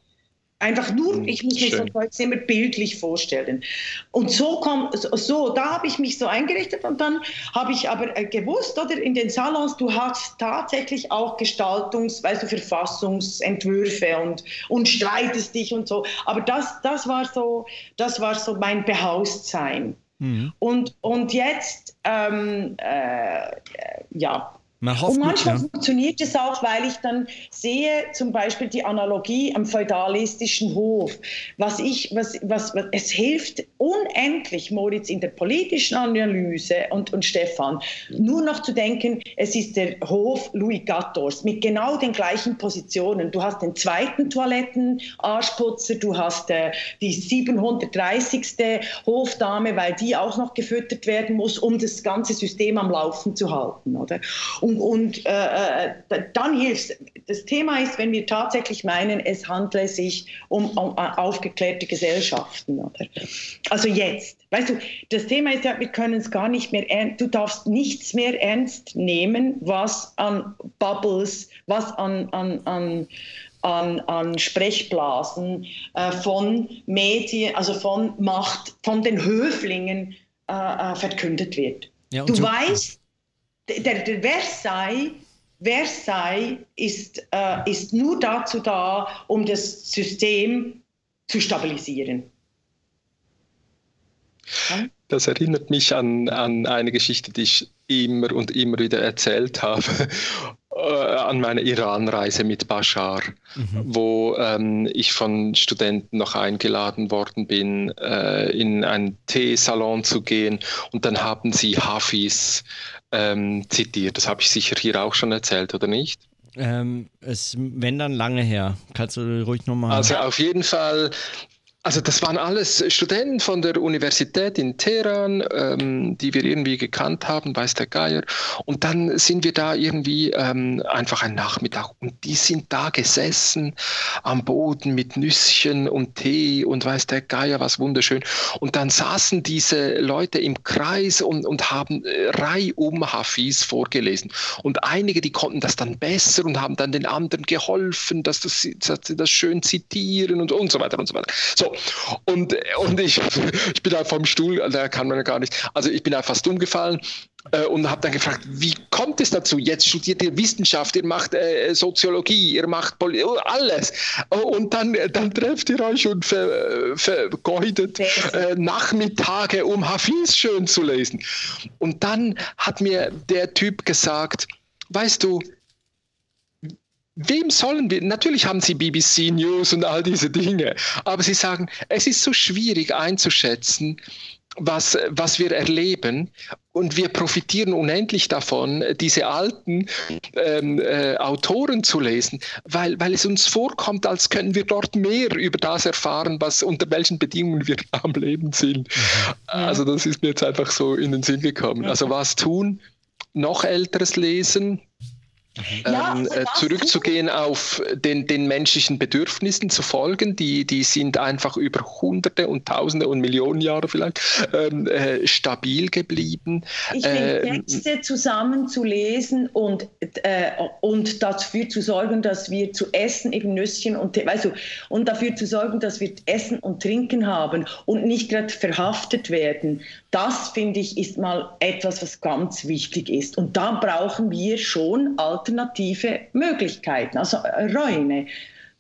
[0.61, 1.87] Einfach nur, hm, ich muss mir Schön.
[1.87, 3.63] so Zeugs immer bildlich vorstellen.
[4.11, 7.21] Und so kommt, so, da habe ich mich so eingerichtet und dann
[7.55, 12.43] habe ich aber äh, gewusst, oder in den Salons, du hast tatsächlich auch Gestaltungs-, weißt
[12.43, 16.05] du, Verfassungsentwürfe und, und streitest dich und so.
[16.27, 17.67] Aber das, das war so,
[17.97, 19.97] das war so mein Behaustsein.
[20.19, 20.53] Mhm.
[20.59, 23.53] Und, und jetzt, ähm, äh,
[24.11, 25.61] ja, man hofft und manchmal ja.
[25.61, 31.19] funktioniert es auch, weil ich dann sehe zum Beispiel die Analogie am feudalistischen Hof.
[31.57, 37.25] Was ich, was, was, was, es hilft unendlich, Moritz, in der politischen Analyse und, und
[37.25, 37.81] Stefan,
[38.11, 43.33] nur noch zu denken, es ist der Hof Louis XIV mit genau den gleichen Positionen.
[43.33, 48.47] Du hast den zweiten Toilettenarschputzer, du hast äh, die 730.
[49.07, 53.51] Hofdame, weil die auch noch gefüttert werden muss, um das ganze System am Laufen zu
[53.51, 53.97] halten.
[53.97, 54.21] Oder?
[54.61, 55.95] Und, und äh, äh
[56.35, 56.93] dann hilft
[57.27, 62.79] Das Thema ist, wenn wir tatsächlich meinen, es handle sich um, um aufgeklärte Gesellschaften.
[62.79, 63.07] Oder?
[63.71, 64.39] Also jetzt.
[64.51, 64.79] Weißt du,
[65.11, 66.87] das Thema ist ja, wir können es gar nicht mehr,
[67.17, 73.09] du darfst nichts mehr ernst nehmen, was an Bubbles, was an, an, an
[73.63, 80.15] an, an Sprechblasen äh, von Medien, also von Macht, von den Höflingen
[80.49, 81.91] äh, äh verkündet wird.
[82.13, 82.98] Ja, du weißt,
[83.69, 85.13] der, der Versailles,
[85.63, 90.83] Versailles ist, äh, ist nur dazu da, um das System
[91.27, 92.25] zu stabilisieren.
[95.09, 99.83] Das erinnert mich an, an eine Geschichte, die ich immer und immer wieder erzählt habe
[100.75, 103.23] äh, an meiner Iran-Reise mit Bashar,
[103.55, 103.85] mhm.
[103.85, 110.61] wo ähm, ich von Studenten noch eingeladen worden bin, äh, in einen Teesalon zu gehen
[110.93, 112.65] und dann haben sie Hafiz
[113.13, 114.17] ähm, zitiert.
[114.17, 116.21] Das habe ich sicher hier auch schon erzählt, oder nicht?
[116.57, 118.77] Ähm, es, wenn dann lange her.
[118.95, 119.93] Kannst du ruhig nochmal.
[119.93, 121.11] Also auf jeden Fall
[121.85, 127.29] also das waren alles Studenten von der Universität in Teheran, ähm, die wir irgendwie gekannt
[127.29, 128.25] haben, weiß der Geier.
[128.67, 133.77] Und dann sind wir da irgendwie ähm, einfach ein Nachmittag und die sind da gesessen
[134.25, 138.25] am Boden mit Nüsschen und Tee und weiß der Geier, was wunderschön.
[138.59, 144.33] Und dann saßen diese Leute im Kreis und, und haben äh, reihum Hafiz vorgelesen.
[144.65, 148.67] Und einige, die konnten das dann besser und haben dann den anderen geholfen, dass, das,
[148.79, 151.33] dass sie das schön zitieren und, und so weiter und so weiter.
[151.57, 151.73] So,
[152.25, 153.21] und, und ich,
[153.75, 155.71] ich bin da vom Stuhl, da kann man ja gar nicht.
[155.75, 157.01] Also ich bin da fast umgefallen
[157.53, 159.59] äh, und habe dann gefragt, wie kommt es dazu?
[159.59, 163.93] Jetzt studiert ihr Wissenschaft, ihr macht äh, Soziologie, ihr macht Poli oh, alles.
[164.31, 170.83] Und dann, dann trefft ihr euch und ver, vergeudet äh, Nachmittage, um Hafiz schön zu
[170.83, 171.23] lesen.
[171.79, 174.49] Und dann hat mir der Typ gesagt,
[174.91, 175.41] weißt du,
[177.21, 178.01] Wem sollen wir?
[178.01, 182.33] Natürlich haben sie BBC News und all diese Dinge, aber sie sagen, es ist so
[182.33, 184.01] schwierig einzuschätzen,
[184.57, 186.31] was, was wir erleben.
[186.73, 189.87] Und wir profitieren unendlich davon, diese alten
[190.37, 195.35] ähm, äh, Autoren zu lesen, weil, weil es uns vorkommt, als können wir dort mehr
[195.35, 198.89] über das erfahren, was unter welchen Bedingungen wir am Leben sind.
[198.89, 199.35] Mhm.
[199.47, 201.85] Also das ist mir jetzt einfach so in den Sinn gekommen.
[201.85, 202.81] Also was tun?
[203.35, 204.81] Noch älteres Lesen,
[205.85, 211.57] ja, ähm, äh, zurückzugehen auf den, den menschlichen Bedürfnissen zu folgen, die, die sind einfach
[211.57, 214.21] über Hunderte und Tausende und Millionen Jahre vielleicht
[214.53, 216.65] ähm, äh, stabil geblieben.
[216.95, 223.33] Ich finde, ähm, Texte zusammenzulesen und, äh, und dafür zu sorgen, dass wir zu essen
[223.33, 224.53] eben Nüsschen und weißt du,
[224.89, 229.83] und dafür zu sorgen, dass wir Essen und Trinken haben und nicht gerade verhaftet werden.
[230.11, 233.37] Das finde ich ist mal etwas, was ganz wichtig ist.
[233.37, 238.27] Und da brauchen wir schon alternative Möglichkeiten, also äh, Räume.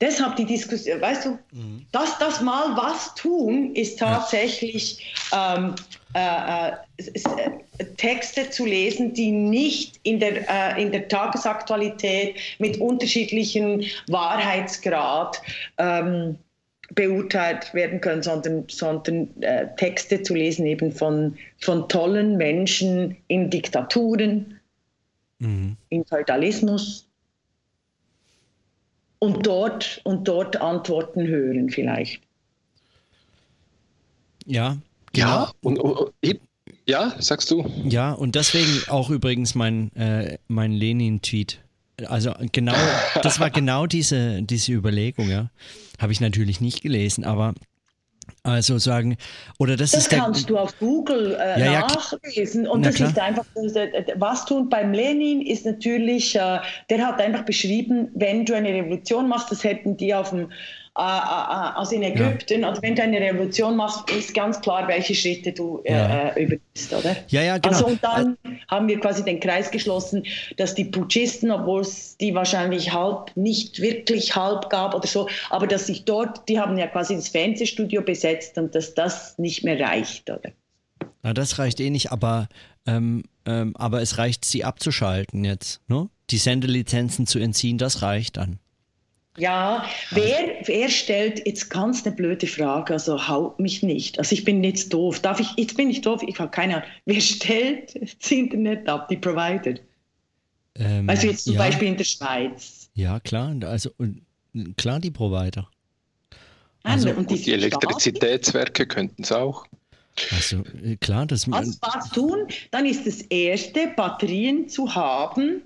[0.01, 1.85] Deshalb die Diskussion, weißt du, mhm.
[1.91, 5.75] dass das mal was tun, ist tatsächlich ähm,
[6.15, 13.85] äh, äh, Texte zu lesen, die nicht in der, äh, in der Tagesaktualität mit unterschiedlichen
[14.07, 15.43] Wahrheitsgrad
[15.79, 16.39] ähm,
[16.95, 23.51] beurteilt werden können, sondern, sondern äh, Texte zu lesen eben von, von tollen Menschen in
[23.51, 24.59] Diktaturen,
[25.39, 25.77] mhm.
[25.91, 27.07] im Feudalismus
[29.19, 32.23] und dort, und dort Antworten hören vielleicht.
[34.47, 34.79] Ja,
[35.13, 35.27] genau.
[35.27, 36.13] Ja, und, und,
[36.87, 37.67] ja, sagst du?
[37.85, 41.61] Ja, und deswegen auch übrigens mein, äh, mein Lenin-Tweet
[42.07, 42.75] also genau,
[43.23, 45.51] das war genau diese, diese Überlegung, ja.
[45.99, 47.55] Habe ich natürlich nicht gelesen, aber
[48.45, 49.17] also sagen,
[49.59, 52.67] oder das, das ist der, kannst du auf Google äh, ja, nachlesen.
[52.67, 53.11] Und das klar.
[53.11, 53.45] ist einfach,
[54.17, 56.59] was tun beim Lenin ist natürlich, äh,
[56.89, 60.51] der hat einfach beschrieben, wenn du eine Revolution machst, das hätten die auf dem
[60.99, 62.69] äh, äh, also in Ägypten, ja.
[62.69, 66.29] also wenn du eine Revolution machst, ist ganz klar, welche Schritte du äh, ja.
[66.31, 67.15] äh, übernimmst, oder?
[67.29, 67.75] Ja, ja, genau.
[67.75, 70.25] Also und dann haben wir quasi den Kreis geschlossen,
[70.57, 75.69] dass die Putschisten, obwohl es die wahrscheinlich halb, nicht wirklich halb gab oder so, aber
[75.69, 79.79] dass sich dort, die haben ja quasi das Fernsehstudio besetzt und dass das nicht mehr
[79.79, 80.51] reicht, oder?
[81.23, 82.49] Na, das reicht eh nicht, aber,
[82.87, 86.09] ähm, ähm, aber es reicht, sie abzuschalten jetzt, ne?
[86.31, 88.59] Die Sendelizenzen zu entziehen, das reicht dann.
[89.39, 94.19] Ja, wer, wer stellt jetzt ganz eine blöde Frage, also haut mich nicht.
[94.19, 95.21] Also ich bin jetzt doof.
[95.21, 96.89] Darf ich, jetzt bin ich doof, ich habe keine Ahnung.
[97.05, 99.75] Wer stellt das Internet ab, die Provider?
[100.75, 101.61] Ähm, also jetzt zum ja.
[101.61, 102.91] Beispiel in der Schweiz.
[102.95, 103.91] Ja, klar, also
[104.77, 105.69] klar die Provider.
[106.83, 109.67] Ah, also, und die, die Elektrizitätswerke könnten es auch.
[110.33, 112.49] Also äh, klar, das Was, was tun?
[112.71, 115.63] Dann ist das erste, Batterien zu haben,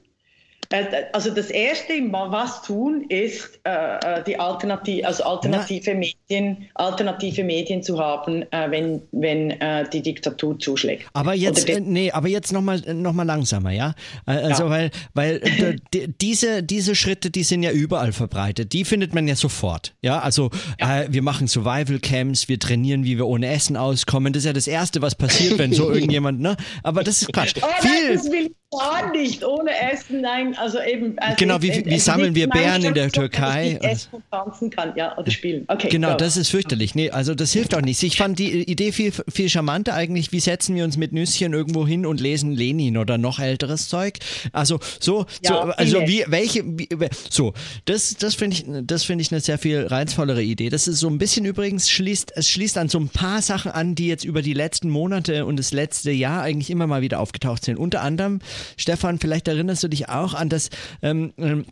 [1.12, 5.94] also das erste, was tun, ist äh, äh die Alternative, also alternative.
[5.94, 11.06] Medien, alternative Medien zu haben, äh, wenn, wenn äh, die Diktatur zuschlägt.
[11.12, 13.94] Aber jetzt, äh, nee, aber jetzt nochmal noch mal langsamer, ja?
[14.26, 14.70] Also ja.
[14.70, 15.40] weil, weil
[16.20, 18.72] diese, diese Schritte, die sind ja überall verbreitet.
[18.72, 19.94] Die findet man ja sofort.
[20.02, 20.50] Ja, also
[20.80, 21.04] ja.
[21.08, 24.32] wir machen Survival Camps, wir trainieren, wie wir ohne Essen auskommen.
[24.32, 26.56] Das ist ja das Erste, was passiert, wenn so irgendjemand, ne?
[26.82, 27.54] Aber das ist Quatsch.
[27.60, 31.18] Oh, nein, das will ich gar nicht, ohne Essen, nein, also eben.
[31.18, 33.78] Also genau, wie, wie sammeln wir Bären in der Türkei?
[33.82, 35.64] Essen und tanzen kann, ja, oder spielen.
[35.68, 36.16] Okay, genau, go.
[36.16, 36.94] das ist fürchterlich.
[36.94, 38.02] Nee, also das hilft auch nicht.
[38.02, 41.86] Ich fand die Idee viel, viel charmanter eigentlich, wie setzen wir uns mit Nüsschen irgendwo
[41.86, 44.18] hin und lesen Lenin oder noch älteres Zeug.
[44.52, 46.88] Also so, ja, so also wie, welche, wie,
[47.30, 47.52] so,
[47.84, 50.70] das, das finde ich, das finde ich eine sehr viel reizvollere Idee.
[50.70, 53.94] Das ist so ein bisschen übrigens schließt, es schließt an so ein paar Sachen an,
[53.94, 57.64] die jetzt über die letzten Monate und das letzte Jahr eigentlich immer mal wieder aufgetaucht
[57.64, 57.78] sind.
[57.78, 58.40] Unter anderem
[58.76, 60.70] Stefan, vielleicht erinnerst du dich auch an das
[61.02, 61.66] ähm, ähm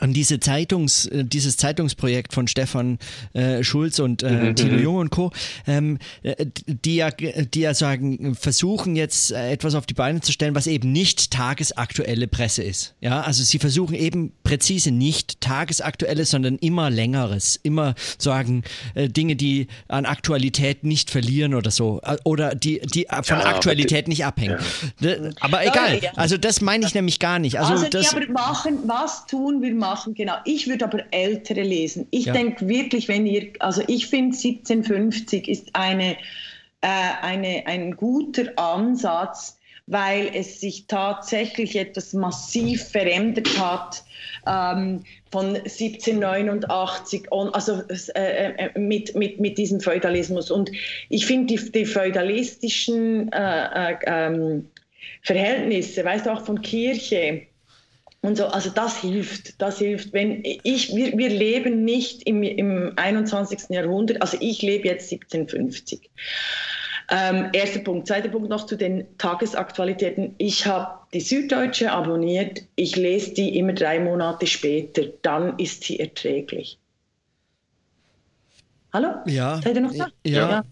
[0.00, 2.98] an diese Zeitungs, äh, dieses Zeitungsprojekt von Stefan
[3.32, 4.82] äh, Schulz und äh, mhm, Tilo mhm.
[4.82, 5.32] Jung und Co.,
[5.66, 10.32] ähm, äh, die ja, die ja sagen, versuchen jetzt äh, etwas auf die Beine zu
[10.32, 12.94] stellen, was eben nicht tagesaktuelle Presse ist.
[13.00, 18.62] Ja, also sie versuchen eben präzise nicht tagesaktuelles, sondern immer längeres, immer sagen
[18.94, 24.08] äh, Dinge, die an Aktualität nicht verlieren oder so, oder die, die von ja, Aktualität
[24.08, 24.58] nicht abhängen.
[25.00, 25.16] Ja.
[25.40, 27.58] Aber egal, also das meine ich nämlich gar nicht.
[27.58, 30.34] Also, also das, aber machen, was tun wir machen, genau.
[30.44, 32.06] Ich würde aber ältere lesen.
[32.10, 32.32] Ich ja.
[32.32, 36.16] denke wirklich, wenn ihr, also ich finde 1750 ist eine,
[36.80, 36.88] äh,
[37.22, 44.02] eine, ein guter Ansatz, weil es sich tatsächlich etwas massiv verändert hat
[44.46, 47.82] ähm, von 1789, on, also
[48.14, 50.50] äh, äh, mit, mit, mit diesem Feudalismus.
[50.50, 50.70] Und
[51.08, 54.68] ich finde die, die feudalistischen äh, äh ähm,
[55.22, 57.42] Verhältnisse, weißt du, auch von Kirche,
[58.26, 60.12] und so, also das hilft, das hilft.
[60.12, 63.70] Wenn ich, wir, wir leben nicht im, im 21.
[63.70, 66.10] Jahrhundert, also ich lebe jetzt 1750.
[67.08, 68.08] Ähm, erster Punkt.
[68.08, 70.34] Zweiter Punkt noch zu den Tagesaktualitäten.
[70.38, 72.62] Ich habe die Süddeutsche abonniert.
[72.74, 75.02] Ich lese die immer drei Monate später.
[75.22, 76.78] Dann ist sie erträglich.
[78.92, 79.14] Hallo?
[79.26, 79.60] Ja.
[79.62, 80.08] Seid ihr noch da?
[80.24, 80.50] ja.
[80.50, 80.64] ja.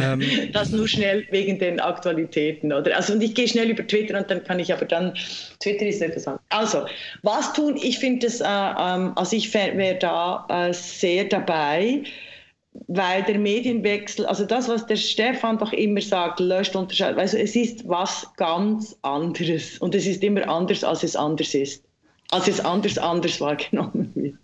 [0.00, 2.96] Ähm, das nur schnell wegen den Aktualitäten, oder?
[2.96, 5.14] Also und ich gehe schnell über Twitter und dann kann ich aber dann
[5.60, 6.40] Twitter ist interessant.
[6.50, 6.86] Also
[7.22, 7.76] was tun?
[7.76, 12.02] Ich finde es, äh, ähm, also ich wäre da äh, sehr dabei,
[12.86, 17.56] weil der Medienwechsel, also das, was der Stefan doch immer sagt, löscht, unterscheidet, also es
[17.56, 21.82] ist was ganz anderes und es ist immer anders, als es anders ist,
[22.30, 24.36] als es anders anders wahrgenommen wird.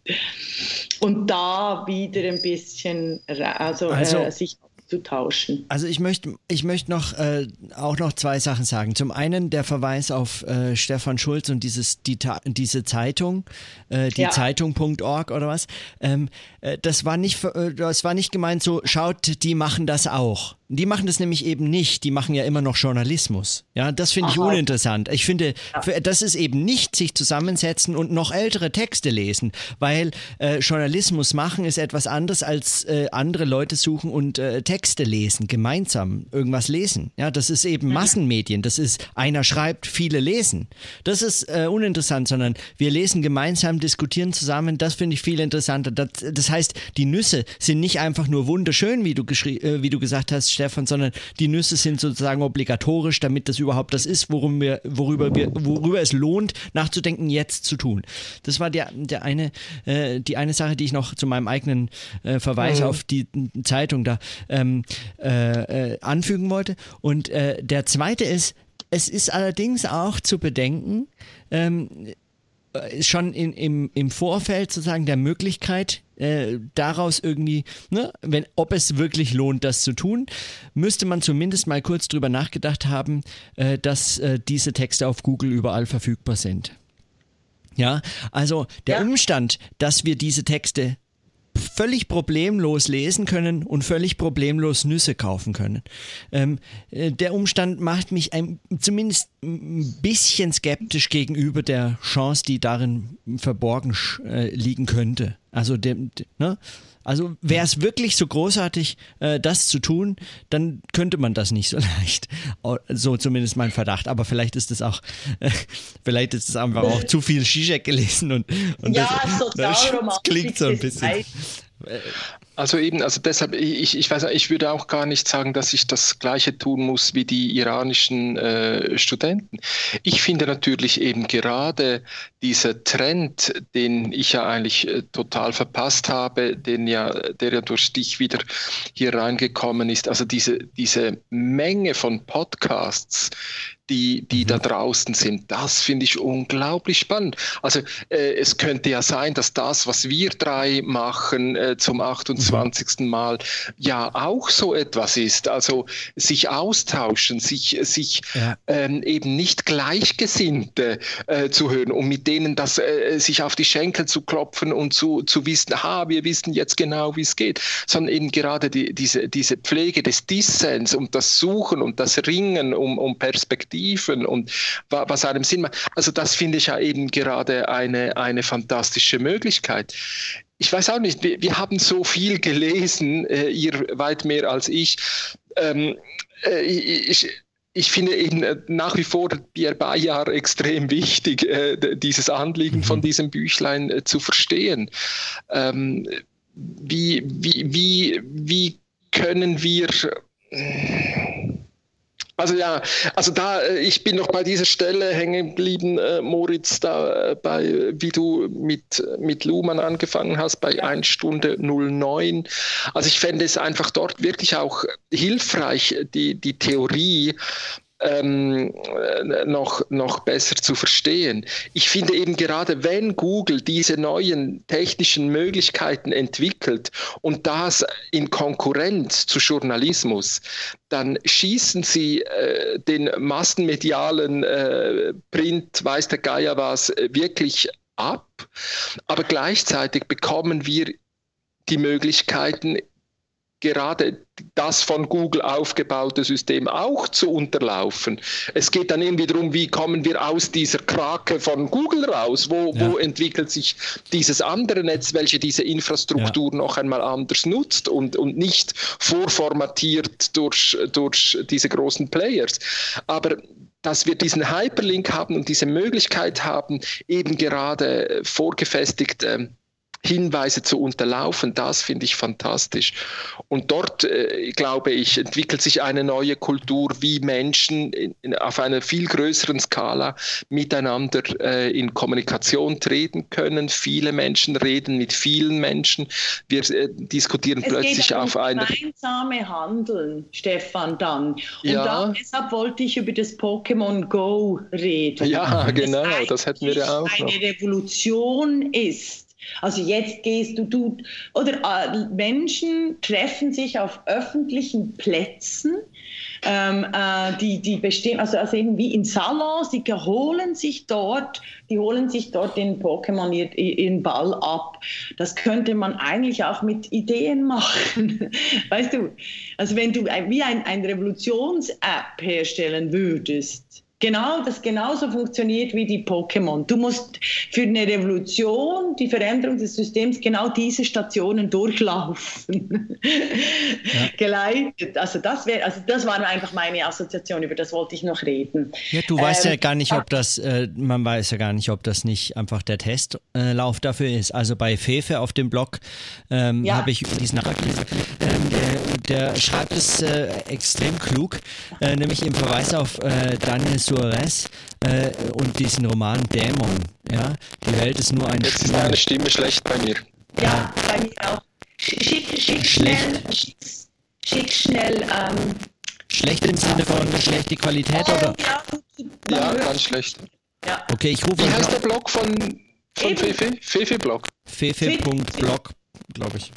[1.00, 4.56] Und da wieder ein bisschen also, also äh, sich
[4.94, 5.64] zu tauschen.
[5.68, 8.94] Also ich möchte, ich möchte noch äh, auch noch zwei Sachen sagen.
[8.94, 13.44] Zum einen der Verweis auf äh, Stefan Schulz und dieses die, diese Zeitung,
[13.88, 14.30] äh, die ja.
[14.30, 15.66] Zeitung.org oder was.
[16.00, 16.28] Ähm,
[16.60, 18.80] äh, das war nicht, äh, das war nicht gemeint so.
[18.84, 20.56] Schaut, die machen das auch.
[20.68, 22.04] Die machen das nämlich eben nicht.
[22.04, 23.64] Die machen ja immer noch Journalismus.
[23.74, 25.08] Ja, das finde ich uninteressant.
[25.12, 25.54] Ich finde,
[25.86, 26.00] ja.
[26.00, 31.66] das ist eben nicht sich zusammensetzen und noch ältere Texte lesen, weil äh, Journalismus machen
[31.66, 37.10] ist etwas anderes als äh, andere Leute suchen und äh, Texte lesen, gemeinsam irgendwas lesen.
[37.18, 37.94] Ja, das ist eben mhm.
[37.94, 38.62] Massenmedien.
[38.62, 40.68] Das ist einer schreibt, viele lesen.
[41.04, 44.78] Das ist äh, uninteressant, sondern wir lesen gemeinsam, diskutieren zusammen.
[44.78, 45.90] Das finde ich viel interessanter.
[45.90, 49.98] Das, das, heißt, die Nüsse sind nicht einfach nur wunderschön, wie du, äh, wie du
[49.98, 54.60] gesagt hast, Stefan, sondern die Nüsse sind sozusagen obligatorisch, damit das überhaupt das ist, worum
[54.60, 58.02] wir, worüber, wir, worüber es lohnt, nachzudenken, jetzt zu tun.
[58.42, 59.52] Das war der, der eine,
[59.84, 61.90] äh, die eine Sache, die ich noch zu meinem eigenen
[62.22, 62.86] äh, Verweis mhm.
[62.86, 63.26] auf die
[63.62, 64.18] Zeitung da
[64.48, 64.82] äh, ähm,
[65.18, 66.76] äh, äh, anfügen wollte.
[67.00, 68.54] Und äh, der zweite ist,
[68.90, 71.08] es ist allerdings auch zu bedenken,
[71.50, 72.14] ähm, äh,
[73.00, 78.96] schon in, im, im Vorfeld sozusagen der Möglichkeit, äh, daraus irgendwie, ne, wenn, ob es
[78.96, 80.26] wirklich lohnt, das zu tun,
[80.74, 83.22] müsste man zumindest mal kurz drüber nachgedacht haben,
[83.56, 86.72] äh, dass äh, diese Texte auf Google überall verfügbar sind.
[87.76, 89.02] Ja, also der ja.
[89.02, 90.96] Umstand, dass wir diese Texte
[91.74, 95.82] völlig problemlos lesen können und völlig problemlos Nüsse kaufen können.
[96.30, 96.58] Ähm,
[96.90, 103.18] äh, der Umstand macht mich ein, zumindest ein bisschen skeptisch gegenüber der Chance, die darin
[103.36, 105.36] verborgen äh, liegen könnte.
[105.50, 106.58] Also, dem, ne?
[107.04, 110.16] Also wäre es wirklich so großartig, äh, das zu tun,
[110.50, 112.28] dann könnte man das nicht so leicht.
[112.88, 114.08] So zumindest mein Verdacht.
[114.08, 115.00] Aber vielleicht ist es auch,
[115.40, 115.50] äh,
[116.04, 118.46] vielleicht ist es einfach auch zu viel Zizek gelesen und,
[118.82, 121.24] und ja, das, das, das klingt so ein bisschen.
[122.56, 125.86] Also eben, also deshalb, ich, ich weiß, ich würde auch gar nicht sagen, dass ich
[125.86, 129.58] das Gleiche tun muss wie die iranischen äh, Studenten.
[130.02, 132.02] Ich finde natürlich eben gerade
[132.42, 137.92] dieser Trend, den ich ja eigentlich äh, total verpasst habe, den ja, der ja durch
[137.92, 138.38] dich wieder
[138.92, 143.30] hier reingekommen ist, also diese, diese Menge von Podcasts,
[143.90, 144.62] die, die da mhm.
[144.62, 145.50] draußen sind.
[145.50, 147.36] Das finde ich unglaublich spannend.
[147.62, 153.00] Also äh, es könnte ja sein, dass das, was wir drei machen äh, zum 28.
[153.00, 153.08] Mhm.
[153.08, 153.38] Mal,
[153.76, 155.48] ja auch so etwas ist.
[155.48, 155.86] Also
[156.16, 158.56] sich austauschen, sich, sich ja.
[158.66, 163.64] ähm, eben nicht Gleichgesinnte äh, zu hören und mit denen das äh, sich auf die
[163.64, 167.60] Schenkel zu klopfen und zu, zu wissen, ha, wir wissen jetzt genau, wie es geht,
[167.86, 172.72] sondern eben gerade die, diese, diese Pflege des Dissens und das Suchen und das Ringen
[172.72, 174.50] um, um Perspektiven Perspektiven und
[174.90, 175.76] was einem Sinn macht.
[175.96, 179.94] Also das finde ich ja eben gerade eine, eine fantastische Möglichkeit.
[180.58, 184.68] Ich weiß auch nicht, wir, wir haben so viel gelesen, äh, ihr weit mehr als
[184.68, 184.96] ich.
[185.56, 185.96] Ähm,
[186.44, 187.28] äh, ich,
[187.72, 192.98] ich finde eben äh, nach wie vor Pierre Bayard extrem wichtig, äh, dieses Anliegen von
[192.98, 193.02] mhm.
[193.02, 194.88] diesem Büchlein äh, zu verstehen.
[195.50, 196.08] Ähm,
[196.54, 198.78] wie, wie, wie, wie
[199.10, 199.88] können wir
[202.36, 202.82] also ja,
[203.14, 207.36] also da, äh, ich bin noch bei dieser Stelle hängen geblieben, äh, Moritz, da äh,
[207.36, 212.44] bei, wie du mit, mit Luhmann angefangen hast, bei 1 Stunde 09.
[212.92, 217.34] Also ich fände es einfach dort wirklich auch hilfreich, die, die Theorie
[218.04, 218.72] ähm,
[219.46, 221.44] noch, noch besser zu verstehen.
[221.72, 226.90] Ich finde eben gerade, wenn Google diese neuen technischen Möglichkeiten entwickelt
[227.22, 230.40] und das in Konkurrenz zu Journalismus,
[230.88, 238.28] dann schießen sie äh, den massenmedialen äh, Print, weiß der Geier was, wirklich ab.
[239.06, 240.92] Aber gleichzeitig bekommen wir
[241.68, 242.78] die Möglichkeiten,
[243.60, 244.18] gerade
[244.54, 248.20] das von Google aufgebaute System auch zu unterlaufen.
[248.52, 252.50] Es geht dann irgendwie darum, wie kommen wir aus dieser Krake von Google raus?
[252.50, 252.92] Wo, ja.
[252.92, 253.76] wo entwickelt sich
[254.12, 256.58] dieses andere Netz, welche diese Infrastruktur ja.
[256.58, 262.58] noch einmal anders nutzt und, und nicht vorformatiert durch, durch diese großen Players?
[263.06, 263.36] Aber
[263.82, 269.48] dass wir diesen Hyperlink haben und diese Möglichkeit haben, eben gerade vorgefestigt äh,
[270.04, 272.92] Hinweise zu unterlaufen, das finde ich fantastisch.
[273.48, 278.60] Und dort, äh, glaube ich, entwickelt sich eine neue Kultur, wie Menschen in, in, auf
[278.60, 280.14] einer viel größeren Skala
[280.50, 283.68] miteinander äh, in Kommunikation treten können.
[283.70, 286.06] Viele Menschen reden mit vielen Menschen.
[286.48, 288.66] Wir äh, diskutieren es plötzlich geht auf eine.
[288.66, 291.32] gemeinsame Handeln, Stefan, dann.
[291.32, 291.84] Und ja.
[291.84, 295.26] da, deshalb wollte ich über das Pokémon Go reden.
[295.26, 297.08] Ja, genau, das, das hätten wir ja auch.
[297.10, 297.40] Eine noch.
[297.40, 299.23] Revolution ist
[299.60, 300.96] also jetzt gehst du, du
[301.34, 305.76] oder äh, Menschen treffen sich auf öffentlichen Plätzen,
[306.42, 311.40] ähm, äh, die, die bestehen, also, also eben wie in Salons, die holen sich dort,
[311.70, 314.78] die holen sich dort den Pokémon ihren Ball ab.
[315.16, 318.30] Das könnte man eigentlich auch mit Ideen machen.
[318.68, 319.10] weißt du,
[319.56, 326.04] also wenn du wie ein, ein Revolutions-App herstellen würdest, Genau, das genauso funktioniert wie die
[326.04, 326.66] Pokémon.
[326.66, 327.18] Du musst
[327.50, 332.98] für eine Revolution, die Veränderung des Systems, genau diese Stationen durchlaufen.
[333.02, 334.08] Ja.
[334.18, 334.98] Geleitet.
[334.98, 338.72] Also das wäre, also das war einfach meine Assoziation, über das wollte ich noch reden.
[338.90, 341.70] Ja, du weißt ähm, ja gar nicht, ob das, äh, man weiß ja gar nicht,
[341.70, 344.32] ob das nicht einfach der Testlauf dafür ist.
[344.32, 345.78] Also bei Fefe auf dem Blog
[346.28, 346.74] ähm, ja.
[346.74, 347.86] habe ich diesen Nachgelesen.
[348.20, 348.50] Ähm,
[349.08, 351.40] der, der, schreibt es äh, extrem klug,
[351.80, 354.48] äh, nämlich im Verweis auf äh, Daniel Suarez
[354.80, 356.78] äh, und diesen Roman Dämon.
[357.10, 357.32] Ja?
[357.66, 358.66] Die Welt ist nur ein Jetzt Spiel.
[358.66, 359.94] ist meine Stimme schlecht bei mir.
[360.40, 361.42] Ja, bei mir auch.
[361.78, 363.56] Schick, schick schnell, schick,
[364.24, 365.02] schick schnell.
[365.02, 365.54] Ähm,
[366.08, 368.34] schlecht im Sinne von schlechte Qualität oh, oder?
[368.38, 368.62] Ja,
[369.30, 370.18] ja ganz schlecht.
[370.66, 370.82] Ja.
[370.92, 371.38] Okay, ich rufe.
[371.38, 372.34] Wie heißt der Blog von,
[372.96, 373.52] von Fefe?
[373.60, 374.26] Fefe-Blog.
[374.46, 375.70] Fefe.blog,
[376.14, 376.50] glaube ich.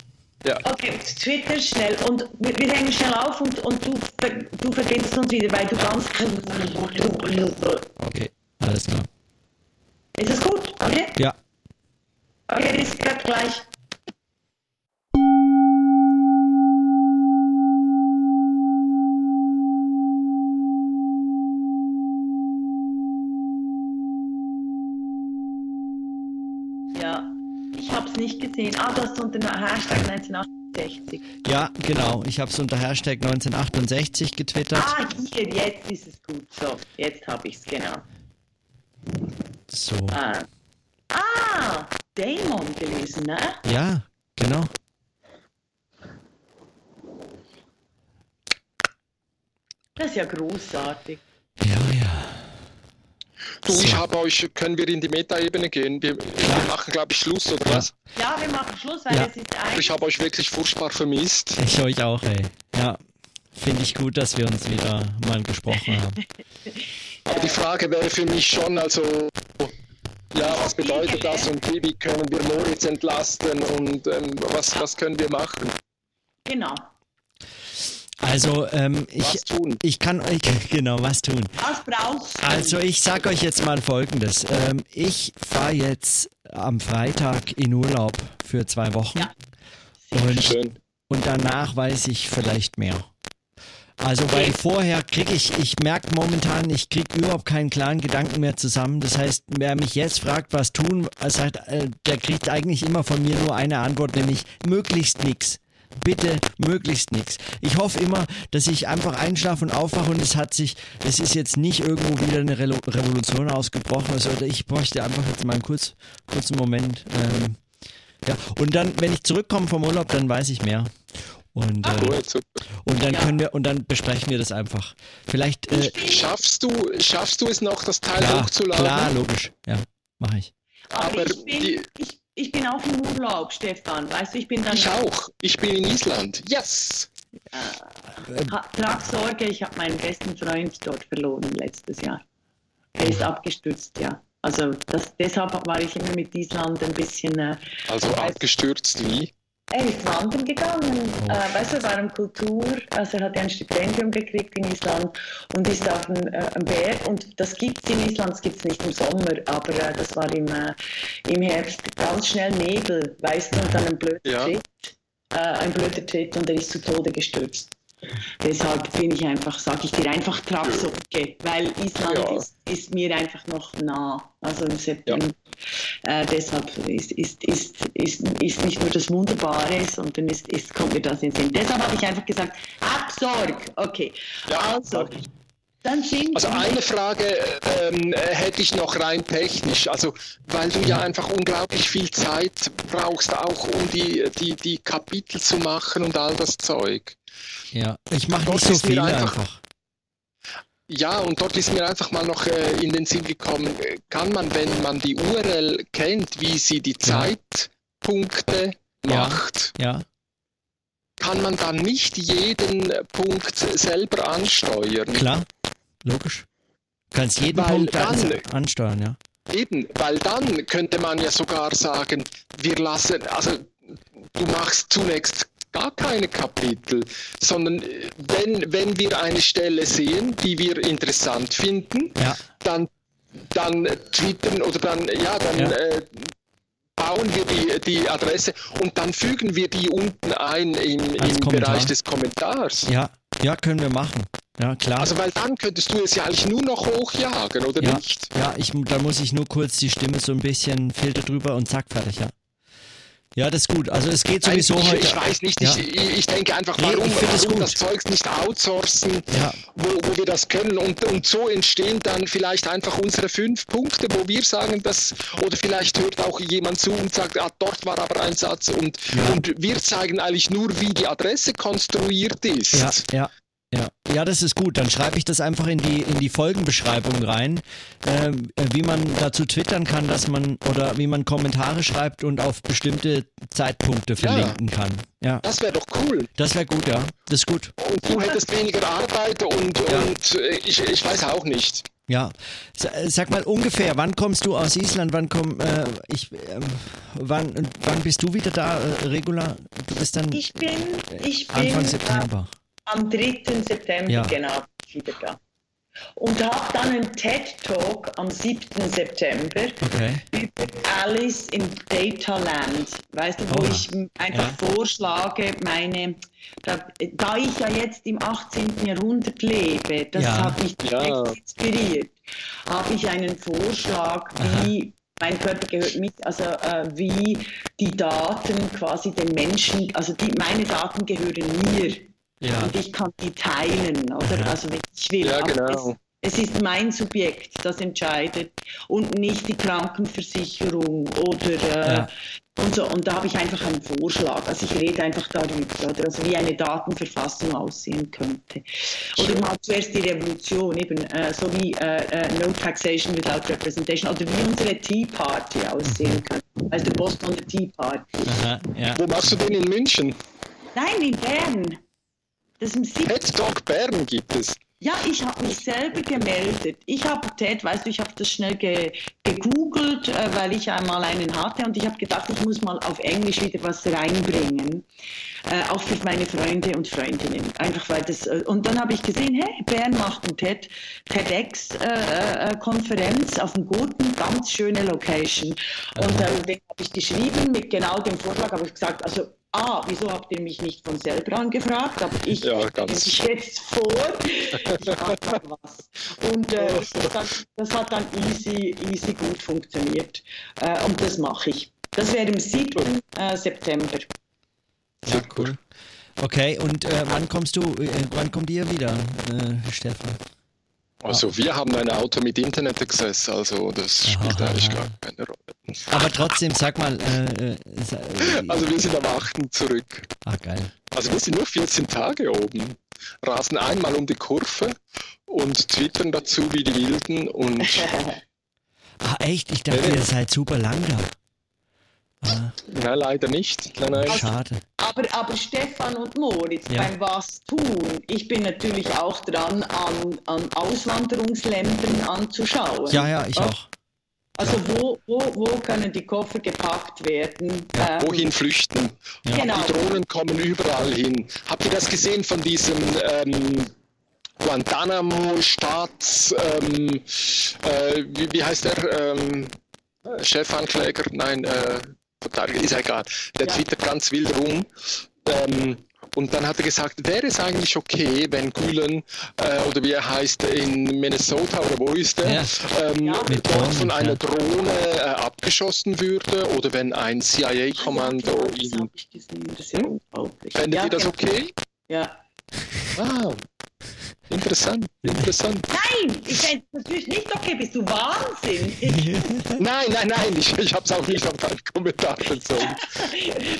[0.47, 0.57] Ja.
[0.63, 1.97] Okay, Twitter schnell.
[2.07, 3.91] Und wir, wir hängen schnell auf und, und du,
[4.61, 6.05] du verbindest uns wieder, weil du ganz.
[8.05, 9.03] Okay, alles klar.
[10.17, 10.73] Ist es gut?
[10.79, 11.07] Okay?
[11.17, 11.35] Ja.
[12.47, 13.61] Okay, bis gleich.
[27.77, 28.75] Ich habe es nicht gesehen.
[28.79, 31.21] Ah, das ist unter Hashtag 1968.
[31.47, 32.23] Ja, genau.
[32.25, 34.83] Ich habe es unter Hashtag 1968 getwittert.
[34.83, 36.47] Ah, hier, jetzt ist es gut.
[36.59, 37.93] So, jetzt habe ich es, genau.
[39.69, 39.95] So.
[40.11, 40.43] Ah.
[41.09, 41.85] ah,
[42.17, 43.37] Dämon gelesen, ne?
[43.71, 44.03] Ja,
[44.35, 44.63] genau.
[49.95, 51.19] Das ist ja großartig.
[51.63, 52.46] Ja, ja.
[53.61, 53.83] Du, so.
[53.83, 56.01] ich habe euch, können wir in die Metaebene gehen?
[56.01, 57.77] Wir, wir machen, glaube ich, Schluss, oder ja.
[57.77, 57.93] was?
[58.19, 59.25] Ja, wir machen Schluss, weil ja.
[59.25, 59.79] es ist ein...
[59.79, 61.57] Ich habe euch wirklich furchtbar vermisst.
[61.65, 62.43] Ich euch auch, ey.
[62.75, 62.97] Ja,
[63.53, 66.25] finde ich gut, dass wir uns wieder mal gesprochen haben.
[67.25, 69.01] Aber die Frage wäre für mich schon, also,
[70.35, 74.95] ja, was bedeutet das und wie, wie können wir Moritz entlasten und ähm, was, was
[74.95, 75.69] können wir machen?
[76.45, 76.73] Genau.
[78.19, 79.39] Also ähm, ich,
[79.83, 80.39] ich kann euch
[80.69, 81.41] genau was tun.
[81.55, 82.47] Was brauchst du?
[82.47, 88.13] Also ich sag euch jetzt mal Folgendes: ähm, Ich fahre jetzt am Freitag in Urlaub
[88.43, 89.31] für zwei Wochen ja.
[90.11, 90.79] und, Schön.
[91.09, 92.95] und danach weiß ich vielleicht mehr.
[93.97, 98.55] Also weil vorher kriege ich, ich merke momentan, ich kriege überhaupt keinen klaren Gedanken mehr
[98.55, 98.99] zusammen.
[98.99, 103.21] Das heißt, wer mich jetzt fragt, was tun, sagt, äh, der kriegt eigentlich immer von
[103.23, 105.59] mir nur eine Antwort, nämlich möglichst nichts
[106.03, 107.37] bitte möglichst nichts.
[107.61, 111.35] Ich hoffe immer, dass ich einfach einschlafe und aufwache und es hat sich, es ist
[111.35, 114.13] jetzt nicht irgendwo wieder eine Re Revolution ausgebrochen.
[114.13, 115.95] Also ich bräuchte einfach jetzt mal einen kurz,
[116.25, 117.05] kurzen Moment.
[117.13, 117.55] Ähm,
[118.27, 120.85] ja, und dann, wenn ich zurückkomme vom Urlaub, dann weiß ich mehr.
[121.53, 122.39] Und, äh,
[122.85, 124.93] und dann können wir und dann besprechen wir das einfach.
[125.27, 126.69] Vielleicht äh, schaffst du
[126.99, 128.85] schaffst du es noch, das Teil klar, hochzuladen?
[128.85, 129.77] Klar, logisch, ja,
[130.19, 130.53] mache ich.
[130.89, 134.09] Aber, Aber ich, bin, die, ich, ich bin auch im Urlaub, Stefan.
[134.11, 134.75] Weißt du, ich bin dann.
[134.75, 135.29] Ich auch.
[135.41, 136.43] Ich bin in Island.
[136.47, 137.09] Yes!
[137.51, 142.21] Äh, trag Sorge, ich habe meinen besten Freund dort verloren letztes Jahr.
[142.93, 144.21] Er ist abgestürzt, ja.
[144.41, 147.37] Also das, deshalb war ich immer mit Island ein bisschen.
[147.37, 147.57] Äh,
[147.89, 149.33] also abgestürzt wie?
[149.73, 151.31] Er ist wandern gegangen, oh.
[151.31, 155.19] äh, weißt du, war um Kultur, also er hat ein Stipendium gekriegt in Island
[155.55, 158.63] und ist auf einem, äh, Berg und das gibt es in Island, das gibt es
[158.63, 160.73] nicht im Sommer, aber äh, das war im, äh,
[161.27, 164.45] im Herbst ganz schnell Nebel, weißt du, und dann ein blöder ja.
[164.45, 164.61] Tritt,
[165.33, 167.69] äh, ein blöder Tritt und er ist zu Tode gestürzt.
[168.43, 172.37] Deshalb bin ich einfach, sage ich dir einfach Tragsorge, weil Island ja.
[172.37, 174.23] ist, ist, mir einfach noch nah.
[174.41, 175.25] Also im September.
[176.05, 176.21] Ja.
[176.21, 180.93] Äh, deshalb ist, ist, ist, ist, ist nicht nur das Wunderbare, sondern ist, ist, kommt
[180.93, 181.51] mir das in den Sinn.
[181.51, 183.55] Deshalb habe ich einfach gesagt, Absorg.
[183.75, 184.13] Okay.
[184.49, 185.09] Ja, also.
[185.83, 187.23] Also eine Frage
[187.79, 190.13] ähm, hätte ich noch rein technisch, also
[190.47, 195.55] weil du ja einfach unglaublich viel Zeit brauchst, auch um die, die, die Kapitel zu
[195.59, 197.15] machen und all das Zeug.
[197.71, 199.61] Ja, ich mache nicht so viel einfach, einfach.
[200.89, 203.75] Ja, und dort ist mir einfach mal noch äh, in den Sinn gekommen,
[204.09, 208.71] kann man, wenn man die URL kennt, wie sie die Zeitpunkte
[209.05, 209.15] ja.
[209.15, 210.01] macht, ja.
[211.17, 215.11] kann man dann nicht jeden Punkt selber ansteuern?
[215.11, 215.43] Klar,
[216.05, 216.45] logisch.
[217.09, 219.15] Du kannst jeden weil Punkt dann, ansteuern, ja.
[219.53, 222.23] Eben, weil dann könnte man ja sogar sagen,
[222.59, 223.57] wir lassen, also
[224.33, 227.03] du machst zunächst gar keine Kapitel,
[227.41, 232.35] sondern äh, wenn, wenn wir eine Stelle sehen, die wir interessant finden, ja.
[232.59, 232.87] dann,
[233.49, 235.71] dann twittern oder dann, ja, dann ja.
[235.71, 236.01] Äh,
[236.95, 241.85] bauen wir die, die Adresse und dann fügen wir die unten ein im, im Bereich
[241.85, 242.87] des Kommentars.
[242.89, 243.11] Ja,
[243.43, 244.25] ja, können wir machen.
[244.59, 245.01] Ja, klar.
[245.01, 248.27] Also weil dann könntest du es ja eigentlich nur noch hochjagen, oder ja, nicht?
[248.35, 251.67] Ja, ich, da muss ich nur kurz die Stimme so ein bisschen Filter drüber und
[251.67, 252.29] zack, fertig, ja.
[253.37, 253.87] Ja, das ist gut.
[253.89, 255.05] Also es geht sowieso ich, heute.
[255.05, 255.75] Ich weiß nicht, ja.
[255.77, 259.53] ich, ich denke einfach, warum, nee, das, warum das Zeugs nicht outsourcen, ja.
[259.75, 260.79] wo, wo wir das können.
[260.79, 265.13] Und, und so entstehen dann vielleicht einfach unsere fünf Punkte, wo wir sagen, dass,
[265.45, 268.69] oder vielleicht hört auch jemand zu und sagt, ah, dort war aber ein Satz.
[268.69, 269.33] Und, ja.
[269.33, 272.73] und wir zeigen eigentlich nur, wie die Adresse konstruiert ist.
[272.73, 273.29] Ja, ja.
[274.13, 274.77] Ja, das ist gut.
[274.77, 277.59] Dann schreibe ich das einfach in die in die Folgenbeschreibung rein,
[278.05, 278.31] äh,
[278.73, 283.25] wie man dazu twittern kann, dass man oder wie man Kommentare schreibt und auf bestimmte
[283.49, 284.89] Zeitpunkte verlinken ja, kann.
[285.23, 286.25] Ja, das wäre doch cool.
[286.35, 287.03] Das wäre gut, ja.
[287.25, 287.73] Das ist gut.
[287.89, 289.99] Und du hättest weniger Arbeit und, ja.
[289.99, 291.83] und äh, ich, ich weiß auch nicht.
[292.09, 292.29] Ja,
[293.07, 295.11] sag mal ungefähr, wann kommst du aus Island?
[295.11, 296.31] Wann komm äh, ich?
[296.31, 296.37] Äh,
[297.15, 299.57] wann wann bist du wieder da, äh, Regula?
[299.87, 300.31] Du bist dann.
[300.31, 300.69] Ich bin
[301.21, 302.47] ich Anfang bin, September.
[302.87, 303.43] Am 3.
[303.67, 304.21] September, ja.
[304.23, 305.39] genau, wieder da.
[306.15, 308.59] Und habe dann einen TED-Talk am 7.
[308.87, 310.13] September okay.
[310.31, 310.67] über
[311.01, 312.87] Alice im Dataland.
[313.13, 313.67] Weißt du, wo oh.
[313.71, 313.89] ich
[314.19, 314.67] einfach ja.
[314.67, 316.15] vorschlage, meine,
[316.63, 318.85] da, da, ich ja jetzt im 18.
[318.85, 320.43] Jahrhundert lebe, das ja.
[320.45, 321.23] hat mich direkt ja.
[321.31, 322.11] inspiriert,
[322.69, 324.29] habe ich einen Vorschlag,
[324.63, 327.37] wie Aha mein Körper gehört mit, also äh, wie
[327.79, 331.95] die Daten quasi den Menschen, also die, meine Daten gehören mir.
[332.39, 332.63] Ja.
[332.63, 334.39] Und ich kann die teilen, oder?
[334.39, 334.45] Ja.
[334.45, 335.27] Also wenn ich will.
[335.27, 335.95] Ja, genau.
[336.19, 338.51] Es ist mein Subjekt, das entscheidet
[338.87, 342.07] und nicht die Krankenversicherung oder äh, ja.
[342.57, 342.87] und so.
[342.89, 344.45] Und da habe ich einfach einen Vorschlag.
[344.47, 346.05] Also ich rede einfach darüber, oder?
[346.05, 348.63] also wie eine Datenverfassung aussehen könnte.
[349.19, 354.11] Oder mal zuerst die Revolution, eben äh, so wie äh, äh No Taxation Without Representation
[354.11, 356.23] oder wie unsere Tea Party aussehen mhm.
[356.23, 356.71] könnte.
[356.71, 358.17] Also der Boston der Tea Party.
[358.27, 358.95] Aha, ja.
[358.97, 360.15] Wo machst du den in München?
[360.73, 361.86] Nein, in Bern.
[362.59, 364.55] Das im Pet Dog Bern gibt es.
[364.79, 366.77] Ja, ich habe mich selber gemeldet.
[366.85, 368.91] Ich habe Ted, weißt du, ich habe das schnell ge
[369.23, 372.99] gegoogelt, äh, weil ich einmal einen hatte und ich habe gedacht, ich muss mal auf
[372.99, 374.83] Englisch wieder was reinbringen,
[375.49, 377.41] äh, auch für meine Freunde und Freundinnen.
[377.57, 380.69] Einfach weil das äh, und dann habe ich gesehen, hey, Bern macht ein TED
[381.09, 385.55] TEDx-Konferenz äh, äh, auf einem guten, ganz schöne Location.
[385.99, 389.81] Und äh, den habe ich geschrieben mit genau dem Vorschlag, habe ich gesagt, also ah,
[389.87, 392.01] wieso habt ihr mich nicht von selber angefragt?
[392.01, 392.57] Aber ich ja,
[392.87, 393.91] mich jetzt vor.
[394.23, 395.89] Ich was.
[396.31, 400.23] Und äh, das, hat, das, hat, dann easy, easy gut funktioniert.
[400.61, 401.71] Äh, und das mache ich.
[401.91, 402.99] Das wäre im 7.
[403.17, 403.99] Äh, September.
[405.05, 405.57] Ja, cool.
[406.21, 410.15] Okay, und äh, wann kommst du, äh, wann kommt ihr wieder, äh, Stefan?
[411.03, 415.77] Also wir haben ein Auto mit Internet-Access, also das spielt aha, eigentlich gar keine Rolle.
[415.91, 416.97] Aber trotzdem, sag mal.
[416.99, 417.57] Äh, äh,
[418.47, 419.53] also wir sind am 8.
[419.53, 420.01] zurück.
[420.25, 420.71] Ach geil.
[420.95, 422.75] Also wir sind nur 14 Tage oben,
[423.23, 424.71] rasen einmal um die Kurve
[425.25, 427.63] und twittern dazu wie die Wilden und...
[428.99, 429.51] Ach echt?
[429.51, 430.97] Ich dachte, ihr seid super lang da.
[432.21, 432.51] Ah.
[432.83, 433.79] Ja, leider nicht.
[433.79, 434.11] Nein, nein.
[434.17, 434.59] Schade.
[434.77, 436.81] Aber, aber Stefan und Moritz, ja.
[436.81, 442.91] beim Was tun, ich bin natürlich auch dran, an, an Auswanderungsländern anzuschauen.
[442.91, 443.67] Ja, ja, ich auch.
[444.39, 447.65] Also wo, wo, wo können die Koffer gepackt werden?
[447.75, 448.91] Ja, ähm, wohin flüchten?
[449.25, 449.37] Ja.
[449.37, 449.55] Genau.
[449.67, 451.27] Die Drohnen kommen überall hin.
[451.49, 452.77] Habt ihr das gesehen von diesem
[453.25, 453.65] ähm,
[454.37, 457.01] Guantanamo-Staats, ähm,
[457.63, 459.15] äh, wie, wie, heißt der?
[459.17, 459.47] Ähm,
[460.21, 461.03] Chefankläger?
[461.11, 461.79] Nein, äh,
[462.21, 463.03] Verteidiger, ist ja egal.
[463.37, 463.53] Der ja.
[463.53, 464.65] twittert ganz wild rum.
[465.27, 465.77] Ähm,
[466.15, 469.03] und dann hat er gesagt, wäre es eigentlich okay, wenn Gülen
[469.37, 472.43] äh, oder wie er heißt in Minnesota oder wo ist er, ja.
[472.81, 473.21] ähm, ja.
[473.43, 478.89] dort von einer Drohne äh, abgeschossen würde oder wenn ein CIA-Kommando ja, ihn.
[479.71, 479.99] Hm?
[480.49, 481.53] Fändet ihr das okay?
[481.87, 482.17] Ja.
[482.95, 483.35] Wow.
[484.29, 485.65] Interessant, interessant.
[485.69, 487.55] Nein, ich fände es natürlich nicht okay.
[487.55, 488.81] Bist du wahnsinnig?
[489.59, 492.75] nein, nein, nein, ich, ich habe es auch nicht auf deinen Kommentar bezogen.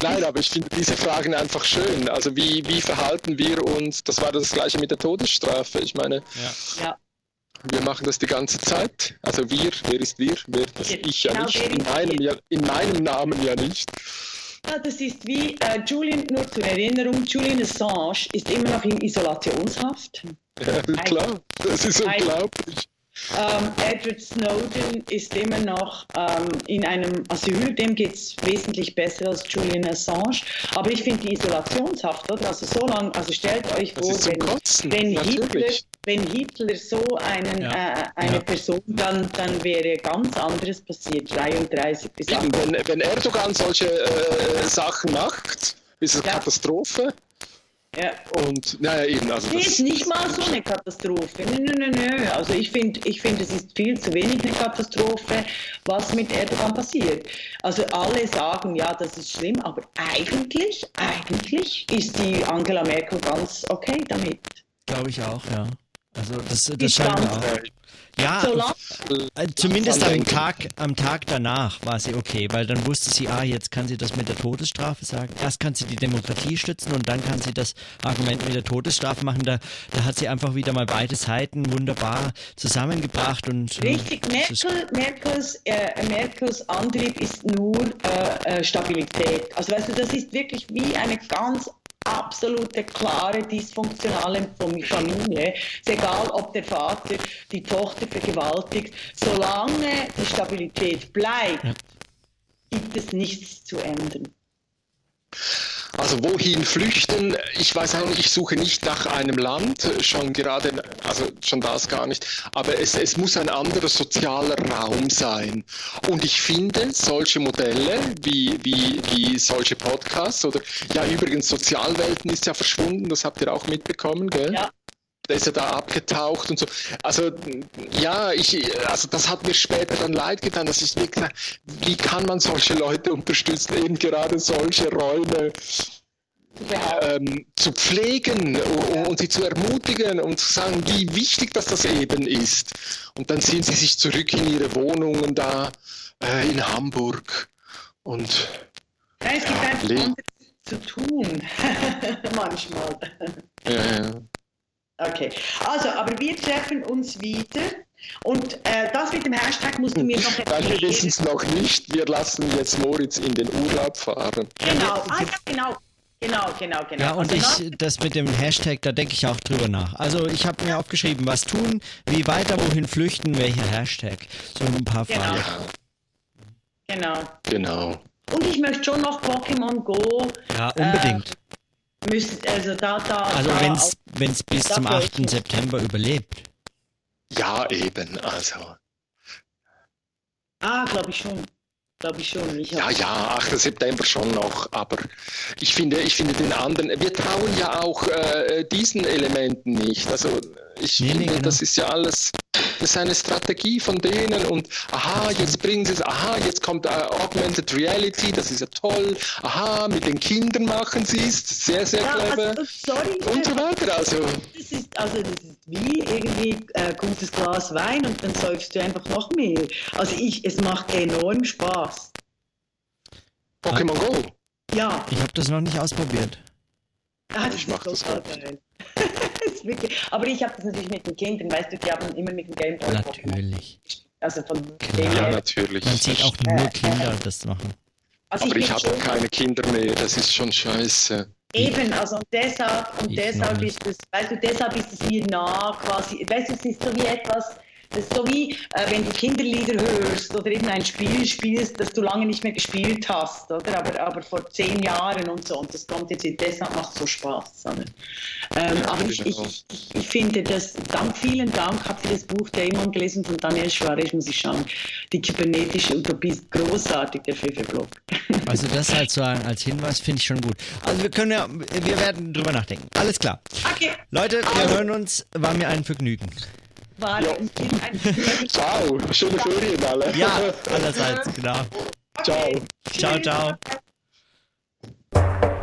[0.02, 2.10] nein, aber ich finde diese Fragen einfach schön.
[2.10, 4.04] Also wie, wie verhalten wir uns?
[4.04, 5.80] Das war das gleiche mit der Todesstrafe.
[5.80, 6.84] Ich meine, ja.
[6.84, 6.98] ja.
[7.72, 9.16] wir machen das die ganze Zeit.
[9.22, 10.36] Also wir, wer ist wir?
[10.48, 11.62] Wer, das ich ja nicht.
[11.62, 13.90] In meinem, ja, in meinem Namen ja nicht.
[14.68, 19.00] Ja, das ist wie äh, Julian, nur zur Erinnerung, Julian Assange ist immer noch in
[19.02, 20.24] Isolationshaft.
[20.60, 22.90] Ja, klar, das ist unglaublich.
[23.38, 29.30] Ähm, Edward Snowden ist immer noch ähm, in einem Asyl, dem geht es wesentlich besser
[29.30, 30.40] als Julian Assange.
[30.76, 32.48] Aber ich finde die Isolationshaft, oder?
[32.48, 34.42] Also so lange, also stellt euch vor, wenn,
[34.92, 35.72] wenn Hitler,
[36.06, 37.72] wenn Hitler so einen, ja.
[37.72, 38.42] äh, eine ja.
[38.42, 42.44] Person, dann, dann wäre ganz anderes passiert, 33 bis 8.
[42.44, 46.32] Wenn, wenn Erdogan solche äh, Sachen macht, ist es ja.
[46.32, 47.14] Katastrophe.
[47.96, 48.12] Ja.
[48.46, 49.32] Und naja, eben.
[49.32, 51.44] Also das ist nicht mal so eine Katastrophe.
[51.46, 52.30] Nö, nö, nö, nö.
[52.32, 55.46] Also ich finde, ich find, es ist viel zu wenig eine Katastrophe,
[55.86, 57.28] was mit Erdogan passiert.
[57.64, 63.66] Also alle sagen, ja, das ist schlimm, aber eigentlich, eigentlich ist die Angela Merkel ganz
[63.70, 64.40] okay damit.
[64.86, 65.66] Glaube ich auch, ja.
[66.16, 67.42] Also das, das scheint auch.
[68.20, 68.44] Ja,
[69.36, 73.44] äh, zumindest am Tag, am Tag danach war sie okay, weil dann wusste sie, ah,
[73.44, 75.30] jetzt kann sie das mit der Todesstrafe sagen.
[75.42, 79.24] Erst kann sie die Demokratie stützen und dann kann sie das Argument mit der Todesstrafe
[79.24, 79.44] machen.
[79.44, 79.60] Da,
[79.92, 83.84] da hat sie einfach wieder mal beide Seiten wunderbar zusammengebracht und.
[83.84, 89.56] Äh, Richtig, Merkel, Merkels, äh, Merkels Antrieb ist nur äh, äh, Stabilität.
[89.56, 91.70] Also weißt du, das ist wirklich wie eine ganz
[92.08, 95.54] absolute, klare, dysfunktionale Familie.
[95.54, 97.16] Es ist egal, ob der Vater
[97.52, 98.94] die Tochter vergewaltigt.
[99.16, 101.64] Solange die Stabilität bleibt,
[102.70, 104.28] gibt es nichts zu ändern.
[105.98, 107.36] Also wohin flüchten?
[107.60, 110.72] Ich weiß auch nicht, ich suche nicht nach einem Land, schon gerade,
[111.04, 115.64] also schon das gar nicht, aber es, es muss ein anderer sozialer Raum sein.
[116.08, 120.62] Und ich finde solche Modelle wie, wie, wie solche Podcasts oder
[120.94, 124.54] ja übrigens Sozialwelten ist ja verschwunden, das habt ihr auch mitbekommen, gell?
[124.54, 124.70] Ja
[125.28, 126.66] der ist ja da abgetaucht und so.
[127.04, 127.32] Also
[128.00, 131.26] ja, ich, also das hat mir später dann leid getan, dass ich wirklich,
[131.66, 135.52] wie kann man solche Leute unterstützen, eben gerade solche Räume
[137.02, 141.86] ähm, zu pflegen und, und, sie zu ermutigen und zu sagen, wie wichtig dass das
[141.86, 142.74] eben ist.
[143.18, 145.72] Und dann ziehen sie sich zurück in ihre Wohnungen da
[146.24, 147.50] äh, in Hamburg
[148.04, 148.48] und
[149.22, 150.14] ja, es gibt einfach anderes
[150.64, 151.42] zu tun,
[152.36, 153.00] manchmal.
[153.66, 154.12] Ja, ja.
[154.98, 155.30] Okay,
[155.66, 157.62] also, aber wir treffen uns wieder.
[158.24, 160.70] Und äh, das mit dem Hashtag musst du mir noch erklären.
[160.70, 161.94] wir wissen es noch nicht.
[161.94, 164.48] Wir lassen jetzt Moritz in den Urlaub fahren.
[164.60, 165.78] Genau, ah, ja, genau.
[166.20, 167.04] Genau, genau, genau.
[167.04, 169.94] Ja, und also ich, das mit dem Hashtag, da denke ich auch drüber nach.
[169.96, 174.18] Also ich habe mir aufgeschrieben, was tun, wie weiter, wohin flüchten, welcher Hashtag.
[174.58, 175.22] So ein paar genau.
[175.22, 175.44] Fragen.
[176.88, 177.20] Genau.
[177.44, 178.02] Genau.
[178.34, 180.28] Und ich möchte schon noch Pokémon Go.
[180.58, 181.30] Ja, unbedingt.
[181.30, 181.47] Äh,
[182.10, 183.50] müsst, also da, da, also
[184.16, 185.30] wenn es bis zum 8.
[185.30, 186.44] September überlebt.
[187.38, 188.76] Ja, eben, also.
[190.62, 191.46] Ah, glaube ich schon.
[192.00, 192.60] Glaube ich schon.
[192.60, 193.60] Ich ja, ja, 8.
[193.60, 194.72] September schon noch.
[194.72, 194.98] Aber
[195.60, 200.08] ich finde, ich finde den anderen, wir trauen ja auch äh, diesen Elementen nicht.
[200.08, 200.30] Also
[200.80, 201.42] ich nee, finde, nee, genau.
[201.42, 202.32] das ist ja alles,
[202.80, 206.86] das ist eine Strategie von denen und aha, jetzt bringen sie es, aha, jetzt kommt
[206.86, 211.86] äh, Augmented Reality, das ist ja toll, aha, mit den Kindern machen sie es, sehr,
[211.86, 213.98] sehr ja, clever also, sorry, und so weiter.
[213.98, 214.18] Also.
[214.56, 218.74] Das ist, also das ist wie irgendwie ein äh, gutes Glas Wein und dann säufst
[218.74, 219.68] du einfach noch mehr.
[219.94, 222.12] Also ich, es macht enorm Spaß.
[223.64, 224.16] Pokémon Go?
[224.74, 225.06] Ja.
[225.10, 226.40] Ich habe das noch nicht ausprobiert.
[227.34, 228.22] Ah, ich mache das auch
[229.64, 229.72] geil.
[229.72, 232.48] wirklich, aber ich habe das natürlich mit den Kindern, weißt du, die haben immer mit
[232.48, 233.80] dem Game Boy Natürlich.
[234.20, 235.86] Also von Klar, ja, natürlich.
[235.86, 237.74] Man sieht auch nur Kinder das machen.
[238.30, 241.28] Also aber ich, ich habe keine Kinder mehr, das ist schon scheiße.
[241.54, 245.78] Eben, also und deshalb, und deshalb ist es, weißt du, deshalb ist es mir nah
[245.82, 247.56] quasi, weißt du, es ist so wie etwas,
[247.90, 252.02] das ist so wie, äh, wenn du Kinderlieder hörst oder irgendein Spiel spielst, das du
[252.02, 253.80] lange nicht mehr gespielt hast, oder?
[253.80, 255.60] Aber, aber vor zehn Jahren und so.
[255.60, 257.66] Und das kommt jetzt, deshalb macht so Spaß.
[258.56, 262.92] Ähm, aber ich, ich, ich, finde, dass, dank, vielen Dank, habt ihr das Buch Dämon
[262.92, 264.66] gelesen von Daniel Schwarez, muss ich schauen.
[265.14, 267.88] Die kybernetische Utopie ist großartig, der Fefe-Blog.
[268.48, 270.56] Also das halt so als Hinweis finde ich schon gut.
[270.84, 272.88] Also wir können ja, wir werden drüber nachdenken.
[272.98, 273.42] Alles klar.
[273.74, 273.90] Okay.
[274.12, 274.76] Leute, wir also.
[274.76, 275.28] hören uns.
[275.34, 276.28] War mir ein Vergnügen
[277.00, 277.32] waren jo.
[277.32, 277.52] und
[277.82, 278.00] ein
[278.50, 280.16] Ciao, schöne Ferien alle.
[280.16, 280.40] Ja,
[280.74, 281.60] allerseits, genau.
[282.20, 282.62] Okay.
[282.92, 283.20] Ciao.
[283.20, 283.56] Ciao,
[285.14, 285.57] ciao.